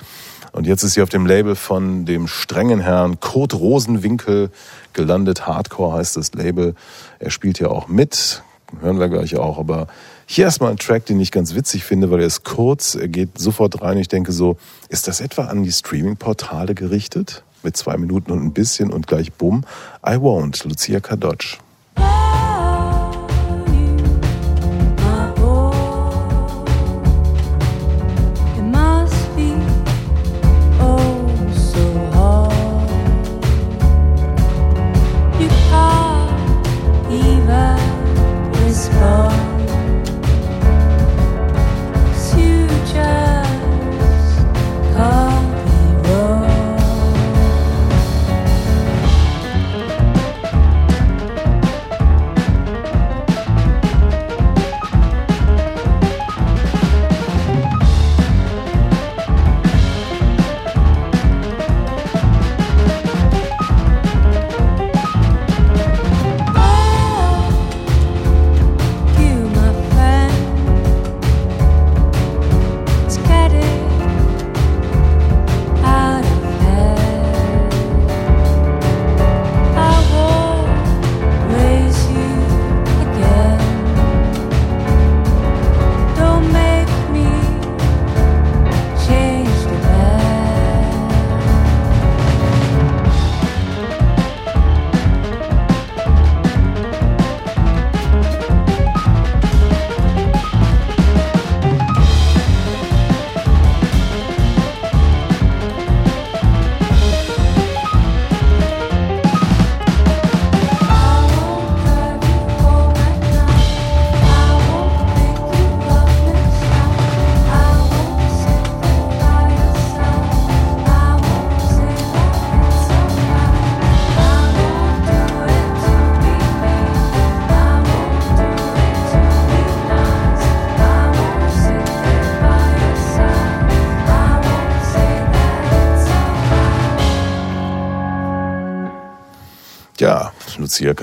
Und 0.57 0.67
jetzt 0.67 0.83
ist 0.83 0.95
sie 0.95 1.03
auf 1.03 1.11
dem 1.11 1.27
Label 1.27 1.55
von 1.55 2.07
dem 2.07 2.27
strengen 2.27 2.81
Herrn 2.81 3.21
Kurt 3.21 3.53
Rosenwinkel 3.53 4.51
gelandet. 4.95 5.47
Hardcore 5.47 5.99
heißt 5.99 6.17
das 6.17 6.33
Label. 6.33 6.75
Er 7.19 7.31
spielt 7.31 7.59
ja 7.59 7.69
auch 7.69 7.89
mit. 7.89 8.43
Hören 8.81 8.99
wir 8.99 9.11
gleich 9.11 9.37
auch. 9.37 9.59
Aber 9.59 9.87
hier 10.25 10.47
erstmal 10.47 10.71
ein 10.71 10.79
Track, 10.79 11.05
den 11.05 11.21
ich 11.21 11.31
ganz 11.31 11.55
witzig 11.55 11.85
finde, 11.85 12.11
weil 12.11 12.21
er 12.21 12.27
ist 12.27 12.43
kurz. 12.43 12.95
Er 12.95 13.09
geht 13.09 13.39
sofort 13.39 13.83
rein. 13.83 13.99
Ich 13.99 14.09
denke 14.09 14.33
so, 14.33 14.57
ist 14.89 15.09
das 15.09 15.21
etwa 15.21 15.45
an 15.45 15.63
die 15.63 15.73
Streaming-Portale 15.73 16.75
gerichtet? 16.75 17.45
Mit 17.63 17.77
zwei 17.77 17.99
Minuten 17.99 18.33
und 18.33 18.43
ein 18.43 18.55
bisschen 18.55 18.91
und 18.91 19.07
gleich 19.07 19.35
bumm. 19.35 19.63
I 20.07 20.13
won't. 20.13 20.67
Lucia 20.67 21.01
Kadocz. 21.01 21.59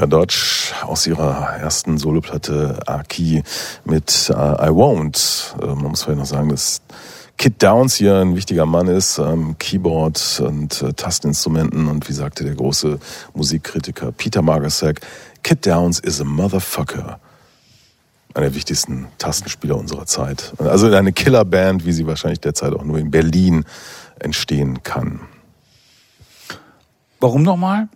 Lucia 0.03 0.07
Kadocz 0.07 0.73
aus 0.83 1.07
ihrer 1.07 1.57
ersten 1.57 1.97
Soloplatte 1.97 2.79
Aki 2.85 3.43
mit 3.85 4.29
äh, 4.29 4.33
I 4.33 4.69
Won't. 4.69 5.61
Äh, 5.61 5.67
man 5.67 5.91
muss 5.91 6.03
vielleicht 6.03 6.19
noch 6.19 6.25
sagen, 6.25 6.49
dass 6.49 6.81
Kid 7.37 7.63
Downs 7.63 7.95
hier 7.95 8.17
ein 8.17 8.35
wichtiger 8.35 8.65
Mann 8.65 8.87
ist, 8.87 9.17
ähm, 9.17 9.55
Keyboard 9.57 10.41
und 10.45 10.81
äh, 10.81 10.93
Tastinstrumenten 10.93 11.87
und 11.87 12.09
wie 12.09 12.13
sagte 12.13 12.43
der 12.43 12.55
große 12.55 12.99
Musikkritiker 13.33 14.11
Peter 14.11 14.41
Margasek, 14.41 14.99
Kid 15.41 15.65
Downs 15.65 15.99
is 15.99 16.19
a 16.19 16.25
motherfucker. 16.25 17.19
Einer 18.33 18.47
der 18.47 18.55
wichtigsten 18.55 19.07
Tastenspieler 19.19 19.77
unserer 19.77 20.05
Zeit. 20.05 20.53
Also 20.57 20.87
eine 20.87 21.13
Killerband, 21.13 21.85
wie 21.85 21.93
sie 21.93 22.07
wahrscheinlich 22.07 22.41
derzeit 22.41 22.73
auch 22.73 22.83
nur 22.83 22.97
in 22.97 23.09
Berlin 23.09 23.63
entstehen 24.19 24.83
kann. 24.83 25.21
Warum 27.19 27.43
nochmal? 27.43 27.87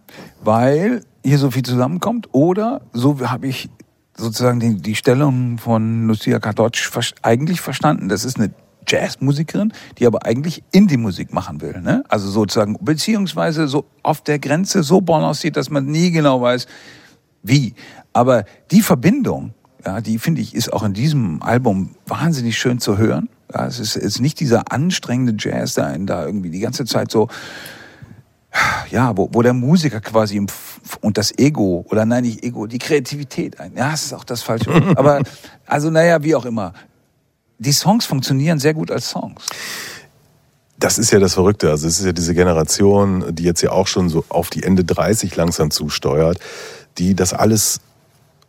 Weil 0.41 1.03
hier 1.27 1.37
so 1.37 1.51
viel 1.51 1.63
zusammenkommt 1.63 2.29
oder 2.31 2.81
so 2.93 3.19
habe 3.19 3.47
ich 3.47 3.69
sozusagen 4.15 4.59
die, 4.59 4.75
die 4.75 4.95
Stellung 4.95 5.57
von 5.57 6.07
Lucia 6.07 6.39
Kadocz 6.39 6.89
eigentlich 7.21 7.61
verstanden. 7.61 8.09
Das 8.09 8.23
ist 8.23 8.37
eine 8.37 8.51
Jazzmusikerin, 8.87 9.73
die 9.97 10.07
aber 10.07 10.25
eigentlich 10.25 10.63
Indie-Musik 10.71 11.33
machen 11.33 11.61
will. 11.61 11.81
Ne? 11.81 12.03
Also 12.07 12.29
sozusagen, 12.29 12.77
beziehungsweise 12.79 13.67
so 13.67 13.85
auf 14.03 14.21
der 14.21 14.39
Grenze 14.39 14.83
so 14.83 15.01
balanciert, 15.01 15.57
dass 15.57 15.69
man 15.69 15.85
nie 15.85 16.11
genau 16.11 16.41
weiß, 16.41 16.65
wie. 17.43 17.73
Aber 18.13 18.45
die 18.71 18.81
Verbindung, 18.81 19.53
ja, 19.85 19.99
die 19.99 20.19
finde 20.19 20.41
ich, 20.41 20.55
ist 20.55 20.71
auch 20.71 20.83
in 20.83 20.93
diesem 20.93 21.43
Album 21.43 21.95
wahnsinnig 22.07 22.57
schön 22.57 22.79
zu 22.79 22.97
hören. 22.97 23.29
Ja, 23.53 23.67
es 23.67 23.79
ist, 23.79 23.97
es 23.97 24.03
ist 24.03 24.19
nicht 24.21 24.39
dieser 24.39 24.71
anstrengende 24.71 25.35
Jazz, 25.37 25.73
der 25.73 25.87
einen 25.87 26.07
da 26.07 26.25
irgendwie 26.25 26.49
die 26.49 26.59
ganze 26.59 26.85
Zeit 26.85 27.11
so 27.11 27.27
ja, 28.89 29.15
wo, 29.15 29.29
wo 29.31 29.41
der 29.41 29.53
Musiker 29.53 30.01
quasi 30.01 30.37
im 30.37 30.47
und 31.01 31.17
das 31.17 31.37
Ego 31.37 31.85
oder 31.89 32.05
nein, 32.05 32.23
nicht 32.23 32.43
Ego, 32.43 32.67
die 32.67 32.77
Kreativität 32.77 33.59
ein. 33.59 33.73
Ja, 33.75 33.93
es 33.93 34.05
ist 34.05 34.13
auch 34.13 34.23
das 34.23 34.41
falsche. 34.41 34.71
Aber 34.95 35.21
also 35.65 35.89
naja, 35.89 36.23
wie 36.23 36.35
auch 36.35 36.45
immer. 36.45 36.73
Die 37.59 37.71
Songs 37.71 38.05
funktionieren 38.05 38.59
sehr 38.59 38.73
gut 38.73 38.91
als 38.91 39.09
Songs. 39.09 39.45
Das 40.79 40.99
ist 40.99 41.11
ja 41.11 41.19
das 41.19 41.33
Verrückte. 41.33 41.71
Also 41.71 41.87
es 41.87 41.99
ist 41.99 42.05
ja 42.05 42.11
diese 42.11 42.35
Generation, 42.35 43.35
die 43.35 43.43
jetzt 43.43 43.61
ja 43.61 43.71
auch 43.71 43.87
schon 43.87 44.09
so 44.09 44.23
auf 44.29 44.49
die 44.49 44.63
Ende 44.63 44.83
30 44.83 45.35
langsam 45.35 45.71
zusteuert, 45.71 46.39
die 46.99 47.15
das 47.15 47.33
alles 47.33 47.81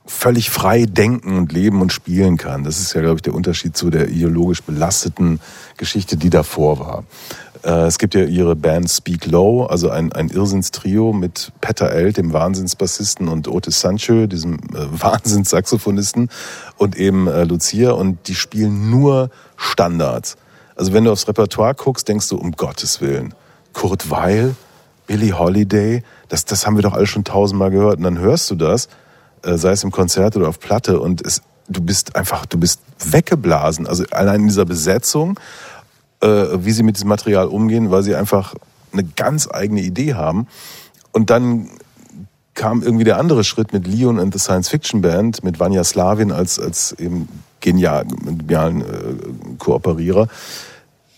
völlig 0.04 0.50
frei 0.50 0.86
denken 0.86 1.36
und 1.36 1.52
leben 1.52 1.80
und 1.80 1.92
spielen 1.92 2.36
kann. 2.36 2.64
Das 2.64 2.80
ist 2.80 2.94
ja, 2.94 3.02
glaube 3.02 3.16
ich, 3.16 3.22
der 3.22 3.34
Unterschied 3.34 3.76
zu 3.76 3.90
der 3.90 4.08
ideologisch 4.08 4.62
belasteten 4.62 5.40
Geschichte, 5.76 6.16
die 6.16 6.30
davor 6.30 6.78
war. 6.78 7.04
Äh, 7.64 7.86
Es 7.86 7.98
gibt 7.98 8.14
ja 8.14 8.24
ihre 8.24 8.56
Band 8.56 8.90
Speak 8.90 9.26
Low, 9.26 9.64
also 9.64 9.90
ein, 9.90 10.12
ein 10.12 10.28
Irrsinnstrio 10.28 11.12
mit 11.12 11.52
Peter 11.60 11.90
Elt, 11.90 12.16
dem 12.16 12.32
Wahnsinnsbassisten, 12.32 13.28
und 13.28 13.48
Otis 13.48 13.80
Sancho, 13.80 14.26
diesem 14.26 14.54
äh, 14.54 14.86
Wahnsinnssaxophonisten, 14.90 16.30
und 16.76 16.96
eben 16.96 17.26
äh, 17.26 17.44
Lucia, 17.44 17.92
und 17.92 18.28
die 18.28 18.34
spielen 18.34 18.90
nur 18.90 19.30
Standards. 19.56 20.36
Also 20.76 20.92
wenn 20.92 21.04
du 21.04 21.10
aufs 21.10 21.26
Repertoire 21.26 21.74
guckst, 21.74 22.08
denkst 22.08 22.28
du, 22.28 22.36
um 22.36 22.52
Gottes 22.52 23.00
Willen, 23.00 23.34
Kurt 23.72 24.10
Weil, 24.10 24.54
Billie 25.06 25.36
Holiday, 25.36 26.02
das, 26.28 26.44
das 26.44 26.66
haben 26.66 26.76
wir 26.76 26.82
doch 26.82 26.92
alle 26.92 27.06
schon 27.06 27.24
tausendmal 27.24 27.70
gehört. 27.70 27.96
Und 27.96 28.04
dann 28.04 28.18
hörst 28.18 28.50
du 28.50 28.54
das, 28.54 28.88
äh, 29.42 29.56
sei 29.56 29.72
es 29.72 29.82
im 29.82 29.90
Konzert 29.90 30.36
oder 30.36 30.48
auf 30.48 30.60
Platte, 30.60 31.00
und 31.00 31.26
es, 31.26 31.42
du 31.68 31.80
bist 31.80 32.14
einfach, 32.14 32.46
du 32.46 32.58
bist 32.58 32.80
weggeblasen. 33.04 33.86
Also 33.86 34.04
allein 34.10 34.42
in 34.42 34.48
dieser 34.48 34.66
Besetzung, 34.66 35.40
wie 36.20 36.72
sie 36.72 36.82
mit 36.82 36.96
diesem 36.96 37.08
Material 37.08 37.46
umgehen, 37.46 37.90
weil 37.90 38.02
sie 38.02 38.14
einfach 38.14 38.54
eine 38.92 39.04
ganz 39.04 39.48
eigene 39.50 39.82
Idee 39.82 40.14
haben. 40.14 40.48
Und 41.12 41.30
dann 41.30 41.68
kam 42.54 42.82
irgendwie 42.82 43.04
der 43.04 43.18
andere 43.18 43.44
Schritt 43.44 43.72
mit 43.72 43.86
Leon 43.86 44.18
and 44.18 44.32
the 44.32 44.40
Science 44.40 44.68
Fiction 44.68 45.00
Band, 45.00 45.44
mit 45.44 45.60
Vanya 45.60 45.84
Slavin 45.84 46.32
als, 46.32 46.58
als 46.58 46.92
eben 46.92 47.28
genial, 47.60 48.04
genialen 48.04 48.80
äh, 48.80 49.54
Kooperierer, 49.58 50.28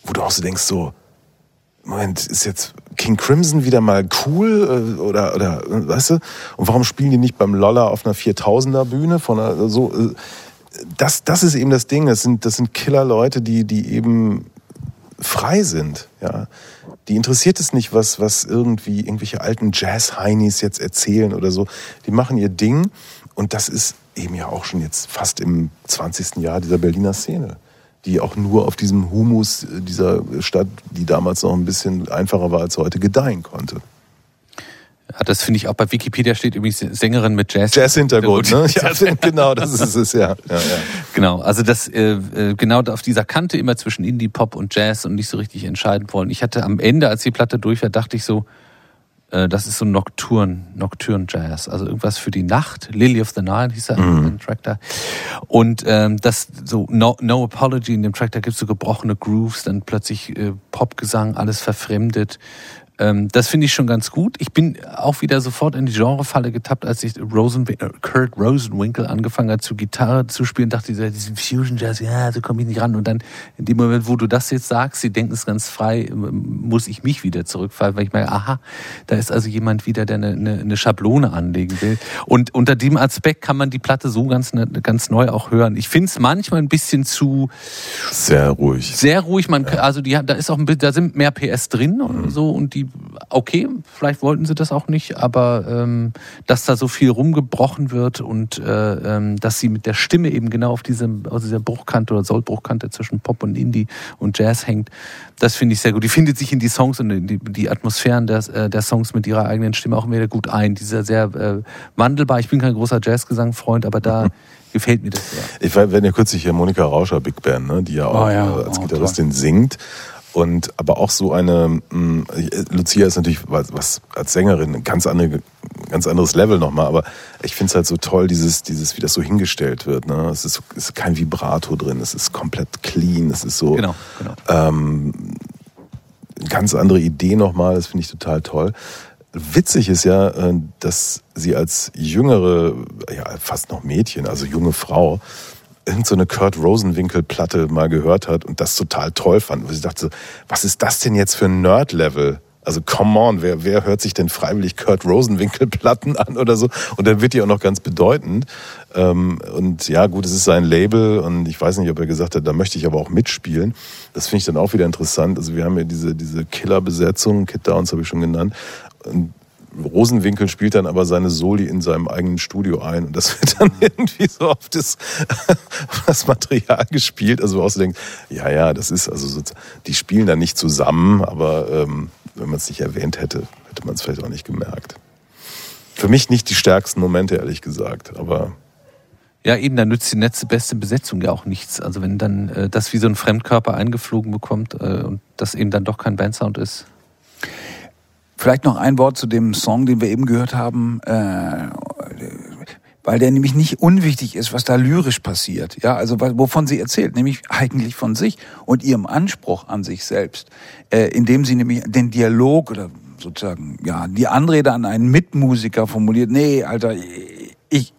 wo 0.05 0.13
du 0.13 0.23
auch 0.23 0.31
so 0.31 0.43
denkst, 0.43 0.63
so, 0.63 0.93
Moment, 1.83 2.27
ist 2.27 2.45
jetzt 2.45 2.75
King 2.97 3.17
Crimson 3.17 3.65
wieder 3.65 3.81
mal 3.81 4.07
cool 4.27 4.97
äh, 4.99 5.01
oder, 5.01 5.35
oder 5.35 5.63
äh, 5.67 5.89
weißt 5.89 6.11
du? 6.11 6.15
Und 6.59 6.69
warum 6.69 6.85
spielen 6.85 7.11
die 7.11 7.17
nicht 7.17 7.39
beim 7.39 7.55
Lolla 7.55 7.89
auf 7.89 8.05
einer 8.05 8.15
4000er 8.15 8.85
Bühne 8.85 9.19
von 9.19 9.41
einer, 9.41 9.69
so 9.69 9.93
äh, 9.93 10.15
das 10.99 11.25
das 11.25 11.43
ist 11.43 11.55
eben 11.55 11.71
das 11.71 11.87
Ding, 11.87 12.07
das 12.07 12.23
sind 12.23 12.45
das 12.45 12.57
sind 12.57 12.75
Killer 12.75 13.05
Leute, 13.05 13.41
die 13.43 13.65
die 13.65 13.93
eben 13.93 14.47
frei 15.21 15.63
sind, 15.63 16.09
ja. 16.21 16.47
Die 17.09 17.17
interessiert 17.17 17.61
es 17.61 17.73
nicht, 17.73 17.93
was 17.93 18.21
was 18.21 18.45
irgendwie 18.45 19.01
irgendwelche 19.01 19.41
alten 19.41 19.71
Jazz 19.73 20.17
Heinis 20.19 20.61
jetzt 20.61 20.81
erzählen 20.81 21.35
oder 21.35 21.51
so. 21.51 21.67
Die 22.07 22.11
machen 22.11 22.39
ihr 22.39 22.49
Ding 22.49 22.91
und 23.35 23.55
das 23.55 23.69
ist 23.69 23.95
eben 24.17 24.35
ja 24.35 24.47
auch 24.47 24.65
schon 24.65 24.81
jetzt 24.81 25.11
fast 25.11 25.41
im 25.41 25.71
20. 25.87 26.37
Jahr 26.37 26.61
dieser 26.61 26.79
Berliner 26.79 27.13
Szene 27.13 27.57
die 28.05 28.21
auch 28.21 28.37
nur 28.37 28.67
auf 28.67 28.77
diesem 28.77 29.11
Humus 29.11 29.67
dieser 29.71 30.23
Stadt, 30.41 30.69
die 30.91 31.05
damals 31.05 31.43
noch 31.43 31.53
ein 31.53 31.65
bisschen 31.65 32.09
einfacher 32.09 32.51
war 32.51 32.61
als 32.61 32.79
heute, 32.79 32.99
gedeihen 32.99 33.43
konnte. 33.43 33.77
Ja, 35.13 35.25
das 35.25 35.43
finde 35.43 35.57
ich 35.57 35.69
auch 35.69 35.75
bei 35.75 35.91
Wikipedia 35.91 36.35
steht 36.35 36.55
übrigens 36.55 36.79
Sängerin 36.79 37.35
mit 37.35 37.53
Jazz. 37.53 37.75
Jazz-Hintergrund, 37.75 38.51
ne? 38.51 38.67
Ja, 38.75 39.15
genau, 39.21 39.55
das 39.55 39.73
ist 39.73 39.95
es, 39.95 40.13
ja. 40.13 40.31
ja, 40.49 40.57
ja. 40.57 40.61
Genau, 41.15 41.41
also 41.41 41.63
das 41.63 41.89
äh, 41.89 42.13
äh, 42.13 42.55
genau 42.55 42.81
auf 42.83 43.03
dieser 43.03 43.25
Kante 43.25 43.59
immer 43.59 43.77
zwischen 43.77 44.05
Indie, 44.05 44.29
Pop 44.29 44.55
und 44.55 44.75
Jazz 44.75 45.05
und 45.05 45.15
nicht 45.15 45.29
so 45.29 45.37
richtig 45.37 45.65
entscheiden 45.65 46.09
wollen. 46.13 46.31
Ich 46.31 46.43
hatte 46.43 46.63
am 46.63 46.79
Ende, 46.79 47.09
als 47.09 47.23
die 47.23 47.31
Platte 47.31 47.59
durch 47.59 47.83
war, 47.83 47.91
dachte 47.91 48.17
ich 48.17 48.25
so, 48.25 48.45
äh, 49.31 49.49
das 49.49 49.67
ist 49.67 49.79
so 49.79 49.85
Nocturne, 49.85 50.67
Nocturne 50.75 51.27
Jazz, 51.29 51.69
also 51.69 51.87
irgendwas 51.87 52.19
für 52.19 52.31
die 52.31 52.43
Nacht. 52.43 52.91
Lily 52.93 53.21
of 53.21 53.31
the 53.31 53.43
Nile 53.43 53.71
hieß 53.73 53.91
er, 53.91 53.99
Mhm. 53.99 54.39
Track 54.39 54.63
da. 54.63 54.79
Und 55.47 55.85
ähm, 55.87 56.17
das 56.19 56.49
so 56.65 56.87
no, 56.91 57.17
no 57.21 57.45
Apology 57.45 57.95
in 57.95 58.03
dem 58.03 58.13
Track, 58.13 58.33
da 58.33 58.41
gibt's 58.41 58.59
so 58.59 58.67
gebrochene 58.67 59.17
Grooves, 59.17 59.65
dann 59.65 59.83
plötzlich 59.83 60.37
äh, 60.37 60.53
Popgesang, 60.71 61.37
alles 61.37 61.61
verfremdet. 61.61 62.39
Ähm, 63.01 63.29
das 63.29 63.49
finde 63.49 63.65
ich 63.65 63.73
schon 63.73 63.87
ganz 63.87 64.11
gut. 64.11 64.37
Ich 64.39 64.53
bin 64.53 64.77
auch 64.85 65.23
wieder 65.23 65.41
sofort 65.41 65.75
in 65.75 65.87
die 65.87 65.93
Genrefalle 65.93 66.53
getappt, 66.53 66.85
als 66.85 67.03
ich 67.03 67.15
Rosen, 67.19 67.67
äh, 67.67 67.77
Kurt 68.03 68.37
Rosenwinkel 68.37 69.07
angefangen 69.07 69.51
hat, 69.51 69.63
zu 69.63 69.75
Gitarre 69.75 70.27
zu 70.27 70.45
spielen, 70.45 70.69
dachte 70.69 70.93
ich, 70.93 70.99
diesen 70.99 71.37
Fusion 71.37 71.79
Jazz, 71.79 72.01
ja, 72.01 72.31
so 72.31 72.43
komme 72.43 72.61
ich 72.61 72.69
nicht 72.69 72.81
ran. 72.81 72.95
Und 72.95 73.09
dann 73.09 73.21
in 73.57 73.65
dem 73.65 73.79
Moment, 73.79 74.07
wo 74.07 74.17
du 74.17 74.27
das 74.27 74.51
jetzt 74.51 74.69
sagst, 74.69 75.01
sie 75.01 75.11
denken 75.11 75.33
es 75.33 75.47
ganz 75.47 75.71
frei, 75.71 76.03
ähm, 76.11 76.61
muss 76.63 76.89
ich 76.89 77.03
mich 77.03 77.25
wieder 77.25 77.47
zurückfallen, 77.47 77.97
weil 77.97 78.05
ich 78.05 78.13
merke, 78.13 78.31
aha, 78.31 78.61
da 79.07 79.17
ist 79.17 79.33
also 79.33 79.49
jemand 79.49 79.87
wieder, 79.87 80.05
der 80.05 80.17
eine, 80.17 80.33
eine, 80.33 80.61
eine 80.61 80.77
Schablone 80.77 81.33
anlegen 81.33 81.81
will. 81.81 81.99
Und 82.27 82.55
unter 82.55 82.77
dem 82.77 82.99
Aspekt 82.99 83.41
kann 83.41 83.57
man 83.57 83.71
die 83.71 83.79
Platte 83.79 84.11
so 84.11 84.27
ganz, 84.27 84.53
ne, 84.53 84.67
ganz 84.67 85.09
neu 85.09 85.29
auch 85.29 85.51
hören. 85.51 85.75
Ich 85.77 85.89
finde 85.89 86.07
es 86.07 86.19
manchmal 86.19 86.61
ein 86.61 86.69
bisschen 86.69 87.07
zu 87.07 87.49
Sehr 88.13 88.51
ruhig. 88.51 88.95
sehr 88.95 89.21
ruhig. 89.21 89.49
Man, 89.49 89.65
also 89.65 90.03
die, 90.03 90.19
da 90.23 90.35
ist 90.35 90.51
auch 90.51 90.59
ein 90.59 90.67
bisschen, 90.67 90.81
da 90.81 90.93
sind 90.93 91.17
mehr 91.17 91.31
PS 91.31 91.71
drin 91.71 92.03
und 92.03 92.31
so 92.31 92.51
und 92.51 92.75
die, 92.75 92.90
okay, 93.29 93.69
vielleicht 93.85 94.23
wollten 94.23 94.45
sie 94.45 94.55
das 94.55 94.73
auch 94.73 94.89
nicht, 94.89 95.17
aber 95.17 95.65
ähm, 95.69 96.13
dass 96.47 96.65
da 96.65 96.77
so 96.77 96.89
viel 96.89 97.11
rumgebrochen 97.11 97.91
wird 97.91 98.21
und 98.21 98.59
äh, 98.59 98.93
ähm, 99.17 99.37
dass 99.37 99.59
sie 99.59 99.69
mit 99.69 99.87
der 99.87 99.95
Stimme 99.95 100.31
eben 100.31 100.51
genau 100.51 100.73
auf 100.73 100.83
diesem, 100.83 101.27
auf 101.27 101.43
dieser 101.43 101.61
Bruchkante 101.61 102.15
oder 102.15 102.25
Sollbruchkante 102.25 102.91
zwischen 102.91 103.21
Pop 103.21 103.43
und 103.43 103.57
Indie 103.57 103.87
und 104.19 104.39
Jazz 104.39 104.67
hängt, 104.67 104.91
das 105.39 105.57
finde 105.57 105.73
ich 105.73 105.81
sehr 105.81 105.93
gut. 105.93 106.05
Die 106.05 106.09
findet 106.09 106.39
sich 106.39 106.53
in 106.53 106.59
die 106.59 106.69
Songs 106.69 107.01
und 107.01 107.11
in 107.11 107.27
die, 107.27 107.39
die 107.39 107.71
Atmosphären 107.71 108.27
der, 108.27 108.39
äh, 108.49 108.71
der 108.71 108.83
Songs 108.83 109.15
mit 109.15 109.27
ihrer 109.27 109.47
eigenen 109.47 109.75
Stimme 109.75 109.97
auch 109.97 110.09
wieder 110.11 110.29
gut 110.29 110.49
ein. 110.49 110.75
Dieser 110.75 111.03
sehr 111.03 111.25
äh, 111.35 111.63
wandelbar. 111.97 112.41
Ich 112.41 112.49
bin 112.49 112.61
kein 112.61 112.75
großer 112.75 113.01
Jazzgesang-Freund, 113.03 113.87
aber 113.87 114.01
da 114.01 114.29
gefällt 114.73 115.03
mir 115.03 115.11
das 115.11 115.31
sehr. 115.31 115.43
Ich 115.61 115.75
war, 115.75 115.91
hatten 115.91 116.05
ja 116.05 116.13
kürzlich 116.13 116.43
hier 116.43 116.53
Monika 116.53 116.85
Rauscher 116.85 117.21
Big 117.21 117.43
Band, 117.43 117.67
ne, 117.67 117.83
die 117.83 117.95
ja 117.95 118.07
auch 118.07 118.27
Oh 118.27 118.31
ja, 118.31 118.55
als 118.55 118.79
oh, 118.79 118.83
Gitarristin 118.83 119.33
singt. 119.33 119.79
Und 120.33 120.73
aber 120.77 120.99
auch 120.99 121.11
so 121.11 121.33
eine, 121.33 121.81
mh, 121.91 122.25
Lucia 122.71 123.07
ist 123.07 123.17
natürlich 123.17 123.41
was, 123.49 123.73
was 123.73 124.01
als 124.15 124.33
Sängerin 124.33 124.75
ein 124.77 124.85
ganz, 124.85 125.07
andere, 125.07 125.41
ganz 125.91 126.07
anderes 126.07 126.35
Level 126.37 126.59
nochmal, 126.59 126.87
aber 126.87 127.05
ich 127.43 127.55
finde 127.57 127.71
es 127.71 127.75
halt 127.75 127.87
so 127.87 127.97
toll, 127.97 128.29
dieses, 128.29 128.63
dieses, 128.63 128.97
wie 128.97 129.01
das 129.01 129.13
so 129.13 129.23
hingestellt 129.23 129.87
wird. 129.87 130.07
Ne? 130.07 130.29
Es 130.31 130.45
ist, 130.45 130.63
ist 130.77 130.95
kein 130.95 131.17
Vibrato 131.17 131.75
drin, 131.75 132.01
es 132.01 132.15
ist 132.15 132.33
komplett 132.33 132.83
clean, 132.83 133.31
es 133.31 133.43
ist 133.43 133.59
so 133.59 133.73
Genau, 133.73 133.95
genau. 134.19 134.35
ähm, 134.49 135.13
eine 136.39 136.49
ganz 136.49 136.75
andere 136.75 137.01
Idee 137.01 137.35
nochmal, 137.35 137.75
das 137.75 137.89
finde 137.89 138.03
ich 138.03 138.11
total 138.11 138.41
toll. 138.41 138.73
Witzig 139.33 139.89
ist 139.89 140.05
ja, 140.05 140.29
äh, 140.29 140.55
dass 140.79 141.23
sie 141.35 141.57
als 141.57 141.91
jüngere, 141.95 142.75
ja 143.15 143.25
fast 143.39 143.71
noch 143.71 143.83
Mädchen, 143.83 144.27
also 144.29 144.47
junge 144.47 144.73
Frau, 144.73 145.21
irgend 145.91 146.07
so 146.07 146.15
eine 146.15 146.27
Kurt 146.27 146.57
Rosenwinkel-Platte 146.57 147.69
mal 147.69 147.89
gehört 147.89 148.29
hat 148.29 148.45
und 148.45 148.61
das 148.61 148.77
total 148.77 149.13
toll 149.13 149.41
fand. 149.41 149.69
Wo 149.69 149.73
sie 149.73 149.81
dachte, 149.81 150.11
was 150.49 150.65
ist 150.65 150.83
das 150.83 151.01
denn 151.01 151.15
jetzt 151.15 151.35
für 151.35 151.47
ein 151.47 151.61
Nerd-Level? 151.61 152.41
Also 152.63 152.83
come 152.83 153.19
on, 153.19 153.41
wer, 153.41 153.65
wer 153.65 153.85
hört 153.85 154.03
sich 154.03 154.13
denn 154.13 154.29
freiwillig 154.29 154.77
Kurt 154.77 155.07
Rosenwinkel-Platten 155.07 156.17
an 156.17 156.37
oder 156.37 156.57
so? 156.57 156.69
Und 156.97 157.07
dann 157.07 157.21
wird 157.21 157.33
die 157.33 157.41
auch 157.41 157.47
noch 157.47 157.59
ganz 157.59 157.81
bedeutend. 157.81 158.45
Ähm, 158.95 159.39
und 159.57 159.89
ja, 159.89 160.07
gut, 160.07 160.27
es 160.27 160.33
ist 160.33 160.45
sein 160.45 160.65
Label 160.65 161.21
und 161.21 161.49
ich 161.49 161.59
weiß 161.61 161.79
nicht, 161.79 161.91
ob 161.91 161.99
er 161.99 162.07
gesagt 162.07 162.37
hat, 162.37 162.47
da 162.47 162.53
möchte 162.53 162.77
ich 162.77 162.87
aber 162.87 162.99
auch 162.99 163.09
mitspielen. 163.09 163.75
Das 164.13 164.29
finde 164.29 164.39
ich 164.39 164.45
dann 164.45 164.59
auch 164.59 164.75
wieder 164.75 164.85
interessant. 164.85 165.39
Also 165.39 165.57
wir 165.57 165.65
haben 165.65 165.79
ja 165.79 165.85
diese, 165.85 166.15
diese 166.15 166.45
Killer-Besetzung, 166.45 167.47
Kid 167.47 167.67
Downs 167.67 167.93
habe 167.93 168.03
ich 168.03 168.09
schon 168.09 168.21
genannt. 168.21 168.55
Und 169.05 169.33
Rosenwinkel 169.79 170.49
spielt 170.49 170.75
dann 170.75 170.87
aber 170.87 171.05
seine 171.05 171.31
Soli 171.31 171.67
in 171.67 171.81
seinem 171.81 172.09
eigenen 172.09 172.39
Studio 172.39 172.81
ein 172.81 173.07
und 173.07 173.17
das 173.17 173.41
wird 173.41 173.61
dann 173.61 173.73
irgendwie 173.81 174.29
so 174.29 174.51
auf 174.51 174.69
das, 174.69 174.97
auf 175.89 176.03
das 176.07 176.27
Material 176.27 176.87
gespielt. 176.91 177.43
Also 177.43 177.63
auch 177.63 177.71
so 177.71 177.81
denkt, 177.81 177.99
ja, 178.29 178.51
ja, 178.51 178.75
das 178.75 178.91
ist, 178.91 179.09
also 179.09 179.27
so, 179.27 179.43
die 179.87 179.95
spielen 179.95 180.27
dann 180.27 180.39
nicht 180.39 180.59
zusammen, 180.59 181.23
aber 181.23 181.71
ähm, 181.71 182.11
wenn 182.35 182.49
man 182.49 182.57
es 182.57 182.69
nicht 182.69 182.81
erwähnt 182.81 183.21
hätte, 183.21 183.47
hätte 183.69 183.87
man 183.87 183.95
es 183.95 184.03
vielleicht 184.03 184.23
auch 184.25 184.29
nicht 184.29 184.47
gemerkt. 184.47 184.95
Für 185.95 186.09
mich 186.09 186.31
nicht 186.31 186.49
die 186.51 186.55
stärksten 186.55 187.01
Momente, 187.01 187.37
ehrlich 187.37 187.61
gesagt, 187.61 188.17
aber 188.17 188.53
Ja, 189.45 189.57
eben, 189.57 189.77
da 189.77 189.85
nützt 189.85 190.13
die 190.13 190.19
letzte 190.19 190.47
beste 190.47 190.75
Besetzung 190.75 191.21
ja 191.21 191.31
auch 191.31 191.45
nichts. 191.45 191.81
Also 191.81 192.03
wenn 192.03 192.19
dann 192.19 192.49
äh, 192.49 192.69
das 192.69 192.93
wie 192.93 192.99
so 192.99 193.07
ein 193.07 193.15
Fremdkörper 193.15 193.75
eingeflogen 193.75 194.33
bekommt 194.33 194.75
äh, 194.75 195.03
und 195.03 195.21
das 195.37 195.55
eben 195.55 195.71
dann 195.71 195.85
doch 195.85 195.99
kein 195.99 196.17
Bandsound 196.17 196.59
ist. 196.59 196.87
Vielleicht 198.41 198.65
noch 198.65 198.77
ein 198.77 198.97
Wort 198.97 199.19
zu 199.19 199.27
dem 199.27 199.53
Song, 199.53 199.85
den 199.85 200.01
wir 200.01 200.09
eben 200.09 200.25
gehört 200.25 200.55
haben, 200.55 201.03
äh, 201.05 201.69
weil 203.05 203.19
der 203.19 203.31
nämlich 203.33 203.55
nicht 203.55 203.81
unwichtig 203.81 204.35
ist, 204.35 204.55
was 204.55 204.65
da 204.65 204.77
lyrisch 204.77 205.19
passiert. 205.19 205.83
Ja, 205.83 205.95
also 205.95 206.19
wovon 206.19 206.67
sie 206.67 206.81
erzählt, 206.81 207.17
nämlich 207.17 207.43
eigentlich 207.51 207.95
von 207.95 208.15
sich 208.15 208.39
und 208.65 208.83
ihrem 208.83 209.05
Anspruch 209.05 209.69
an 209.69 209.85
sich 209.85 210.07
selbst, 210.07 210.49
äh, 210.89 211.09
indem 211.09 211.45
sie 211.45 211.55
nämlich 211.55 211.83
den 211.87 212.11
Dialog 212.11 212.71
oder 212.71 212.89
sozusagen 213.19 213.77
ja 213.85 214.09
die 214.09 214.27
Anrede 214.27 214.73
an 214.73 214.87
einen 214.87 215.11
Mitmusiker 215.11 215.87
formuliert. 215.87 216.31
Nee, 216.31 216.65
Alter, 216.65 216.95
ich 217.71 217.95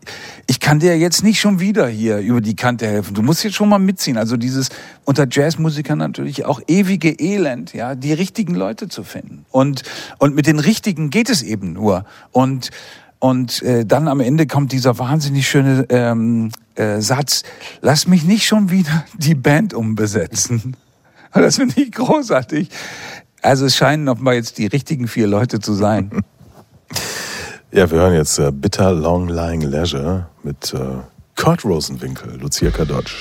ich 0.48 0.60
kann 0.60 0.80
dir 0.80 0.98
jetzt 0.98 1.23
nicht 1.23 1.39
schon 1.39 1.60
wieder 1.60 1.88
hier 1.88 2.19
über 2.19 2.41
die 2.41 2.56
Kante 2.56 2.85
helfen. 2.85 3.14
Du 3.14 3.22
musst 3.22 3.43
jetzt 3.43 3.56
schon 3.56 3.69
mal 3.69 3.80
mitziehen. 3.80 4.18
Also 4.18 4.35
dieses 4.35 4.69
unter 5.06 5.26
Jazzmusikern 5.30 5.98
natürlich 5.98 6.45
auch 6.45 6.61
ewige 6.68 7.10
Elend, 7.10 7.73
ja, 7.73 7.95
die 7.95 8.11
richtigen 8.11 8.53
Leute 8.53 8.89
zu 8.89 9.03
finden. 9.03 9.45
Und 9.49 9.84
und 10.18 10.35
mit 10.35 10.45
den 10.45 10.60
richtigen 10.60 11.10
geht 11.10 11.30
es 11.30 11.41
eben 11.41 11.73
nur. 11.73 12.06
Und 12.31 12.72
und 13.19 13.61
äh, 13.61 13.85
dann 13.85 14.07
am 14.07 14.19
Ende 14.19 14.45
kommt 14.45 14.72
dieser 14.73 14.99
wahnsinnig 14.99 15.48
schöne 15.48 15.85
ähm, 15.89 16.52
äh, 16.76 16.99
Satz: 16.99 17.43
Lass 17.81 18.07
mich 18.07 18.26
nicht 18.26 18.45
schon 18.45 18.72
wieder 18.72 19.06
die 19.18 19.35
Band 19.35 19.73
umbesetzen. 19.73 20.76
Das 21.34 21.56
finde 21.56 21.81
ich 21.81 21.93
großartig. 21.93 22.68
Also 23.41 23.65
es 23.65 23.77
scheinen 23.77 24.10
offenbar 24.10 24.34
jetzt 24.34 24.57
die 24.57 24.65
richtigen 24.65 25.07
vier 25.07 25.27
Leute 25.27 25.60
zu 25.61 25.73
sein. 25.73 26.11
ja, 27.72 27.89
wir 27.89 27.99
hören 27.99 28.14
jetzt 28.14 28.38
äh, 28.38 28.52
Bitter 28.52 28.91
Long 28.91 29.30
Lying 29.30 29.61
Leisure 29.61 30.27
mit 30.43 30.73
äh, 30.73 30.77
Kurt 31.35 31.64
Rosenwinkel, 31.64 32.38
Lucia 32.39 32.69
Kadocz. 32.69 33.11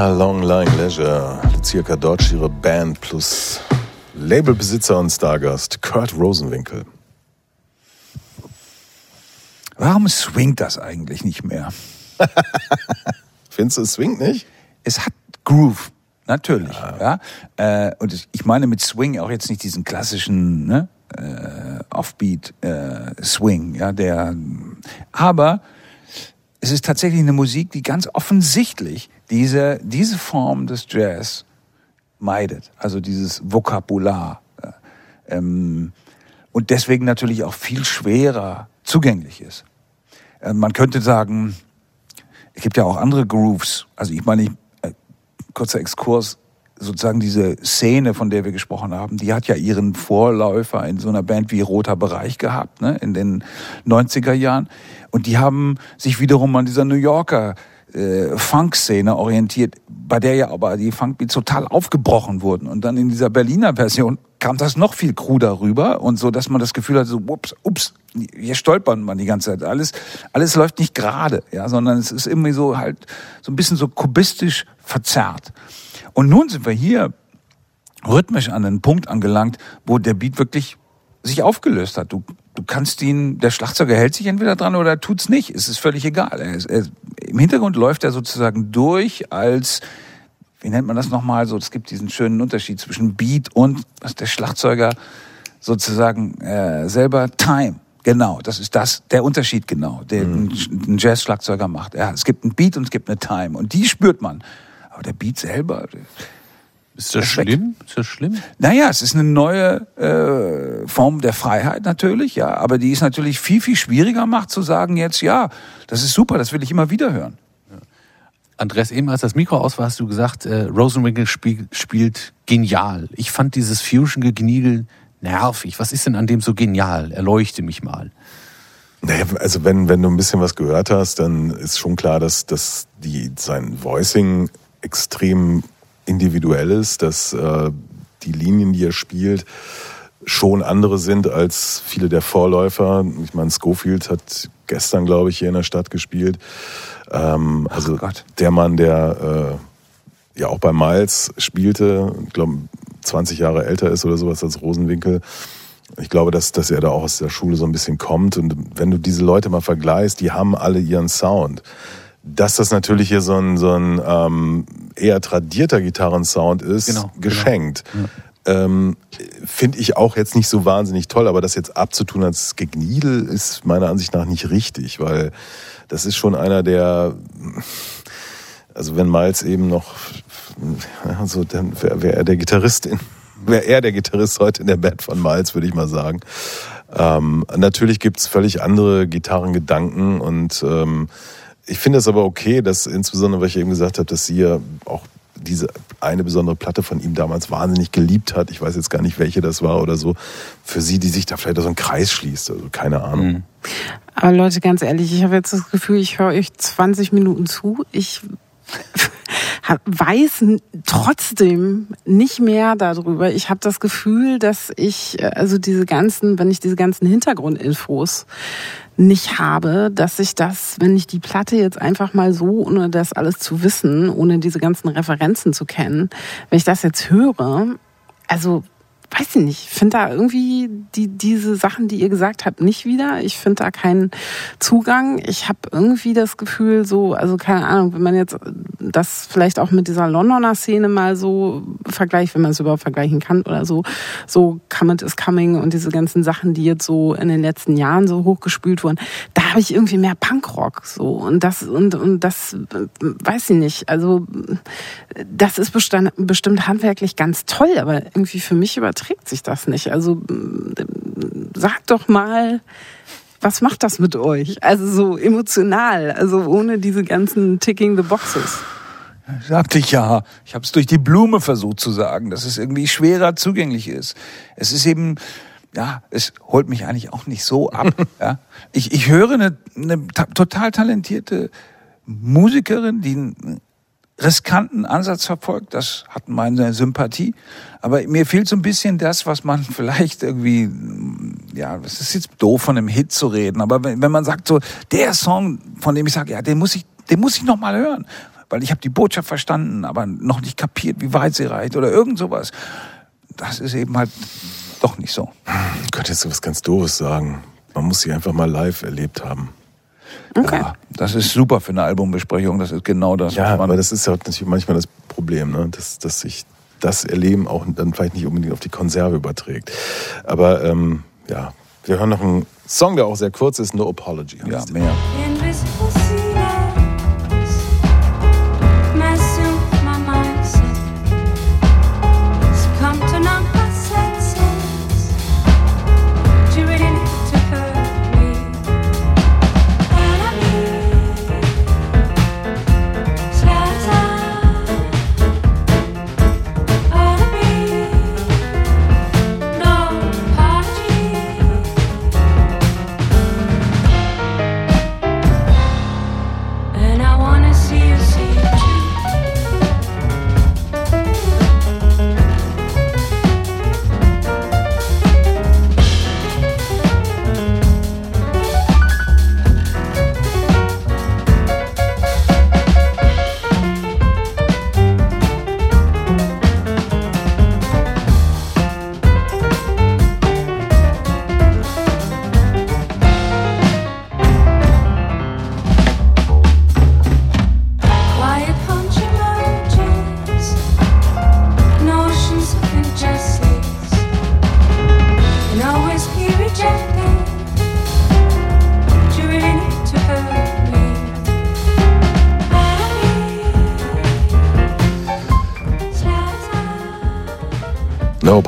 Bitter 0.00 0.14
Long 0.16 0.42
Lying 0.42 0.78
Leisure. 0.78 1.42
Lucia 1.52 1.82
Cadocci, 1.82 2.34
ihre 2.34 2.48
Band 2.48 2.98
plus 3.02 3.60
Labelbesitzer 4.14 4.98
und 4.98 5.10
Stargast 5.10 5.82
Kurt 5.82 6.16
Rosenwinkel. 6.16 6.86
Warum 9.76 10.08
swingt 10.08 10.62
das 10.62 10.78
eigentlich 10.78 11.22
nicht 11.22 11.44
mehr? 11.44 11.68
Findest 13.50 13.76
du, 13.76 13.82
es 13.82 13.92
swingt 13.92 14.20
nicht? 14.20 14.46
Es 14.84 15.04
hat 15.04 15.12
Groove, 15.44 15.92
natürlich. 16.26 16.78
Ja. 16.98 17.20
Äh, 17.58 17.94
und 17.98 18.26
ich- 18.32 18.46
meine 18.46 18.66
mit 18.66 18.80
Swing 18.80 19.18
auch 19.18 19.30
jetzt 19.30 19.50
nicht 19.50 19.62
diesen 19.62 19.84
klassischen 19.84 20.66
ne, 20.66 20.88
äh, 21.14 21.84
Offbeat 21.90 22.54
äh, 22.62 23.22
Swing, 23.22 23.74
ja, 23.74 23.92
der. 23.92 24.34
Aber 25.12 25.60
es 26.60 26.70
ist 26.70 26.84
tatsächlich 26.84 27.20
eine 27.20 27.32
Musik, 27.32 27.70
die 27.70 27.82
ganz 27.82 28.08
offensichtlich 28.12 29.08
diese 29.30 29.78
diese 29.82 30.18
Form 30.18 30.66
des 30.66 30.86
Jazz 30.88 31.44
meidet, 32.18 32.70
also 32.76 33.00
dieses 33.00 33.40
Vokabular. 33.44 34.42
äh, 34.62 34.72
Ähm, 35.36 35.92
und 36.52 36.70
deswegen 36.70 37.04
natürlich 37.04 37.44
auch 37.44 37.54
viel 37.54 37.84
schwerer 37.84 38.68
zugänglich 38.82 39.40
ist. 39.40 39.64
Äh, 40.40 40.52
man 40.52 40.72
könnte 40.72 41.00
sagen, 41.00 41.54
es 42.54 42.62
gibt 42.62 42.76
ja 42.76 42.84
auch 42.84 42.96
andere 42.96 43.26
Grooves. 43.26 43.86
Also 43.96 44.12
ich 44.12 44.24
meine, 44.24 44.42
ich, 44.42 44.50
äh, 44.82 44.92
kurzer 45.54 45.78
Exkurs, 45.80 46.38
sozusagen 46.80 47.20
diese 47.20 47.56
Szene, 47.64 48.14
von 48.14 48.30
der 48.30 48.44
wir 48.44 48.52
gesprochen 48.52 48.92
haben, 48.94 49.18
die 49.18 49.32
hat 49.32 49.46
ja 49.46 49.54
ihren 49.54 49.94
Vorläufer 49.94 50.86
in 50.88 50.98
so 50.98 51.08
einer 51.08 51.22
Band 51.22 51.52
wie 51.52 51.60
Roter 51.60 51.94
Bereich 51.94 52.38
gehabt, 52.38 52.80
ne, 52.80 52.96
in 53.00 53.14
den 53.14 53.44
90er 53.86 54.32
Jahren. 54.32 54.68
Und 55.10 55.26
die 55.26 55.38
haben 55.38 55.76
sich 55.98 56.20
wiederum 56.20 56.56
an 56.56 56.66
dieser 56.66 56.84
New 56.84 56.94
Yorker 56.94 57.54
äh, 57.94 58.36
Funk-Szene 58.36 59.16
orientiert, 59.16 59.76
bei 59.88 60.20
der 60.20 60.34
ja 60.34 60.50
aber 60.50 60.76
die 60.76 60.92
Funkbeats 60.92 61.34
total 61.34 61.66
aufgebrochen 61.66 62.42
wurden. 62.42 62.66
Und 62.66 62.84
dann 62.84 62.96
in 62.96 63.08
dieser 63.08 63.30
Berliner 63.30 63.76
Version 63.76 64.18
kam 64.38 64.56
das 64.56 64.76
noch 64.76 64.94
viel 64.94 65.12
kruder 65.12 65.60
rüber 65.60 66.00
und 66.00 66.18
so, 66.18 66.30
dass 66.30 66.48
man 66.48 66.60
das 66.60 66.72
Gefühl 66.72 66.98
hat, 66.98 67.06
so, 67.06 67.20
ups, 67.26 67.54
ups, 67.62 67.94
hier 68.34 68.54
stolpert 68.54 68.98
man 68.98 69.18
die 69.18 69.26
ganze 69.26 69.50
Zeit. 69.50 69.62
Alles, 69.62 69.92
alles 70.32 70.56
läuft 70.56 70.78
nicht 70.78 70.94
gerade, 70.94 71.42
ja, 71.52 71.68
sondern 71.68 71.98
es 71.98 72.10
ist 72.10 72.26
irgendwie 72.26 72.52
so 72.52 72.78
halt 72.78 73.06
so 73.42 73.52
ein 73.52 73.56
bisschen 73.56 73.76
so 73.76 73.88
kubistisch 73.88 74.66
verzerrt. 74.78 75.52
Und 76.12 76.28
nun 76.28 76.48
sind 76.48 76.66
wir 76.66 76.72
hier 76.72 77.12
rhythmisch 78.06 78.48
an 78.48 78.64
einen 78.64 78.80
Punkt 78.80 79.08
angelangt, 79.08 79.58
wo 79.86 79.98
der 79.98 80.14
Beat 80.14 80.38
wirklich 80.38 80.76
sich 81.22 81.42
aufgelöst 81.42 81.98
hat. 81.98 82.12
Du, 82.12 82.24
du 82.54 82.62
kannst 82.62 83.02
ihn, 83.02 83.38
der 83.38 83.50
Schlagzeuger 83.50 83.94
hält 83.94 84.14
sich 84.14 84.26
entweder 84.26 84.56
dran 84.56 84.74
oder 84.74 84.90
er 84.90 85.00
tut's 85.00 85.28
nicht. 85.28 85.50
Es 85.50 85.68
ist 85.68 85.78
völlig 85.78 86.04
egal. 86.04 86.40
Er 86.40 86.54
ist, 86.54 86.66
er, 86.66 86.84
Im 87.26 87.38
Hintergrund 87.38 87.76
läuft 87.76 88.04
er 88.04 88.12
sozusagen 88.12 88.72
durch 88.72 89.30
als, 89.32 89.80
wie 90.60 90.70
nennt 90.70 90.86
man 90.86 90.96
das 90.96 91.10
nochmal 91.10 91.46
so, 91.46 91.56
es 91.56 91.70
gibt 91.70 91.90
diesen 91.90 92.08
schönen 92.08 92.40
Unterschied 92.40 92.80
zwischen 92.80 93.14
Beat 93.14 93.54
und, 93.54 93.82
was 94.00 94.14
der 94.14 94.26
Schlagzeuger 94.26 94.94
sozusagen 95.60 96.40
äh, 96.40 96.88
selber 96.88 97.30
Time. 97.30 97.76
Genau, 98.02 98.40
das 98.42 98.60
ist 98.60 98.74
das, 98.74 99.02
der 99.10 99.22
Unterschied 99.22 99.68
genau, 99.68 100.02
den 100.04 100.50
ein 100.70 100.96
Jazz-Schlagzeuger 100.96 101.68
macht. 101.68 101.94
Ja, 101.94 102.10
es 102.12 102.24
gibt 102.24 102.44
einen 102.44 102.54
Beat 102.54 102.78
und 102.78 102.84
es 102.84 102.90
gibt 102.90 103.10
eine 103.10 103.18
Time 103.18 103.58
und 103.58 103.74
die 103.74 103.84
spürt 103.84 104.22
man. 104.22 104.42
Aber 105.00 105.04
der 105.04 105.12
Beat 105.14 105.38
selber, 105.38 105.86
Ist 106.94 107.14
das 107.14 107.24
ist 107.24 107.36
weg. 107.38 107.48
schlimm? 107.48 107.74
Ist 107.86 107.96
das 107.96 108.06
schlimm? 108.06 108.36
naja, 108.58 108.90
es 108.90 109.00
ist 109.00 109.14
eine 109.14 109.24
neue 109.24 109.86
äh, 109.96 110.86
Form 110.86 111.22
der 111.22 111.32
Freiheit 111.32 111.86
natürlich, 111.86 112.36
ja, 112.36 112.54
aber 112.58 112.76
die 112.76 112.92
es 112.92 113.00
natürlich 113.00 113.40
viel, 113.40 113.62
viel 113.62 113.76
schwieriger 113.76 114.26
macht 114.26 114.50
zu 114.50 114.60
sagen 114.60 114.98
jetzt, 114.98 115.22
ja, 115.22 115.48
das 115.86 116.02
ist 116.02 116.12
super, 116.12 116.36
das 116.36 116.52
will 116.52 116.62
ich 116.62 116.70
immer 116.70 116.90
wieder 116.90 117.14
hören. 117.14 117.38
Andreas, 118.58 118.90
eben 118.90 119.08
als 119.08 119.22
das 119.22 119.34
Mikro 119.34 119.56
aus 119.56 119.78
war, 119.78 119.86
hast 119.86 119.98
du 120.00 120.06
gesagt, 120.06 120.44
äh, 120.44 120.64
Rosenwinkel 120.64 121.26
spiel, 121.26 121.66
spielt 121.72 122.34
genial. 122.44 123.08
Ich 123.14 123.30
fand 123.30 123.54
dieses 123.54 123.80
Fusion-Gegniegel 123.80 124.84
nervig. 125.22 125.80
Was 125.80 125.92
ist 125.92 126.04
denn 126.04 126.14
an 126.14 126.26
dem 126.26 126.42
so 126.42 126.52
genial? 126.52 127.10
Erleuchte 127.10 127.62
mich 127.62 127.82
mal. 127.82 128.10
Naja, 129.00 129.24
also 129.38 129.64
wenn, 129.64 129.88
wenn 129.88 130.02
du 130.02 130.10
ein 130.10 130.16
bisschen 130.18 130.42
was 130.42 130.56
gehört 130.56 130.90
hast, 130.90 131.20
dann 131.20 131.48
ist 131.52 131.78
schon 131.78 131.96
klar, 131.96 132.20
dass, 132.20 132.44
dass 132.44 132.86
die, 133.02 133.32
sein 133.36 133.82
Voicing 133.82 134.50
extrem 134.82 135.62
individuell 136.06 136.70
ist, 136.70 137.02
dass 137.02 137.32
äh, 137.32 137.70
die 138.22 138.32
Linien, 138.32 138.72
die 138.72 138.84
er 138.84 138.92
spielt, 138.92 139.44
schon 140.24 140.62
andere 140.62 140.98
sind 140.98 141.28
als 141.28 141.82
viele 141.84 142.08
der 142.08 142.22
Vorläufer. 142.22 143.04
Ich 143.24 143.34
meine, 143.34 143.50
Schofield 143.50 144.10
hat 144.10 144.50
gestern, 144.66 145.06
glaube 145.06 145.30
ich, 145.30 145.38
hier 145.38 145.48
in 145.48 145.54
der 145.54 145.62
Stadt 145.62 145.90
gespielt. 145.90 146.38
Ähm, 147.10 147.68
also 147.70 147.98
der 148.38 148.50
Mann, 148.50 148.76
der 148.76 149.58
äh, 150.36 150.40
ja 150.40 150.48
auch 150.48 150.58
bei 150.58 150.72
Miles 150.72 151.32
spielte, 151.38 152.14
ich 152.26 152.32
glaube 152.32 152.58
20 153.02 153.38
Jahre 153.38 153.64
älter 153.64 153.90
ist 153.90 154.04
oder 154.04 154.16
sowas 154.16 154.44
als 154.44 154.60
Rosenwinkel. 154.60 155.20
Ich 155.98 156.08
glaube, 156.08 156.30
dass, 156.30 156.52
dass 156.52 156.70
er 156.70 156.80
da 156.80 156.88
auch 156.88 157.02
aus 157.02 157.18
der 157.18 157.30
Schule 157.30 157.56
so 157.56 157.64
ein 157.64 157.72
bisschen 157.72 157.98
kommt. 157.98 158.36
Und 158.36 158.54
wenn 158.78 158.90
du 158.90 158.98
diese 158.98 159.24
Leute 159.24 159.48
mal 159.48 159.60
vergleichst, 159.60 160.20
die 160.20 160.30
haben 160.30 160.54
alle 160.54 160.78
ihren 160.78 161.08
Sound. 161.08 161.62
Dass 162.22 162.56
das 162.56 162.70
natürlich 162.70 163.08
hier 163.08 163.22
so 163.22 163.36
ein, 163.36 163.56
so 163.56 163.72
ein 163.72 164.00
ähm, 164.04 164.66
eher 164.94 165.20
tradierter 165.20 165.80
Gitarrensound 165.80 166.62
ist, 166.62 166.86
Genau, 166.86 167.10
geschenkt. 167.18 167.84
Ähm, 168.46 168.96
Finde 169.44 169.78
ich 169.78 169.96
auch 169.96 170.16
jetzt 170.16 170.34
nicht 170.34 170.48
so 170.48 170.64
wahnsinnig 170.64 171.08
toll, 171.08 171.28
aber 171.28 171.40
das 171.40 171.54
jetzt 171.54 171.76
abzutun 171.76 172.24
als 172.24 172.56
Gegniedel 172.56 173.26
ist 173.26 173.64
meiner 173.64 173.88
Ansicht 173.88 174.14
nach 174.14 174.24
nicht 174.24 174.50
richtig, 174.50 175.00
weil 175.00 175.30
das 175.88 176.06
ist 176.06 176.16
schon 176.16 176.34
einer 176.34 176.62
der, 176.62 177.14
also 178.74 178.96
wenn 178.96 179.10
Miles 179.10 179.42
eben 179.42 179.68
noch, 179.68 179.94
also 181.18 181.44
dann 181.44 181.80
wäre 181.82 182.02
wär 182.02 182.14
er 182.14 182.24
der 182.24 182.36
Gitarrist 182.36 182.86
in, 182.86 182.98
wäre 183.44 183.64
er 183.66 183.80
der 183.80 183.92
Gitarrist 183.92 184.38
heute 184.40 184.62
in 184.62 184.68
der 184.68 184.76
Band 184.76 185.02
von 185.02 185.20
Miles, 185.20 185.54
würde 185.54 185.66
ich 185.66 185.74
mal 185.74 185.88
sagen. 185.88 186.20
Ähm, 186.94 187.44
natürlich 187.56 188.00
gibt's 188.00 188.26
völlig 188.26 188.62
andere 188.62 189.06
Gitarrengedanken 189.06 190.20
und 190.20 190.64
ähm, 190.66 191.08
ich 191.70 191.78
finde 191.78 191.98
es 191.98 192.08
aber 192.08 192.24
okay, 192.24 192.62
dass 192.62 192.86
insbesondere, 192.86 193.40
weil 193.40 193.48
ich 193.48 193.56
eben 193.56 193.70
gesagt 193.70 193.98
habe, 193.98 194.06
dass 194.06 194.26
sie 194.26 194.38
ja 194.38 194.58
auch 194.84 195.02
diese 195.36 195.68
eine 196.00 196.24
besondere 196.24 196.56
Platte 196.56 196.82
von 196.82 197.00
ihm 197.00 197.14
damals 197.14 197.50
wahnsinnig 197.50 197.92
geliebt 197.92 198.36
hat. 198.36 198.50
Ich 198.50 198.60
weiß 198.60 198.76
jetzt 198.76 198.90
gar 198.90 199.00
nicht, 199.00 199.18
welche 199.18 199.40
das 199.40 199.62
war 199.62 199.80
oder 199.80 199.96
so. 199.96 200.14
Für 200.64 200.80
sie, 200.80 200.98
die 200.98 201.08
sich 201.08 201.26
da 201.26 201.36
vielleicht 201.36 201.60
so 201.60 201.68
ein 201.68 201.76
Kreis 201.76 202.12
schließt. 202.12 202.50
Also 202.50 202.68
keine 202.70 203.02
Ahnung. 203.02 203.44
Aber 204.14 204.32
Leute, 204.32 204.60
ganz 204.60 204.82
ehrlich, 204.82 205.14
ich 205.14 205.22
habe 205.22 205.36
jetzt 205.36 205.52
das 205.52 205.70
Gefühl, 205.70 205.98
ich 205.98 206.18
höre 206.18 206.28
euch 206.28 206.52
20 206.52 207.12
Minuten 207.12 207.46
zu. 207.46 207.84
Ich 207.92 208.20
weiß 209.86 210.44
trotzdem 210.84 211.88
nicht 212.04 212.40
mehr 212.40 212.76
darüber. 212.76 213.30
Ich 213.30 213.48
habe 213.48 213.60
das 213.62 213.80
Gefühl, 213.80 214.38
dass 214.38 214.72
ich 214.76 215.22
äh, 215.22 215.26
also 215.26 215.58
diese 215.58 215.86
ganzen, 215.86 216.38
wenn 216.38 216.50
ich 216.50 216.60
diese 216.60 216.76
ganzen 216.76 217.06
Hintergrundinfos 217.06 218.26
nicht 219.00 219.38
habe, 219.38 219.90
dass 219.92 220.18
ich 220.18 220.34
das, 220.34 220.76
wenn 220.78 220.96
ich 220.96 221.06
die 221.06 221.18
Platte 221.18 221.56
jetzt 221.56 221.80
einfach 221.80 222.12
mal 222.14 222.32
so, 222.32 222.66
ohne 222.66 222.90
das 222.90 223.12
alles 223.12 223.38
zu 223.38 223.62
wissen, 223.62 224.10
ohne 224.10 224.38
diese 224.38 224.58
ganzen 224.58 224.88
Referenzen 224.88 225.52
zu 225.52 225.64
kennen, 225.64 226.10
wenn 226.50 226.56
ich 226.58 226.64
das 226.64 226.82
jetzt 226.82 227.10
höre, 227.10 227.76
also 228.28 228.62
weiß 229.18 229.36
ich 229.36 229.42
nicht, 229.42 229.64
ich 229.64 229.70
finde 229.70 229.96
da 229.96 230.10
irgendwie 230.10 230.70
die, 230.94 231.08
diese 231.08 231.56
Sachen, 231.56 231.88
die 231.88 231.96
ihr 231.96 232.08
gesagt 232.08 232.46
habt, 232.46 232.60
nicht 232.60 232.84
wieder. 232.84 233.20
Ich 233.22 233.38
finde 233.38 233.64
da 233.64 233.70
keinen 233.70 234.10
Zugang. 234.60 235.20
Ich 235.24 235.48
habe 235.48 235.58
irgendwie 235.72 236.12
das 236.12 236.36
Gefühl, 236.36 236.84
so, 236.84 237.14
also 237.14 237.36
keine 237.36 237.66
Ahnung, 237.66 237.92
wenn 237.92 238.02
man 238.02 238.14
jetzt 238.14 238.36
das 238.78 239.26
vielleicht 239.28 239.58
auch 239.58 239.72
mit 239.72 239.88
dieser 239.88 240.08
Londoner 240.08 240.54
Szene 240.54 240.88
mal 240.88 241.16
so 241.16 241.62
vergleicht, 241.86 242.34
wenn 242.34 242.42
man 242.42 242.52
es 242.52 242.60
überhaupt 242.60 242.82
vergleichen 242.82 243.20
kann 243.20 243.42
oder 243.42 243.64
so, 243.64 243.82
so 244.26 244.60
Come 244.68 244.92
It 244.92 245.02
Is 245.02 245.16
Coming 245.16 245.60
und 245.60 245.72
diese 245.72 245.90
ganzen 245.90 246.22
Sachen, 246.22 246.54
die 246.54 246.64
jetzt 246.64 246.86
so 246.86 247.14
in 247.14 247.28
den 247.28 247.42
letzten 247.42 247.76
Jahren 247.76 248.06
so 248.06 248.24
hochgespült 248.24 248.84
wurden, 248.84 248.98
da 249.34 249.50
habe 249.50 249.60
ich 249.60 249.74
irgendwie 249.74 249.98
mehr 249.98 250.14
Punkrock 250.14 250.82
so 250.84 251.08
und 251.08 251.42
das 251.42 251.62
und 251.64 251.94
und 251.94 252.20
das 252.20 252.54
äh, 252.54 252.86
weiß 253.00 253.50
ich 253.50 253.56
nicht. 253.56 253.88
Also 253.88 254.26
das 255.26 255.58
ist 255.58 255.72
bestimmt, 255.72 256.12
bestimmt 256.16 256.66
handwerklich 256.66 257.16
ganz 257.16 257.44
toll, 257.44 257.78
aber 257.78 258.04
irgendwie 258.04 258.40
für 258.40 258.54
mich 258.54 258.76
überträgt 259.00 259.28
sich 259.28 259.42
das 259.42 259.66
nicht. 259.66 259.92
Also 259.92 260.20
sagt 261.54 261.90
doch 261.90 262.08
mal, 262.08 262.60
was 263.40 263.62
macht 263.62 263.82
das 263.82 263.98
mit 263.98 264.16
euch? 264.16 264.62
Also 264.62 264.86
so 264.86 265.16
emotional, 265.16 266.12
also 266.12 266.44
ohne 266.44 266.78
diese 266.78 267.02
ganzen 267.02 267.60
Ticking 267.60 267.96
the 267.96 268.02
Boxes. 268.02 268.58
Sagte 269.46 269.78
ich 269.78 269.92
ja. 269.92 270.22
Ich 270.44 270.54
habe 270.54 270.64
es 270.64 270.72
durch 270.72 270.86
die 270.86 270.98
Blume 270.98 271.40
versucht 271.40 271.80
zu 271.80 271.90
sagen, 271.90 272.30
dass 272.30 272.44
es 272.44 272.58
irgendwie 272.58 272.88
schwerer 272.88 273.36
zugänglich 273.36 273.88
ist. 273.88 274.16
Es 274.56 274.72
ist 274.72 274.84
eben, 274.86 275.16
ja, 275.74 276.02
es 276.10 276.32
holt 276.46 276.68
mich 276.68 276.84
eigentlich 276.84 277.12
auch 277.12 277.26
nicht 277.26 277.44
so 277.44 277.70
ab. 277.70 277.94
ja. 278.20 278.40
ich, 278.72 278.92
ich 278.92 279.08
höre 279.08 279.30
eine, 279.30 279.56
eine 279.76 280.06
ta 280.08 280.26
total 280.26 280.72
talentierte 280.72 281.50
Musikerin, 282.06 283.00
die 283.00 283.12
einen 283.12 283.60
riskanten 284.22 284.84
Ansatz 284.84 285.26
verfolgt. 285.26 285.74
Das 285.74 286.04
hat 286.08 286.28
meine 286.28 286.72
Sympathie. 286.72 287.34
Aber 287.80 288.06
mir 288.06 288.26
fehlt 288.26 288.48
so 288.48 288.56
ein 288.56 288.62
bisschen 288.62 288.98
das, 288.98 289.26
was 289.26 289.44
man 289.44 289.62
vielleicht 289.64 290.22
irgendwie, 290.22 290.70
ja, 291.54 291.78
es 291.84 292.00
ist 292.00 292.14
jetzt 292.14 292.30
doof 292.38 292.62
von 292.62 292.76
einem 292.76 292.88
Hit 292.88 293.12
zu 293.12 293.28
reden, 293.28 293.60
aber 293.60 293.82
wenn, 293.82 294.02
wenn 294.02 294.10
man 294.10 294.24
sagt 294.24 294.48
so, 294.48 294.60
der 294.92 295.14
Song, 295.14 295.58
von 295.78 295.94
dem 295.94 296.06
ich 296.06 296.12
sage, 296.12 296.32
ja, 296.32 296.42
den 296.42 296.58
muss 296.58 296.74
ich, 296.74 296.84
den 297.10 297.20
muss 297.20 297.36
ich 297.36 297.42
noch 297.42 297.56
mal 297.56 297.76
hören. 297.76 298.06
weil 298.48 298.62
ich 298.62 298.70
habe 298.70 298.80
die 298.80 298.88
Botschaft 298.88 299.28
verstanden, 299.28 299.84
aber 299.84 300.06
noch 300.06 300.40
nicht 300.40 300.56
kapiert, 300.56 301.00
wie 301.00 301.12
weit 301.12 301.34
sie 301.34 301.44
reicht 301.44 301.76
oder 301.76 301.90
irgend 301.90 302.18
sowas. 302.18 302.50
Das 303.36 303.60
ist 303.60 303.74
eben 303.74 303.96
halt 303.96 304.10
doch 304.80 304.98
nicht 304.98 305.12
so. 305.12 305.30
Ich 305.84 305.90
könnte 305.90 306.12
jetzt 306.12 306.28
was 306.28 306.42
ganz 306.42 306.62
Doofes 306.62 306.96
sagen. 306.96 307.42
Man 307.74 307.84
muss 307.84 308.00
sie 308.00 308.12
einfach 308.12 308.32
mal 308.32 308.50
live 308.50 308.82
erlebt 308.82 309.24
haben. 309.24 309.50
Okay. 310.36 310.60
Ja, 310.60 310.74
das 310.90 311.14
ist 311.14 311.32
super 311.32 311.60
für 311.60 311.72
eine 311.72 311.82
Albumbesprechung. 311.82 312.58
Das 312.58 312.72
ist 312.72 312.84
genau 312.84 313.16
das, 313.16 313.34
Ja, 313.34 313.44
was 313.44 313.50
man 313.52 313.60
aber 313.62 313.76
das 313.76 313.92
ist 313.92 314.06
ja 314.06 314.12
natürlich 314.12 314.44
manchmal 314.46 314.76
das 314.76 314.86
Problem, 315.08 315.50
ne? 315.50 315.68
dass, 315.70 315.98
dass 315.98 316.20
sich 316.20 316.44
das 316.80 317.04
Erleben 317.04 317.46
auch 317.46 317.64
dann 317.68 317.92
vielleicht 317.92 318.14
nicht 318.14 318.26
unbedingt 318.26 318.52
auf 318.52 318.60
die 318.60 318.68
Konserve 318.68 319.16
überträgt. 319.16 319.70
Aber 320.24 320.64
ähm, 320.64 321.02
ja, 321.28 321.52
wir 321.84 321.98
hören 321.98 322.10
noch 322.10 322.20
einen 322.20 322.46
Song, 322.66 322.96
der 322.96 323.06
auch 323.06 323.16
sehr 323.16 323.30
kurz 323.30 323.58
ist, 323.58 323.74
No 323.74 323.88
Apology. 323.88 324.38
ja 324.48 324.64
mehr. 324.72 324.92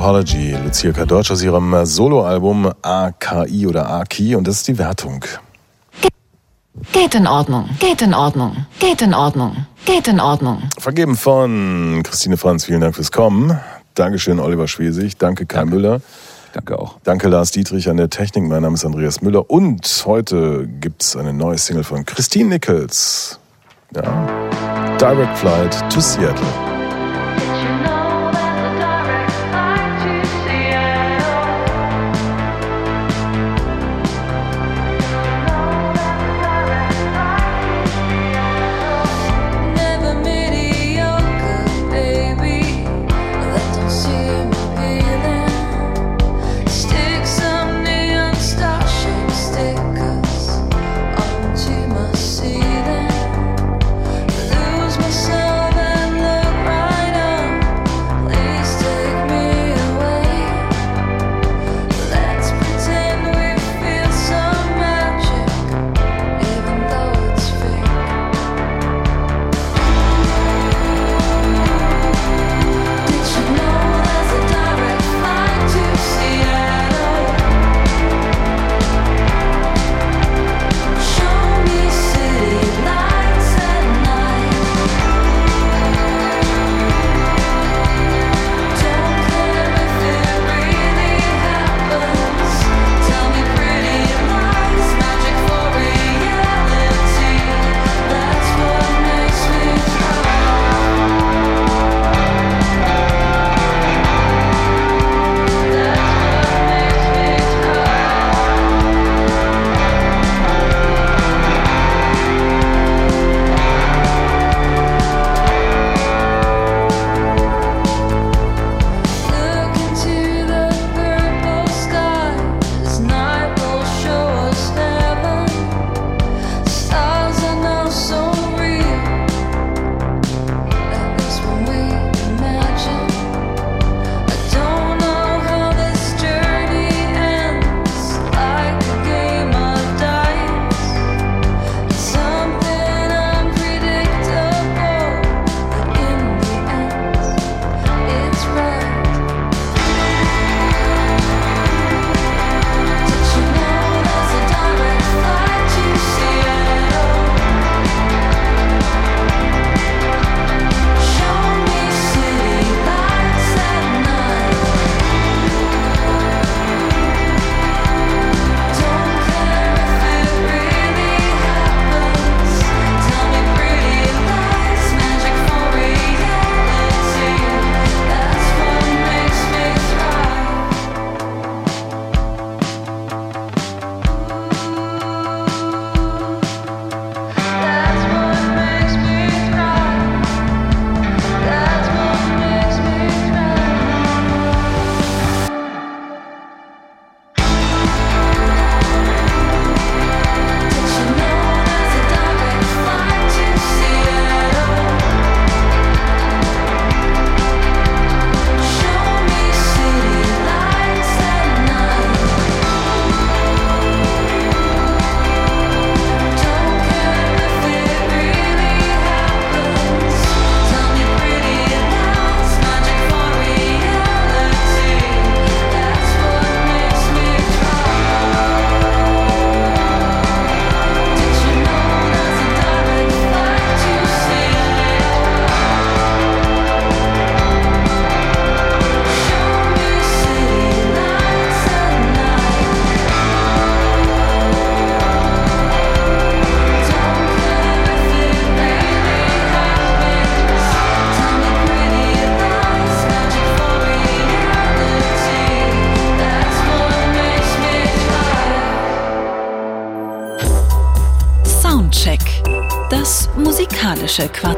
Apology, 0.03 0.53
Lucia 0.61 0.91
Kadocz 0.91 1.31
aus 1.31 1.41
ihrem 1.43 1.85
Soloalbum 1.85 2.69
AKI 2.81 3.67
oder 3.67 3.89
AKI 3.89 4.35
und 4.35 4.45
das 4.45 4.57
ist 4.57 4.67
die 4.67 4.77
Wertung. 4.77 5.23
Geht 6.91 7.15
in 7.15 7.25
Ordnung, 7.25 7.69
geht 7.79 8.01
in 8.01 8.13
Ordnung, 8.13 8.65
geht 8.81 9.01
in 9.01 9.13
Ordnung, 9.13 9.65
geht 9.85 10.09
in 10.09 10.19
Ordnung. 10.19 10.63
Vergeben 10.77 11.15
von 11.15 12.01
Christine 12.03 12.35
Franz, 12.35 12.65
vielen 12.65 12.81
Dank 12.81 12.95
fürs 12.95 13.13
Kommen. 13.13 13.57
Dankeschön, 13.93 14.41
Oliver 14.41 14.67
Schwesig. 14.67 15.15
Danke, 15.17 15.45
Kai 15.45 15.63
Müller. 15.63 16.01
Danke 16.51 16.77
auch. 16.77 16.97
Danke, 17.05 17.29
Lars 17.29 17.51
Dietrich 17.51 17.89
an 17.89 17.95
der 17.95 18.09
Technik. 18.09 18.43
Mein 18.43 18.61
Name 18.61 18.75
ist 18.75 18.83
Andreas 18.83 19.21
Müller. 19.21 19.49
Und 19.49 20.03
heute 20.05 20.67
gibt's 20.81 21.15
eine 21.15 21.31
neue 21.31 21.57
Single 21.57 21.85
von 21.85 22.05
Christine 22.05 22.49
Nichols. 22.49 23.39
Ja. 23.95 24.27
Direct 24.99 25.37
Flight 25.37 25.89
to 25.89 26.01
Seattle. 26.01 26.72
Musikalische 264.13 264.29
Quartett. 264.29 264.52